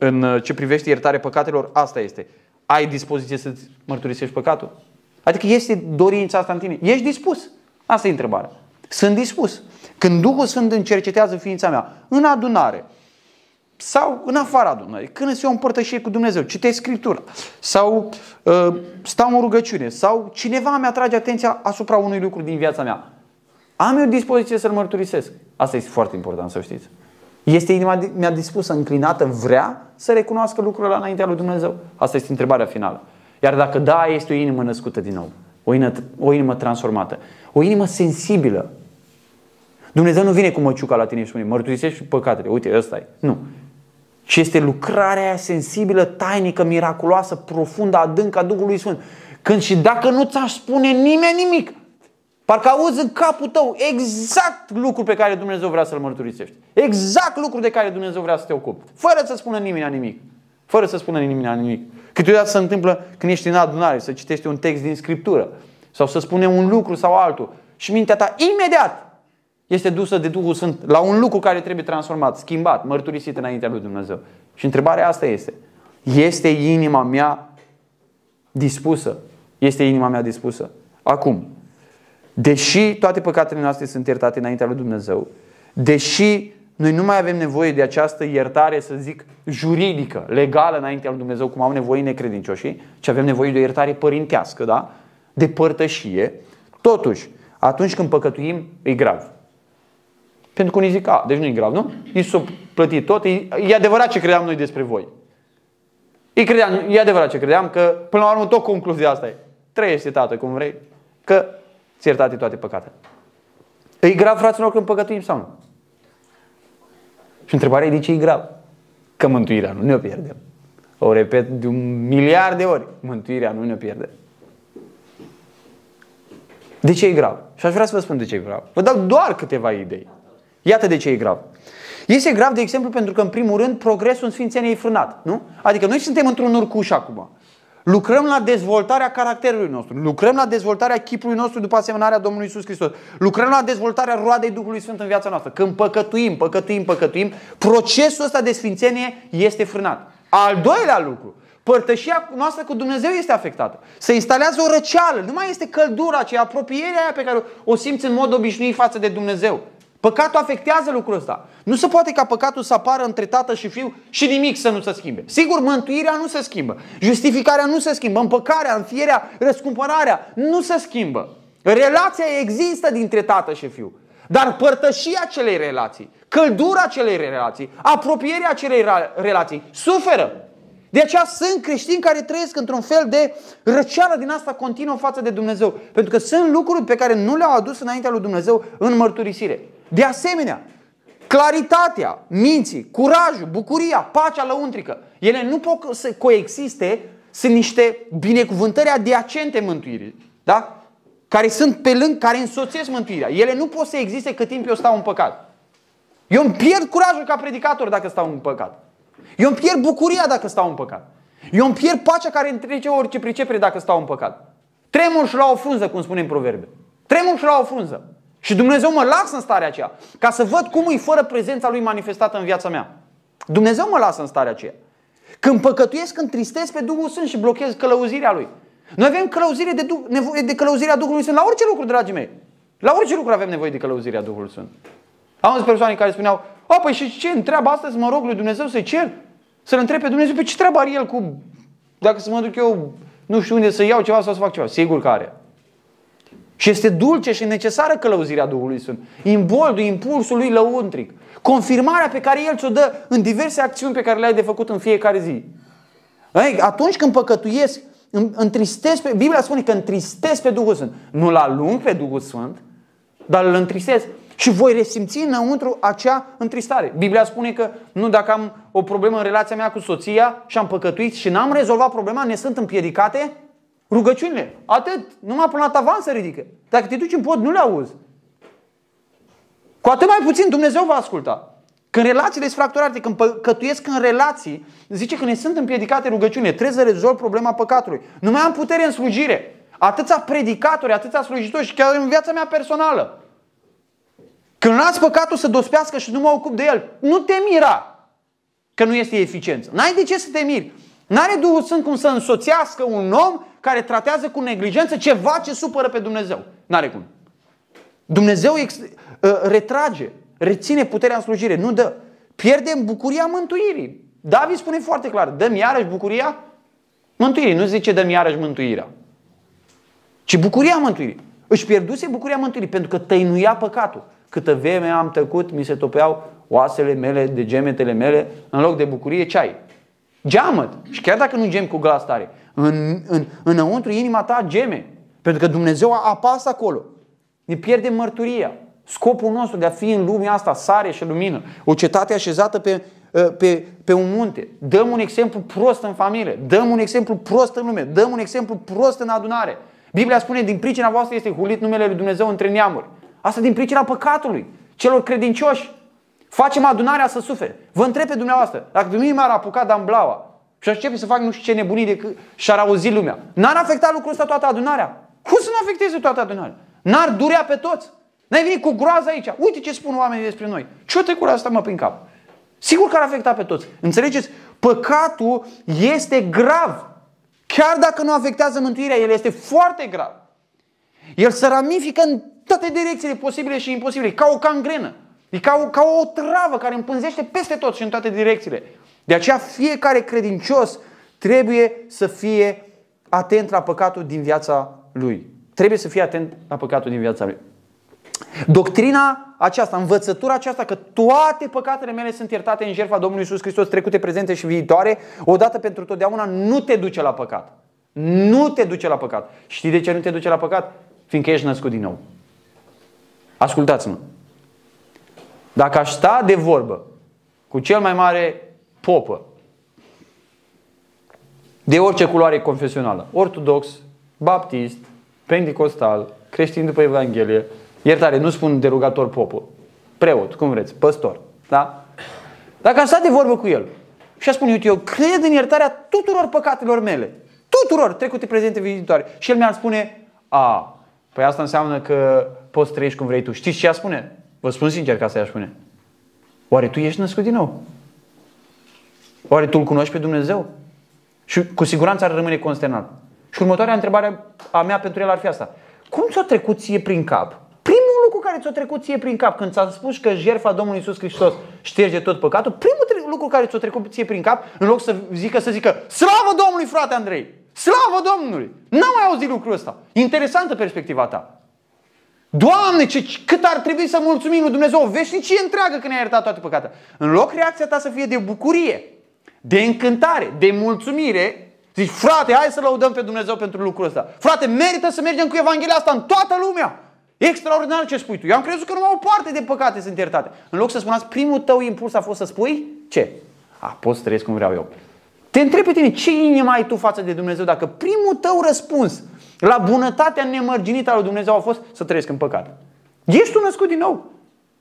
[0.03, 2.27] în uh, ce privește iertarea păcatelor, asta este.
[2.67, 4.81] Ai dispoziție să-ți mărturisești păcatul?
[5.23, 6.79] Adică este dorința asta în tine?
[6.83, 7.49] Ești dispus?
[7.87, 8.51] Asta e întrebarea.
[8.89, 9.63] Sunt dispus.
[9.99, 12.85] Când Duhul Sfânt încercetează ființa mea, în adunare,
[13.77, 17.23] sau în afara adunării, când îți iau o împărtășie cu Dumnezeu, citesc Scriptura,
[17.61, 18.11] sau
[18.43, 23.13] uh, stau în rugăciune, sau cineva mi atrage atenția asupra unui lucru din viața mea.
[23.77, 25.33] Am eu dispoziție să-l mărturisesc.
[25.57, 26.89] Asta este foarte important să știți.
[27.43, 31.75] Este inima mea dispusă, înclinată, vrea să recunoască lucrurile înaintea lui Dumnezeu?
[31.97, 33.01] Asta este întrebarea finală.
[33.41, 35.31] Iar dacă da, este o inimă născută din nou.
[35.65, 37.19] O inimă, o inimă transformată.
[37.53, 38.71] O inimă sensibilă.
[39.93, 42.49] Dumnezeu nu vine cu măciuca la tine și spune, mărturisești păcatele.
[42.49, 43.07] Uite, ăsta e.
[43.19, 43.37] Nu.
[44.25, 48.99] Și este lucrarea aia sensibilă, tainică, miraculoasă, profundă, adâncă a Duhului Sfânt.
[49.43, 51.73] Când și dacă nu ți-aș spune nimeni nimic,
[52.53, 56.55] Parcă auzi în capul tău exact lucrul pe care Dumnezeu vrea să-l mărturisești.
[56.73, 58.85] Exact lucrul de care Dumnezeu vrea să te ocupi.
[58.95, 60.21] Fără să spună nimeni nimic.
[60.67, 61.81] Fără să spună nimeni nimic.
[62.13, 65.49] Câteodată se întâmplă când ești în adunare să citești un text din Scriptură
[65.91, 69.21] sau să spune un lucru sau altul și mintea ta imediat
[69.67, 73.81] este dusă de Duhul Sfânt la un lucru care trebuie transformat, schimbat, mărturisit înaintea lui
[73.81, 74.19] Dumnezeu.
[74.55, 75.53] Și întrebarea asta este,
[76.03, 77.53] este inima mea
[78.51, 79.17] dispusă?
[79.59, 80.71] Este inima mea dispusă?
[81.03, 81.47] Acum,
[82.35, 85.27] Deși toate păcatele noastre sunt iertate înaintea lui Dumnezeu,
[85.73, 91.19] deși noi nu mai avem nevoie de această iertare, să zic, juridică, legală înaintea lui
[91.19, 94.91] Dumnezeu, cum au nevoie necredincioșii, ci avem nevoie de o iertare părintească, da?
[95.33, 96.35] de părtășie,
[96.81, 97.29] totuși,
[97.59, 99.31] atunci când păcătuim, e grav.
[100.53, 101.93] Pentru că unii zic, a, deci nu e grav, nu?
[102.13, 103.29] I s-a plătit tot, e,
[103.69, 105.09] e adevărat ce credeam noi despre voi.
[106.33, 107.81] E, credeam, e adevărat ce credeam, că
[108.11, 109.35] până la urmă tot concluzia asta e.
[109.73, 110.75] Trăiește, tată, cum vrei,
[111.25, 111.47] că
[112.03, 112.93] ți iertate toate păcatele.
[114.01, 115.49] E grav, fraților, când păcătuim sau nu?
[117.45, 118.41] Și întrebarea e de ce e grav?
[119.17, 120.37] Că mântuirea nu ne-o pierdem.
[120.99, 122.87] O repet de un miliard de ori.
[123.01, 124.09] Mântuirea nu ne-o pierdem.
[126.81, 127.39] De ce e grav?
[127.55, 128.63] Și aș vrea să vă spun de ce e grav.
[128.73, 130.09] Vă dau doar câteva idei.
[130.63, 131.39] Iată de ce e grav.
[132.07, 135.25] Este grav, de exemplu, pentru că, în primul rând, progresul în Sfințenie e frânat.
[135.25, 135.43] Nu?
[135.63, 137.31] Adică noi suntem într-un urcuș acum.
[137.83, 139.97] Lucrăm la dezvoltarea caracterului nostru.
[139.97, 142.91] Lucrăm la dezvoltarea chipului nostru după asemănarea Domnului Isus Hristos.
[143.19, 145.51] Lucrăm la dezvoltarea roadei Duhului Sfânt în viața noastră.
[145.51, 150.11] Când păcătuim, păcătuim, păcătuim, procesul ăsta de sfințenie este frânat.
[150.29, 153.79] Al doilea lucru, părtășia noastră cu Dumnezeu este afectată.
[153.99, 158.05] Se instalează o răceală, nu mai este căldura aceea, apropierea aia pe care o simți
[158.05, 159.61] în mod obișnuit față de Dumnezeu.
[160.03, 161.49] Păcatul afectează lucrul ăsta.
[161.65, 164.81] Nu se poate ca păcatul să apară între tată și fiu și nimic să nu
[164.81, 165.25] se schimbe.
[165.27, 166.77] Sigur, mântuirea nu se schimbă.
[167.01, 168.21] Justificarea nu se schimbă.
[168.21, 171.29] Împăcarea, înfierea, răscumpărarea nu se schimbă.
[171.63, 173.93] Relația există dintre tată și fiu.
[174.29, 178.85] Dar părtășia acelei relații, căldura acelei relații, apropierea acelei
[179.17, 180.45] relații suferă.
[180.91, 185.31] De aceea sunt creștini care trăiesc într-un fel de răceală din asta continuă față de
[185.31, 185.79] Dumnezeu.
[185.93, 189.61] Pentru că sunt lucruri pe care nu le-au adus înaintea lui Dumnezeu în mărturisire.
[189.95, 190.63] De asemenea,
[191.27, 199.61] claritatea minții, curajul, bucuria, pacea lăuntrică, ele nu pot să coexiste, sunt niște binecuvântări adiacente
[199.61, 200.83] mântuirii, da?
[201.29, 203.31] care sunt pe lângă, care însoțesc mântuirea.
[203.33, 205.51] Ele nu pot să existe cât timp eu stau în păcat.
[206.27, 208.85] Eu îmi pierd curajul ca predicator dacă stau în păcat.
[209.37, 211.09] Eu îmi pierd bucuria dacă stau în păcat.
[211.53, 214.55] Eu îmi pierd pacea care întrece orice pricepere dacă stau în păcat.
[214.91, 216.69] Tremur și la o frunză, cum spunem proverbe.
[217.07, 218.12] Tremur și la o frunză.
[218.45, 221.81] Și Dumnezeu mă lasă în starea aceea, ca să văd cum e fără prezența Lui
[221.81, 222.97] manifestată în viața mea.
[223.47, 224.73] Dumnezeu mă lasă în starea aceea.
[225.41, 228.49] Când păcătuiesc, întristez pe Duhul Sfânt și blochez călăuzirea Lui.
[228.97, 232.31] Noi avem călăuzire de, nevoie de călăuzirea Duhului Sfânt la orice lucru, dragii mei.
[232.79, 234.69] La orice lucru avem nevoie de călăuzirea Duhului Sfânt.
[235.41, 238.67] Am văzut persoane care spuneau, o, păi și ce întreabă astăzi mă rog lui Dumnezeu
[238.67, 239.11] să-i cer?
[239.63, 241.43] Să-L întreb pe Dumnezeu, pe ce treabă are El cu,
[241.99, 242.93] dacă să mă duc eu,
[243.27, 244.67] nu știu unde să iau ceva sau să fac ceva.
[244.67, 245.33] Sigur că are.
[246.63, 248.99] Și este dulce și necesară călăuzirea Duhului Sfânt.
[249.23, 251.11] Imboldul, impulsul lui lăuntric.
[251.41, 254.79] Confirmarea pe care El ți-o dă în diverse acțiuni pe care le-ai de făcut în
[254.79, 255.45] fiecare zi.
[256.61, 257.81] Atunci când păcătuiesc,
[258.33, 259.13] întristez pe...
[259.17, 260.93] Biblia spune că întristez pe Duhul Sfânt.
[261.11, 262.57] Nu-l alung pe Duhul Sfânt,
[263.27, 264.03] dar îl întristez.
[264.35, 266.95] Și voi resimți înăuntru acea întristare.
[266.99, 270.67] Biblia spune că nu dacă am o problemă în relația mea cu soția și am
[270.67, 273.33] păcătuit și n-am rezolvat problema, ne sunt împiedicate
[273.93, 274.57] Rugăciunile.
[274.65, 275.07] Atât.
[275.19, 276.47] Numai până la tavan se ridică.
[276.69, 277.93] Dacă te duci în pod, nu le auzi.
[279.81, 281.55] Cu atât mai puțin Dumnezeu va asculta.
[281.91, 286.77] Când relațiile sunt fracturate, când păcătuiesc în relații, zice că ne sunt împiedicate rugăciune, trebuie
[286.77, 288.01] să rezolv problema păcatului.
[288.21, 289.67] Nu mai am putere în slujire.
[289.79, 293.23] Atâția predicatori, atâția slujitori și chiar în viața mea personală.
[294.59, 298.07] Când las păcatul să dospească și nu mă ocup de el, nu te mira
[298.75, 299.71] că nu este eficiență.
[299.73, 300.73] N-ai de ce să te miri.
[301.13, 305.89] N-are Duhul Sfânt cum să însoțească un om care tratează cu neglijență ceva ce supără
[305.89, 306.45] pe Dumnezeu.
[306.67, 307.03] N-are cum.
[308.07, 308.81] Dumnezeu ex-
[309.23, 311.93] ă, retrage, reține puterea în slujire, nu dă.
[312.35, 314.01] pierdem bucuria mântuirii.
[314.21, 316.37] David spune foarte clar, dăm iarăși bucuria
[317.17, 317.55] mântuirii.
[317.55, 318.89] Nu zice dăm iarăși mântuirea,
[320.25, 321.21] ci bucuria mântuirii.
[321.47, 324.05] Își pierduse bucuria mântuirii pentru că tăinuia păcatul.
[324.29, 328.85] Câtă vreme am tăcut, mi se topeau oasele mele, de gemetele mele, în loc de
[328.85, 329.57] bucurie, ce ai?
[330.27, 330.73] Geamăt.
[330.91, 334.87] Și chiar dacă nu gem cu glas tare, în, în, înăuntru inima ta geme.
[335.23, 336.83] Pentru că Dumnezeu apasă acolo.
[337.45, 338.53] Ne pierdem mărturia.
[338.85, 341.43] Scopul nostru de a fi în lumea asta, sare și lumină.
[341.65, 342.83] O cetate așezată pe,
[343.15, 344.49] ă, pe, pe un munte.
[344.59, 346.39] Dăm un exemplu prost în familie.
[346.47, 347.83] Dăm un exemplu prost în lume.
[347.83, 349.59] Dăm un exemplu prost în adunare.
[349.93, 352.87] Biblia spune, din pricina voastră este hulit numele lui Dumnezeu între neamuri.
[353.21, 354.47] Asta din pricina păcatului.
[354.75, 355.71] Celor credincioși.
[356.33, 357.59] Facem adunarea să sufere.
[357.73, 361.07] Vă întreb pe dumneavoastră, dacă pe mine m-ar apuca Dan Blaua și aș începe să
[361.07, 365.09] fac nu știu ce nebunii de și-ar auzi lumea, n-ar afecta lucrul ăsta toată adunarea?
[365.23, 366.55] Cum să nu afecteze toată adunarea?
[366.83, 367.89] N-ar durea pe toți?
[368.29, 369.29] N-ai venit cu groază aici.
[369.39, 370.67] Uite ce spun oamenii despre noi.
[370.85, 372.09] Ce-o trecut asta mă prin cap?
[372.59, 373.67] Sigur că ar afecta pe toți.
[373.81, 374.29] Înțelegeți?
[374.59, 375.47] Păcatul
[375.81, 376.87] este grav.
[377.47, 380.13] Chiar dacă nu afectează mântuirea, el este foarte grav.
[381.15, 384.95] El se ramifică în toate direcțiile posibile și imposibile, ca o cangrenă.
[385.33, 388.63] E ca o, ca o travă care împânzește peste tot și în toate direcțiile.
[389.05, 390.79] De aceea fiecare credincios
[391.19, 392.73] trebuie să fie
[393.09, 395.27] atent la păcatul din viața lui.
[395.55, 397.37] Trebuie să fie atent la păcatul din viața lui.
[398.47, 403.69] Doctrina aceasta, învățătura aceasta că toate păcatele mele sunt iertate în jertfa Domnului Isus Hristos,
[403.69, 407.53] trecute, prezente și viitoare, odată pentru totdeauna, nu te duce la păcat.
[407.93, 409.31] Nu te duce la păcat.
[409.47, 410.73] Știi de ce nu te duce la păcat?
[411.07, 411.99] Fiindcă ești născut din nou.
[413.37, 413.97] Ascultați-mă.
[415.53, 416.87] Dacă aș sta de vorbă
[417.49, 419.21] cu cel mai mare popă
[421.65, 423.67] de orice culoare confesională, ortodox,
[424.17, 424.77] baptist,
[425.27, 427.45] pentecostal, creștin după Evanghelie,
[427.83, 429.43] iertare, nu spun derugator popă,
[429.99, 431.85] preot, cum vreți, păstor, da?
[432.61, 433.67] Dacă aș sta de vorbă cu el
[434.19, 437.15] și aș spune, uite, eu cred în iertarea tuturor păcatelor mele,
[437.49, 440.79] tuturor, trecute, prezente, viitoare, și el mi-ar spune, a,
[441.13, 443.33] păi asta înseamnă că poți trăiești cum vrei tu.
[443.33, 444.22] Știți ce a spune?
[444.43, 445.53] Vă spun sincer ca să-i spune.
[446.49, 447.63] Oare tu ești născut din nou?
[449.29, 450.51] Oare tu îl cunoști pe Dumnezeu?
[451.25, 452.91] Și cu siguranță ar rămâne consternat.
[453.31, 455.55] Și următoarea întrebare a mea pentru el ar fi asta.
[455.89, 457.41] Cum ți-a trecut ție prin cap?
[457.63, 460.99] Primul lucru care ți-a trecut ție prin cap când ți-a spus că jertfa Domnului Isus
[460.99, 464.97] Hristos șterge tot păcatul, primul lucru care ți-a trecut ție prin cap, în loc să
[465.13, 467.35] zică, să zică, slavă Domnului, frate Andrei!
[467.53, 468.55] Slavă Domnului!
[468.69, 469.77] N-am mai auzit lucrul ăsta.
[469.93, 471.42] Interesantă perspectiva ta.
[472.37, 476.23] Doamne, ce, cât ar trebui să mulțumim lui Dumnezeu, o veșnicie întreagă că ne-a iertat
[476.23, 476.73] toate păcatele.
[476.99, 478.85] În loc reacția ta să fie de bucurie,
[479.41, 484.09] de încântare, de mulțumire, zici, frate, hai să lăudăm pe Dumnezeu pentru lucrul ăsta.
[484.19, 486.81] Frate, merită să mergem cu Evanghelia asta în toată lumea.
[487.17, 488.27] E extraordinar ce spui tu.
[488.27, 490.31] Eu am crezut că numai o parte de păcate sunt iertate.
[490.51, 493.11] În loc să spuneți, primul tău impuls a fost să spui ce?
[493.59, 494.69] A, pot să trăiesc cum vreau eu.
[495.31, 499.03] Te întreb pe tine, ce inimă ai tu față de Dumnezeu dacă primul tău răspuns
[499.47, 502.59] la bunătatea nemărginită a lui Dumnezeu a fost să trăiesc în păcat.
[503.05, 504.11] Ești tu născut din nou.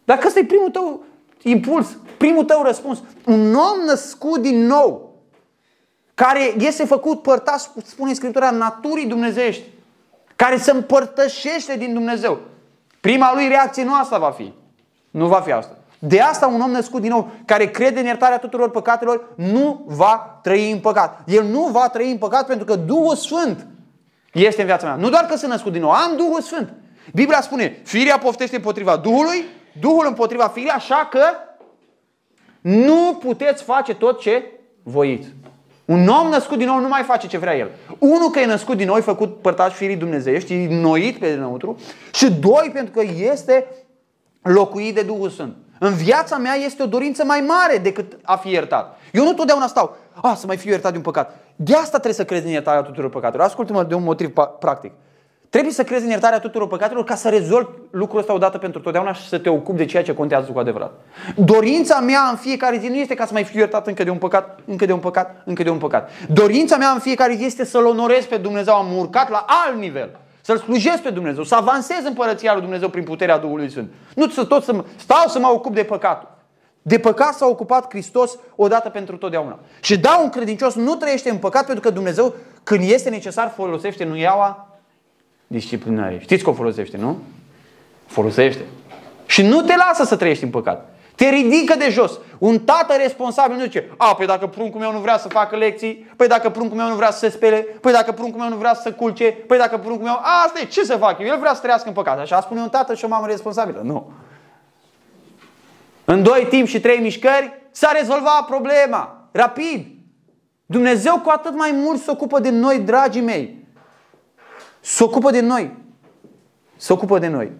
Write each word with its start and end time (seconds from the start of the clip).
Dacă 0.03 0.27
ăsta 0.27 0.39
e 0.39 0.45
primul 0.45 0.69
tău 0.69 1.03
impuls, 1.41 1.97
primul 2.17 2.43
tău 2.43 2.63
răspuns, 2.63 3.03
un 3.25 3.55
om 3.55 3.85
născut 3.85 4.41
din 4.41 4.65
nou, 4.65 5.15
care 6.13 6.53
este 6.57 6.85
făcut 6.85 7.21
părtaș, 7.21 7.61
spune 7.83 8.13
Scriptura, 8.13 8.51
naturii 8.51 9.05
dumnezeiești, 9.05 9.63
care 10.35 10.57
se 10.57 10.71
împărtășește 10.71 11.75
din 11.77 11.93
Dumnezeu. 11.93 12.39
Prima 13.01 13.33
lui 13.33 13.47
reacție 13.47 13.83
nu 13.83 13.93
asta 13.93 14.17
va 14.17 14.31
fi. 14.31 14.53
Nu 15.11 15.27
va 15.27 15.39
fi 15.39 15.51
asta. 15.51 15.75
De 15.99 16.19
asta 16.19 16.47
un 16.47 16.61
om 16.61 16.71
născut 16.71 17.01
din 17.01 17.09
nou, 17.09 17.31
care 17.45 17.71
crede 17.71 17.99
în 17.99 18.05
iertarea 18.05 18.39
tuturor 18.39 18.69
păcatelor, 18.69 19.33
nu 19.35 19.83
va 19.85 20.39
trăi 20.43 20.71
în 20.71 20.79
păcat. 20.79 21.19
El 21.25 21.43
nu 21.43 21.67
va 21.71 21.89
trăi 21.89 22.11
în 22.11 22.17
păcat 22.17 22.45
pentru 22.45 22.65
că 22.65 22.75
Duhul 22.75 23.15
Sfânt 23.15 23.65
este 24.31 24.61
în 24.61 24.67
viața 24.67 24.85
mea. 24.85 24.95
Nu 24.95 25.09
doar 25.09 25.25
că 25.25 25.35
sunt 25.35 25.51
născut 25.51 25.71
din 25.71 25.81
nou, 25.81 25.91
am 25.91 26.15
Duhul 26.17 26.41
Sfânt. 26.41 26.73
Biblia 27.13 27.41
spune, 27.41 27.79
firea 27.83 28.17
poftește 28.17 28.55
împotriva 28.55 28.97
Duhului, 28.97 29.45
Duhul 29.79 30.05
împotriva 30.07 30.47
firii, 30.47 30.69
așa 30.69 31.07
că 31.11 31.23
nu 32.61 33.17
puteți 33.19 33.63
face 33.63 33.95
tot 33.95 34.19
ce 34.19 34.43
voiți. 34.83 35.27
Un 35.85 36.07
om 36.07 36.27
născut 36.27 36.57
din 36.57 36.67
nou 36.67 36.79
nu 36.79 36.87
mai 36.87 37.03
face 37.03 37.27
ce 37.27 37.37
vrea 37.37 37.55
el. 37.57 37.71
Unul 37.97 38.29
că 38.29 38.39
e 38.39 38.45
născut 38.45 38.77
din 38.77 38.87
nou, 38.87 38.97
e 38.97 39.01
făcut 39.01 39.41
părtaș 39.41 39.73
firii 39.73 39.95
dumnezeiești, 39.95 40.53
e 40.53 40.67
noit 40.81 41.17
pe 41.17 41.33
dinăuntru. 41.33 41.79
Și 42.13 42.31
doi, 42.31 42.69
pentru 42.73 42.93
că 42.93 43.01
este 43.31 43.65
locuit 44.41 44.95
de 44.95 45.01
Duhul 45.01 45.29
Sfânt. 45.29 45.55
În 45.83 45.93
viața 45.93 46.37
mea 46.37 46.53
este 46.53 46.83
o 46.83 46.85
dorință 46.85 47.23
mai 47.25 47.39
mare 47.47 47.77
decât 47.77 48.17
a 48.23 48.35
fi 48.35 48.49
iertat. 48.49 48.97
Eu 49.11 49.23
nu 49.23 49.33
totdeauna 49.33 49.67
stau, 49.67 49.97
a, 50.21 50.33
să 50.35 50.45
mai 50.47 50.57
fiu 50.57 50.69
iertat 50.69 50.91
de 50.91 50.97
un 50.97 51.03
păcat. 51.03 51.37
De 51.55 51.73
asta 51.73 51.89
trebuie 51.89 52.13
să 52.13 52.25
crezi 52.25 52.45
în 52.45 52.51
iertarea 52.51 52.81
tuturor 52.81 53.09
păcatelor. 53.09 53.45
Ascultă-mă 53.45 53.83
de 53.83 53.93
un 53.93 54.03
motiv 54.03 54.33
practic. 54.59 54.91
Trebuie 55.49 55.73
să 55.73 55.83
crezi 55.83 56.03
în 56.03 56.09
iertarea 56.09 56.39
tuturor 56.39 56.67
păcatelor 56.67 57.03
ca 57.03 57.15
să 57.15 57.29
rezolvi 57.29 57.69
lucrul 57.91 58.19
ăsta 58.19 58.33
odată 58.33 58.57
pentru 58.57 58.79
totdeauna 58.79 59.13
și 59.13 59.27
să 59.27 59.37
te 59.37 59.49
ocupi 59.49 59.77
de 59.77 59.85
ceea 59.85 60.03
ce 60.03 60.13
contează 60.13 60.51
cu 60.51 60.59
adevărat. 60.59 60.91
Dorința 61.35 61.99
mea 61.99 62.21
în 62.29 62.35
fiecare 62.35 62.77
zi 62.77 62.87
nu 62.87 62.95
este 62.95 63.13
ca 63.13 63.25
să 63.25 63.33
mai 63.33 63.43
fiu 63.43 63.59
iertat 63.59 63.87
încă 63.87 64.03
de 64.03 64.09
un 64.09 64.17
păcat, 64.17 64.59
încă 64.65 64.85
de 64.85 64.93
un 64.93 64.99
păcat, 64.99 65.41
încă 65.45 65.63
de 65.63 65.69
un 65.69 65.77
păcat. 65.77 66.09
Dorința 66.29 66.77
mea 66.77 66.89
în 66.89 66.99
fiecare 66.99 67.33
zi 67.35 67.45
este 67.45 67.65
să-L 67.65 67.85
onorez 67.85 68.25
pe 68.25 68.37
Dumnezeu. 68.37 68.73
Am 68.73 68.97
urcat 68.97 69.29
la 69.29 69.45
alt 69.65 69.79
nivel. 69.79 70.09
Să-L 70.41 70.57
slujesc 70.57 71.01
pe 71.01 71.09
Dumnezeu, 71.09 71.43
să 71.43 71.55
avansez 71.55 72.05
împărăția 72.05 72.51
lui 72.51 72.61
Dumnezeu 72.61 72.89
prin 72.89 73.03
puterea 73.03 73.37
Duhului 73.37 73.69
Sfânt. 73.69 73.91
Nu 74.15 74.29
să 74.29 74.45
tot 74.45 74.63
să 74.63 74.73
mă, 74.73 74.85
stau 74.95 75.27
să 75.27 75.39
mă 75.39 75.47
ocup 75.47 75.73
de 75.73 75.83
păcatul. 75.83 76.29
De 76.81 76.99
păcat 76.99 77.33
s-a 77.33 77.45
ocupat 77.45 77.89
Hristos 77.89 78.37
odată 78.55 78.89
pentru 78.89 79.17
totdeauna. 79.17 79.59
Și 79.81 79.99
da, 79.99 80.19
un 80.23 80.29
credincios 80.29 80.75
nu 80.75 80.95
trăiește 80.95 81.29
în 81.29 81.37
păcat 81.37 81.65
pentru 81.65 81.81
că 81.83 81.89
Dumnezeu, 81.89 82.35
când 82.63 82.89
este 82.89 83.09
necesar, 83.09 83.51
folosește 83.55 84.03
nuiaua 84.03 84.67
disciplinare. 85.47 86.19
Știți 86.21 86.43
că 86.43 86.49
o 86.49 86.53
folosește, 86.53 86.97
nu? 86.97 87.17
Folosește. 88.05 88.61
Și 89.25 89.41
nu 89.41 89.61
te 89.61 89.73
lasă 89.75 90.03
să 90.03 90.15
trăiești 90.15 90.43
în 90.43 90.49
păcat. 90.49 90.90
Te 91.21 91.29
ridică 91.29 91.75
de 91.77 91.89
jos. 91.89 92.19
Un 92.37 92.59
tată 92.59 92.93
responsabil 92.95 93.55
nu 93.55 93.63
zice, 93.63 93.89
a, 93.97 94.15
păi 94.15 94.25
dacă 94.25 94.47
pruncul 94.47 94.79
meu 94.79 94.91
nu 94.91 94.99
vrea 94.99 95.17
să 95.17 95.27
facă 95.27 95.55
lecții, 95.55 96.11
păi 96.15 96.27
dacă 96.27 96.49
pruncul 96.49 96.77
meu 96.77 96.87
nu 96.87 96.95
vrea 96.95 97.11
să 97.11 97.17
se 97.17 97.29
spele, 97.29 97.57
păi 97.57 97.91
dacă 97.91 98.11
pruncul 98.11 98.39
meu 98.39 98.49
nu 98.49 98.55
vrea 98.55 98.73
să 98.73 98.81
se 98.81 98.91
culce, 98.91 99.31
păi 99.31 99.57
dacă 99.57 99.77
pruncul 99.77 100.03
meu, 100.03 100.13
a, 100.13 100.43
asta 100.45 100.59
e, 100.59 100.65
ce 100.65 100.83
să 100.83 100.97
fac 100.97 101.19
eu? 101.19 101.25
El 101.25 101.39
vrea 101.39 101.53
să 101.53 101.61
trăiască 101.61 101.87
în 101.87 101.93
păcat. 101.93 102.19
Așa 102.19 102.41
spune 102.41 102.61
un 102.61 102.69
tată 102.69 102.93
și 102.93 103.05
o 103.05 103.07
mamă 103.07 103.27
responsabilă. 103.27 103.81
Nu. 103.83 104.11
În 106.05 106.23
doi 106.23 106.47
timp 106.49 106.67
și 106.67 106.79
trei 106.79 106.99
mișcări, 106.99 107.61
s-a 107.71 107.91
rezolvat 107.91 108.45
problema. 108.45 109.27
Rapid. 109.31 109.87
Dumnezeu 110.65 111.19
cu 111.19 111.29
atât 111.29 111.55
mai 111.55 111.71
mult 111.71 112.01
se 112.01 112.11
ocupă 112.11 112.39
de 112.39 112.49
noi, 112.49 112.79
dragii 112.79 113.21
mei. 113.21 113.65
Se 114.79 115.03
ocupă 115.03 115.31
de 115.31 115.41
noi. 115.41 115.77
Se 116.75 116.93
ocupă 116.93 117.19
de 117.19 117.27
noi. 117.27 117.51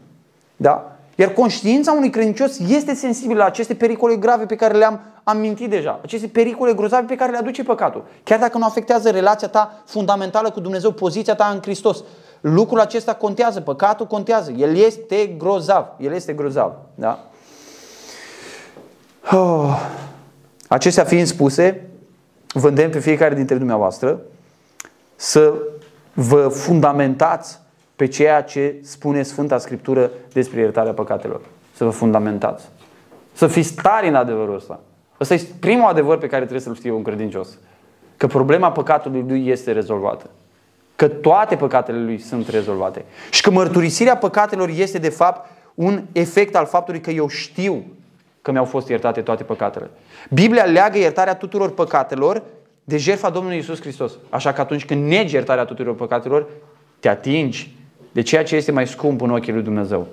Da? 0.56 0.96
Iar 1.22 1.34
conștiința 1.34 1.92
unui 1.92 2.10
credincios 2.10 2.60
este 2.60 2.94
sensibilă 2.94 3.40
la 3.40 3.46
aceste 3.46 3.76
pericole 3.76 4.16
grave 4.16 4.46
pe 4.46 4.56
care 4.56 4.78
le-am 4.78 5.02
amintit 5.24 5.70
deja. 5.70 6.00
Aceste 6.04 6.28
pericole 6.28 6.74
grozave 6.74 7.06
pe 7.06 7.16
care 7.16 7.32
le 7.32 7.38
aduce 7.38 7.64
păcatul. 7.64 8.06
Chiar 8.24 8.40
dacă 8.40 8.58
nu 8.58 8.66
afectează 8.66 9.10
relația 9.10 9.48
ta 9.48 9.84
fundamentală 9.86 10.52
cu 10.52 10.60
Dumnezeu, 10.60 10.92
poziția 10.92 11.36
ta 11.36 11.46
în 11.54 11.60
Hristos. 11.62 12.04
Lucrul 12.40 12.80
acesta 12.80 13.14
contează, 13.14 13.62
păcatul 13.62 14.08
contează. 14.08 14.52
El 14.52 14.76
este 14.76 15.26
grozav. 15.38 15.86
El 15.98 16.14
este 16.14 16.34
grozav. 16.34 16.74
Da? 16.96 17.26
Oh. 19.32 19.80
Acestea 20.68 21.04
fiind 21.04 21.28
spuse, 21.28 21.90
vă 22.54 22.68
îndemn 22.68 22.92
pe 22.92 23.00
fiecare 23.00 23.36
dintre 23.36 23.56
dumneavoastră 23.56 24.22
să 25.16 25.54
vă 26.14 26.48
fundamentați 26.48 27.60
pe 28.02 28.08
ceea 28.08 28.44
ce 28.44 28.76
spune 28.82 29.24
Sfânta 29.24 29.58
Scriptură 29.58 30.12
despre 30.34 30.60
iertarea 30.60 30.92
păcatelor. 30.92 31.42
Să 31.74 31.84
vă 31.84 31.90
fundamentați. 31.90 32.70
Să 33.34 33.48
fiți 33.48 33.74
tari 33.74 34.08
în 34.08 34.16
adevărul 34.16 34.56
ăsta. 34.56 34.80
Ăsta 35.20 35.34
este 35.34 35.54
primul 35.60 35.90
adevăr 35.90 36.18
pe 36.18 36.28
care 36.28 36.42
trebuie 36.42 36.62
să-l 36.62 36.76
știe 36.76 36.92
un 36.92 37.04
credincios. 37.04 37.58
Că 38.18 38.28
problema 38.28 38.72
păcatului 38.72 39.26
lui 39.28 39.48
este 39.48 39.72
rezolvată. 39.72 40.30
Că 40.96 41.08
toate 41.08 41.56
păcatele 41.56 42.04
lui 42.04 42.18
sunt 42.18 42.48
rezolvate. 42.48 43.06
Și 43.32 43.42
că 43.42 43.52
mărturisirea 43.52 44.18
păcatelor 44.18 44.70
este 44.70 44.98
de 44.98 45.10
fapt 45.10 45.50
un 45.76 46.04
efect 46.12 46.56
al 46.56 46.66
faptului 46.66 47.02
că 47.02 47.12
eu 47.12 47.28
știu 47.28 47.84
că 48.42 48.52
mi-au 48.52 48.66
fost 48.66 48.90
iertate 48.90 49.22
toate 49.22 49.44
păcatele. 49.44 49.90
Biblia 50.30 50.64
leagă 50.64 50.98
iertarea 50.98 51.36
tuturor 51.36 51.74
păcatelor 51.74 52.44
de 52.84 52.98
jertfa 52.98 53.30
Domnului 53.30 53.58
Isus 53.58 53.80
Hristos. 53.82 54.12
Așa 54.30 54.54
că 54.54 54.62
atunci 54.62 54.86
când 54.86 55.08
negi 55.08 55.34
iertarea 55.34 55.66
tuturor 55.66 55.96
păcatelor, 55.96 56.48
te 57.00 57.10
atingi 57.10 57.80
de 58.12 58.22
ceea 58.22 58.44
ce 58.44 58.56
este 58.56 58.72
mai 58.72 58.88
scump 58.88 59.22
în 59.22 59.30
ochii 59.30 59.54
lui 59.54 59.64
Dumnezeu. 59.64 60.08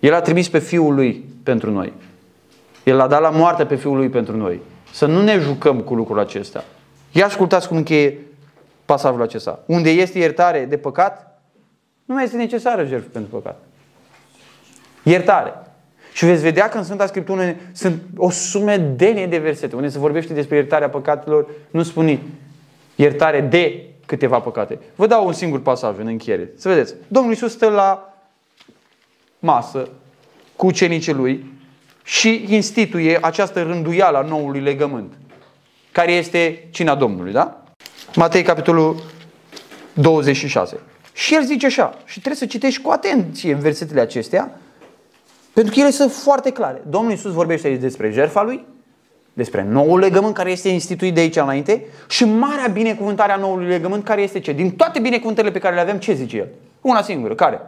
El 0.00 0.14
a 0.14 0.20
trimis 0.20 0.48
pe 0.48 0.58
Fiul 0.58 0.94
Lui 0.94 1.24
pentru 1.42 1.70
noi. 1.70 1.92
El 2.84 3.00
a 3.00 3.06
dat 3.06 3.20
la 3.20 3.30
moarte 3.30 3.64
pe 3.64 3.74
Fiul 3.74 3.96
Lui 3.96 4.08
pentru 4.08 4.36
noi. 4.36 4.60
Să 4.92 5.06
nu 5.06 5.22
ne 5.22 5.38
jucăm 5.38 5.80
cu 5.80 5.94
lucrul 5.94 6.18
acesta. 6.18 6.64
Ia 7.12 7.24
ascultați 7.24 7.68
cum 7.68 7.76
încheie 7.76 8.18
pasajul 8.84 9.22
acesta. 9.22 9.62
Unde 9.66 9.90
este 9.90 10.18
iertare 10.18 10.64
de 10.64 10.76
păcat, 10.76 11.42
nu 12.04 12.14
mai 12.14 12.24
este 12.24 12.36
necesară 12.36 12.84
jertfă 12.84 13.08
pentru 13.12 13.30
păcat. 13.30 13.62
Iertare. 15.02 15.52
Și 16.12 16.24
veți 16.24 16.42
vedea 16.42 16.68
că 16.68 16.78
în 16.78 16.84
Sfânta 16.84 17.06
Scriptură 17.06 17.56
sunt 17.72 18.02
o 18.16 18.30
sumedenie 18.30 19.26
de 19.26 19.38
versete 19.38 19.76
unde 19.76 19.88
se 19.88 19.98
vorbește 19.98 20.32
despre 20.32 20.56
iertarea 20.56 20.88
păcatelor, 20.88 21.46
nu 21.70 21.82
spune 21.82 22.20
iertare 22.94 23.40
de 23.40 23.84
câteva 24.06 24.40
păcate. 24.40 24.78
Vă 24.94 25.06
dau 25.06 25.26
un 25.26 25.32
singur 25.32 25.60
pasaj 25.60 25.98
în 25.98 26.06
încheiere. 26.06 26.50
Să 26.56 26.68
vedeți. 26.68 26.94
Domnul 27.08 27.32
Iisus 27.32 27.52
stă 27.52 27.68
la 27.68 28.14
masă 29.38 29.88
cu 30.56 30.66
ucenicii 30.66 31.12
lui 31.12 31.52
și 32.04 32.44
instituie 32.48 33.18
această 33.20 33.62
rânduială 33.62 34.18
a 34.18 34.22
noului 34.22 34.60
legământ, 34.60 35.12
care 35.92 36.12
este 36.12 36.68
cina 36.70 36.94
Domnului, 36.94 37.32
da? 37.32 37.62
Matei, 38.14 38.42
capitolul 38.42 39.02
26. 39.92 40.78
Și 41.12 41.34
el 41.34 41.44
zice 41.44 41.66
așa, 41.66 41.98
și 42.04 42.20
trebuie 42.20 42.36
să 42.36 42.46
citești 42.46 42.82
cu 42.82 42.90
atenție 42.90 43.52
în 43.52 43.58
versetele 43.58 44.00
acestea, 44.00 44.60
pentru 45.52 45.74
că 45.74 45.80
ele 45.80 45.90
sunt 45.90 46.12
foarte 46.12 46.50
clare. 46.50 46.82
Domnul 46.88 47.10
Iisus 47.10 47.32
vorbește 47.32 47.66
aici 47.66 47.80
despre 47.80 48.10
jertfa 48.10 48.42
lui, 48.42 48.66
despre 49.34 49.62
noul 49.62 49.98
legământ 49.98 50.34
care 50.34 50.50
este 50.50 50.68
instituit 50.68 51.14
de 51.14 51.20
aici 51.20 51.36
înainte 51.36 51.84
și 52.08 52.24
marea 52.24 52.66
binecuvântare 52.66 53.32
a 53.32 53.36
noului 53.36 53.66
legământ 53.66 54.04
care 54.04 54.22
este 54.22 54.40
ce? 54.40 54.52
Din 54.52 54.70
toate 54.70 54.98
binecuvântările 54.98 55.52
pe 55.52 55.58
care 55.58 55.74
le 55.74 55.80
avem, 55.80 55.98
ce 55.98 56.12
zice 56.12 56.36
el? 56.36 56.48
Una 56.80 57.02
singură. 57.02 57.34
Care? 57.34 57.60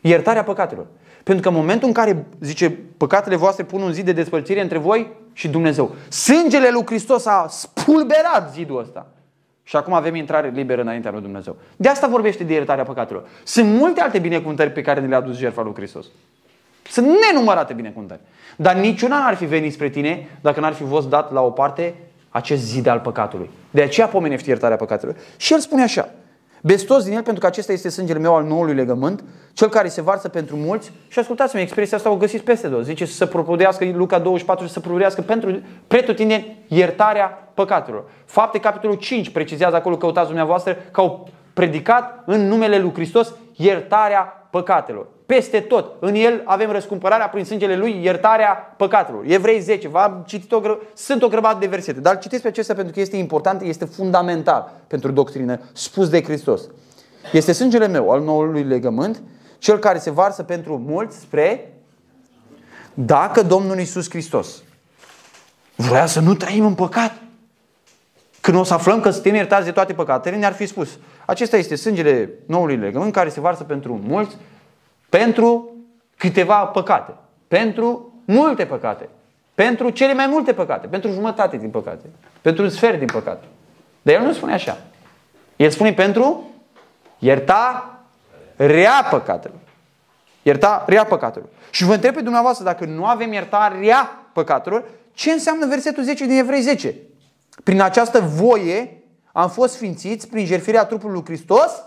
Iertarea 0.00 0.42
păcatelor. 0.42 0.86
Pentru 1.22 1.42
că 1.42 1.48
în 1.48 1.54
momentul 1.60 1.88
în 1.88 1.94
care, 1.94 2.26
zice, 2.40 2.78
păcatele 2.96 3.36
voastre 3.36 3.64
pun 3.64 3.82
un 3.82 3.92
zid 3.92 4.04
de 4.04 4.12
despărțire 4.12 4.60
între 4.60 4.78
voi 4.78 5.12
și 5.32 5.48
Dumnezeu. 5.48 5.94
Sângele 6.08 6.70
lui 6.70 6.86
Hristos 6.86 7.26
a 7.26 7.46
spulberat 7.48 8.50
zidul 8.52 8.80
ăsta. 8.80 9.06
Și 9.62 9.76
acum 9.76 9.92
avem 9.92 10.14
intrare 10.14 10.52
liberă 10.54 10.80
înaintea 10.80 11.10
lui 11.10 11.20
Dumnezeu. 11.20 11.56
De 11.76 11.88
asta 11.88 12.06
vorbește 12.06 12.44
de 12.44 12.52
iertarea 12.52 12.84
păcatelor. 12.84 13.28
Sunt 13.44 13.68
multe 13.78 14.00
alte 14.00 14.18
binecuvântări 14.18 14.70
pe 14.70 14.80
care 14.80 15.00
ne 15.00 15.06
le-a 15.06 15.18
adus 15.18 15.36
jertfa 15.36 15.62
lui 15.62 15.74
Hristos. 15.74 16.06
Sunt 16.90 17.06
nenumărate 17.06 17.72
binecuvântări. 17.72 18.20
Dar 18.56 18.74
niciuna 18.74 19.18
n-ar 19.18 19.34
fi 19.34 19.44
venit 19.44 19.72
spre 19.72 19.88
tine 19.88 20.38
dacă 20.40 20.60
n-ar 20.60 20.72
fi 20.72 20.84
fost 20.84 21.08
dat 21.08 21.32
la 21.32 21.40
o 21.40 21.50
parte 21.50 21.94
acest 22.28 22.62
zid 22.62 22.86
al 22.86 22.98
păcatului. 22.98 23.50
De 23.70 23.82
aceea 23.82 24.06
pomenește 24.06 24.50
iertarea 24.50 24.76
păcatelor. 24.76 25.16
Și 25.36 25.52
el 25.52 25.58
spune 25.58 25.82
așa, 25.82 26.08
Bestos 26.66 27.04
din 27.04 27.12
el 27.12 27.22
pentru 27.22 27.40
că 27.40 27.46
acesta 27.46 27.72
este 27.72 27.88
sângele 27.88 28.18
meu 28.18 28.34
al 28.34 28.44
noului 28.44 28.74
legământ, 28.74 29.24
cel 29.52 29.68
care 29.68 29.88
se 29.88 30.02
varsă 30.02 30.28
pentru 30.28 30.56
mulți. 30.56 30.92
Și 31.08 31.18
ascultați-mă, 31.18 31.60
expresia 31.60 31.96
asta 31.96 32.10
o 32.10 32.16
găsiți 32.16 32.44
peste 32.44 32.68
două. 32.68 32.82
Zice 32.82 33.04
să 33.04 33.26
propodească 33.26 33.84
Luca 33.94 34.18
24 34.18 34.66
să 34.66 34.80
propodească 34.80 35.20
pentru 35.20 35.60
pretutine 35.86 36.56
iertarea 36.68 37.50
păcatelor. 37.54 38.04
Fapte, 38.24 38.58
capitolul 38.58 38.96
5, 38.96 39.30
precizează 39.30 39.76
acolo, 39.76 39.96
căutați 39.96 40.26
dumneavoastră, 40.26 40.76
că 40.90 41.00
au 41.00 41.28
predicat 41.54 42.22
în 42.26 42.48
numele 42.48 42.78
lui 42.78 42.92
Hristos 42.92 43.32
iertarea 43.56 44.48
păcatelor. 44.50 45.06
Peste 45.26 45.60
tot. 45.60 45.92
În 46.00 46.14
el 46.14 46.42
avem 46.44 46.70
răscumpărarea 46.70 47.28
prin 47.28 47.44
sângele 47.44 47.76
lui, 47.76 48.00
iertarea 48.02 48.74
păcatelor. 48.76 49.24
Evrei 49.26 49.60
10, 49.60 49.88
v-am 49.88 50.24
citit 50.26 50.52
o 50.52 50.60
gră... 50.60 50.78
sunt 50.94 51.22
o 51.22 51.28
grămadă 51.28 51.58
de 51.58 51.66
versete, 51.66 52.00
dar 52.00 52.18
citiți 52.18 52.42
pe 52.42 52.48
acestea 52.48 52.74
pentru 52.74 52.92
că 52.92 53.00
este 53.00 53.16
important, 53.16 53.62
este 53.62 53.84
fundamental 53.84 54.72
pentru 54.86 55.12
doctrină, 55.12 55.60
spus 55.72 56.08
de 56.08 56.22
Hristos. 56.22 56.62
Este 57.32 57.52
sângele 57.52 57.86
meu 57.86 58.10
al 58.10 58.22
noului 58.22 58.62
legământ, 58.62 59.22
cel 59.58 59.78
care 59.78 59.98
se 59.98 60.10
varsă 60.10 60.42
pentru 60.42 60.82
mulți 60.86 61.18
spre 61.18 61.72
dacă 62.94 63.42
Domnul 63.42 63.78
Iisus 63.78 64.10
Hristos 64.10 64.62
vrea 65.76 66.06
să 66.06 66.20
nu 66.20 66.34
trăim 66.34 66.64
în 66.66 66.74
păcat, 66.74 67.12
când 68.40 68.56
o 68.56 68.62
să 68.62 68.74
aflăm 68.74 69.00
că 69.00 69.10
suntem 69.10 69.34
iertați 69.34 69.64
de 69.64 69.70
toate 69.70 69.92
păcatele, 69.92 70.36
ne-ar 70.36 70.52
fi 70.52 70.66
spus, 70.66 70.98
acesta 71.26 71.56
este 71.56 71.74
sângele 71.74 72.30
noului 72.46 72.76
legământ 72.76 73.12
care 73.12 73.28
se 73.28 73.40
varsă 73.40 73.62
pentru 73.62 74.00
mulți 74.06 74.36
pentru 75.08 75.74
câteva 76.16 76.64
păcate, 76.64 77.14
pentru 77.48 78.12
multe 78.24 78.66
păcate, 78.66 79.08
pentru 79.54 79.90
cele 79.90 80.12
mai 80.14 80.26
multe 80.26 80.52
păcate, 80.52 80.86
pentru 80.86 81.10
jumătate 81.10 81.56
din 81.56 81.70
păcate, 81.70 82.04
pentru 82.40 82.62
un 82.62 82.70
sfert 82.70 82.98
din 82.98 83.08
păcate. 83.12 83.44
Dar 84.02 84.14
el 84.14 84.20
nu 84.20 84.32
spune 84.32 84.52
așa. 84.52 84.78
El 85.56 85.70
spune 85.70 85.92
pentru 85.92 86.50
ierta 87.18 87.98
rea 88.56 89.06
păcatelor. 89.10 89.58
Ierta 90.42 90.84
rea 90.86 91.04
păcatelor. 91.04 91.48
Și 91.70 91.84
vă 91.84 91.94
întreb 91.94 92.14
pe 92.14 92.20
dumneavoastră, 92.20 92.64
dacă 92.64 92.84
nu 92.84 93.06
avem 93.06 93.32
iertarea 93.32 94.26
păcatelor, 94.32 94.84
ce 95.12 95.30
înseamnă 95.30 95.66
versetul 95.66 96.02
10 96.02 96.26
din 96.26 96.38
Evrei 96.38 96.60
10? 96.60 96.94
Prin 97.62 97.80
această 97.80 98.20
voie 98.20 99.02
am 99.32 99.50
fost 99.50 99.74
sfințiți 99.74 100.28
prin 100.28 100.46
jertfirea 100.46 100.84
trupului 100.84 101.14
lui 101.14 101.24
Hristos 101.24 101.82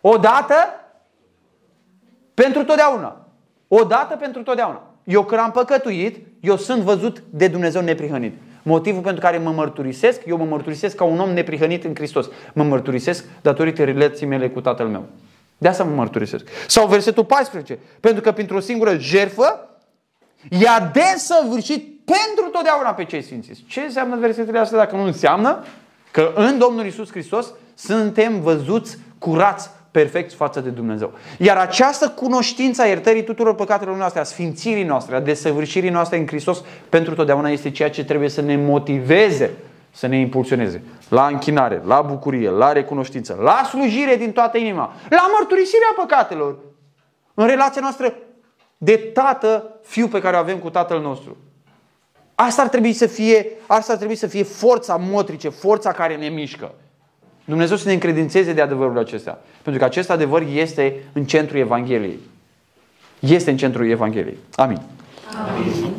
odată 0.00 0.54
pentru 2.42 2.64
totdeauna. 2.64 3.26
Odată 3.68 4.16
pentru 4.16 4.42
totdeauna. 4.42 4.82
Eu 5.04 5.24
când 5.24 5.40
am 5.40 5.50
păcătuit, 5.50 6.26
eu 6.40 6.56
sunt 6.56 6.82
văzut 6.82 7.22
de 7.30 7.48
Dumnezeu 7.48 7.82
neprihănit. 7.82 8.34
Motivul 8.62 9.02
pentru 9.02 9.20
care 9.20 9.38
mă 9.38 9.50
mărturisesc, 9.50 10.20
eu 10.26 10.36
mă 10.36 10.44
mărturisesc 10.44 10.96
ca 10.96 11.04
un 11.04 11.18
om 11.18 11.30
neprihănit 11.30 11.84
în 11.84 11.94
Hristos. 11.94 12.28
Mă 12.52 12.62
mărturisesc 12.62 13.24
datorită 13.42 13.84
relației 13.84 14.28
mele 14.28 14.50
cu 14.50 14.60
Tatăl 14.60 14.86
meu. 14.86 15.04
De 15.58 15.68
asta 15.68 15.84
mă 15.84 15.94
mărturisesc. 15.94 16.48
Sau 16.66 16.86
versetul 16.86 17.24
14. 17.24 17.78
Pentru 18.00 18.22
că 18.22 18.32
printr-o 18.32 18.60
singură 18.60 18.96
jerfă 18.96 19.68
i-a 20.48 20.92
desăvârșit 20.92 22.04
pentru 22.04 22.50
totdeauna 22.52 22.94
pe 22.94 23.04
cei 23.04 23.22
sfințiți. 23.22 23.64
Ce 23.68 23.80
înseamnă 23.80 24.16
versetele 24.16 24.58
astea 24.58 24.78
dacă 24.78 24.96
nu 24.96 25.02
înseamnă 25.02 25.64
că 26.10 26.32
în 26.34 26.58
Domnul 26.58 26.86
Isus 26.86 27.10
Hristos 27.10 27.52
suntem 27.74 28.40
văzuți 28.40 28.98
curați 29.18 29.70
perfect 29.96 30.32
față 30.32 30.60
de 30.60 30.68
Dumnezeu. 30.68 31.12
Iar 31.38 31.56
această 31.56 32.08
cunoștință 32.08 32.82
a 32.82 32.86
iertării 32.86 33.24
tuturor 33.24 33.54
păcatelor 33.54 33.96
noastre, 33.96 34.20
a 34.20 34.24
sfințirii 34.24 34.84
noastre, 34.84 35.16
a 35.16 35.20
desăvârșirii 35.20 35.90
noastre 35.90 36.18
în 36.18 36.26
Hristos, 36.26 36.62
pentru 36.88 37.14
totdeauna 37.14 37.48
este 37.48 37.70
ceea 37.70 37.90
ce 37.90 38.04
trebuie 38.04 38.28
să 38.28 38.40
ne 38.40 38.56
motiveze, 38.56 39.50
să 39.90 40.06
ne 40.06 40.18
impulsioneze 40.18 40.82
la 41.08 41.26
închinare, 41.26 41.82
la 41.84 42.00
bucurie, 42.00 42.50
la 42.50 42.72
recunoștință, 42.72 43.38
la 43.40 43.62
slujire 43.68 44.16
din 44.16 44.32
toată 44.32 44.58
inima, 44.58 44.92
la 45.08 45.30
mărturisirea 45.38 45.94
păcatelor, 45.96 46.58
în 47.34 47.46
relația 47.46 47.80
noastră 47.80 48.14
de 48.78 48.96
tată, 48.96 49.78
fiu 49.82 50.08
pe 50.08 50.20
care 50.20 50.36
o 50.36 50.38
avem 50.38 50.58
cu 50.58 50.70
tatăl 50.70 51.00
nostru. 51.00 51.36
Asta 52.34 52.62
ar 52.62 52.68
trebui 52.68 52.92
să 52.92 53.06
fie, 53.06 53.46
asta 53.66 53.92
ar 53.92 53.98
trebui 53.98 54.16
să 54.16 54.26
fie 54.26 54.42
forța 54.42 54.96
motrice, 54.96 55.48
forța 55.48 55.92
care 55.92 56.16
ne 56.16 56.28
mișcă. 56.28 56.74
Dumnezeu 57.46 57.76
să 57.76 57.88
ne 57.88 57.92
încredințeze 57.92 58.52
de 58.52 58.60
adevărul 58.60 58.98
acesta. 58.98 59.38
Pentru 59.62 59.82
că 59.82 59.86
acest 59.88 60.10
adevăr 60.10 60.42
este 60.54 60.94
în 61.12 61.24
centrul 61.24 61.58
Evangheliei. 61.58 62.18
Este 63.18 63.50
în 63.50 63.56
centrul 63.56 63.90
Evangheliei. 63.90 64.36
Amin. 64.54 64.80
Amin. 65.48 65.92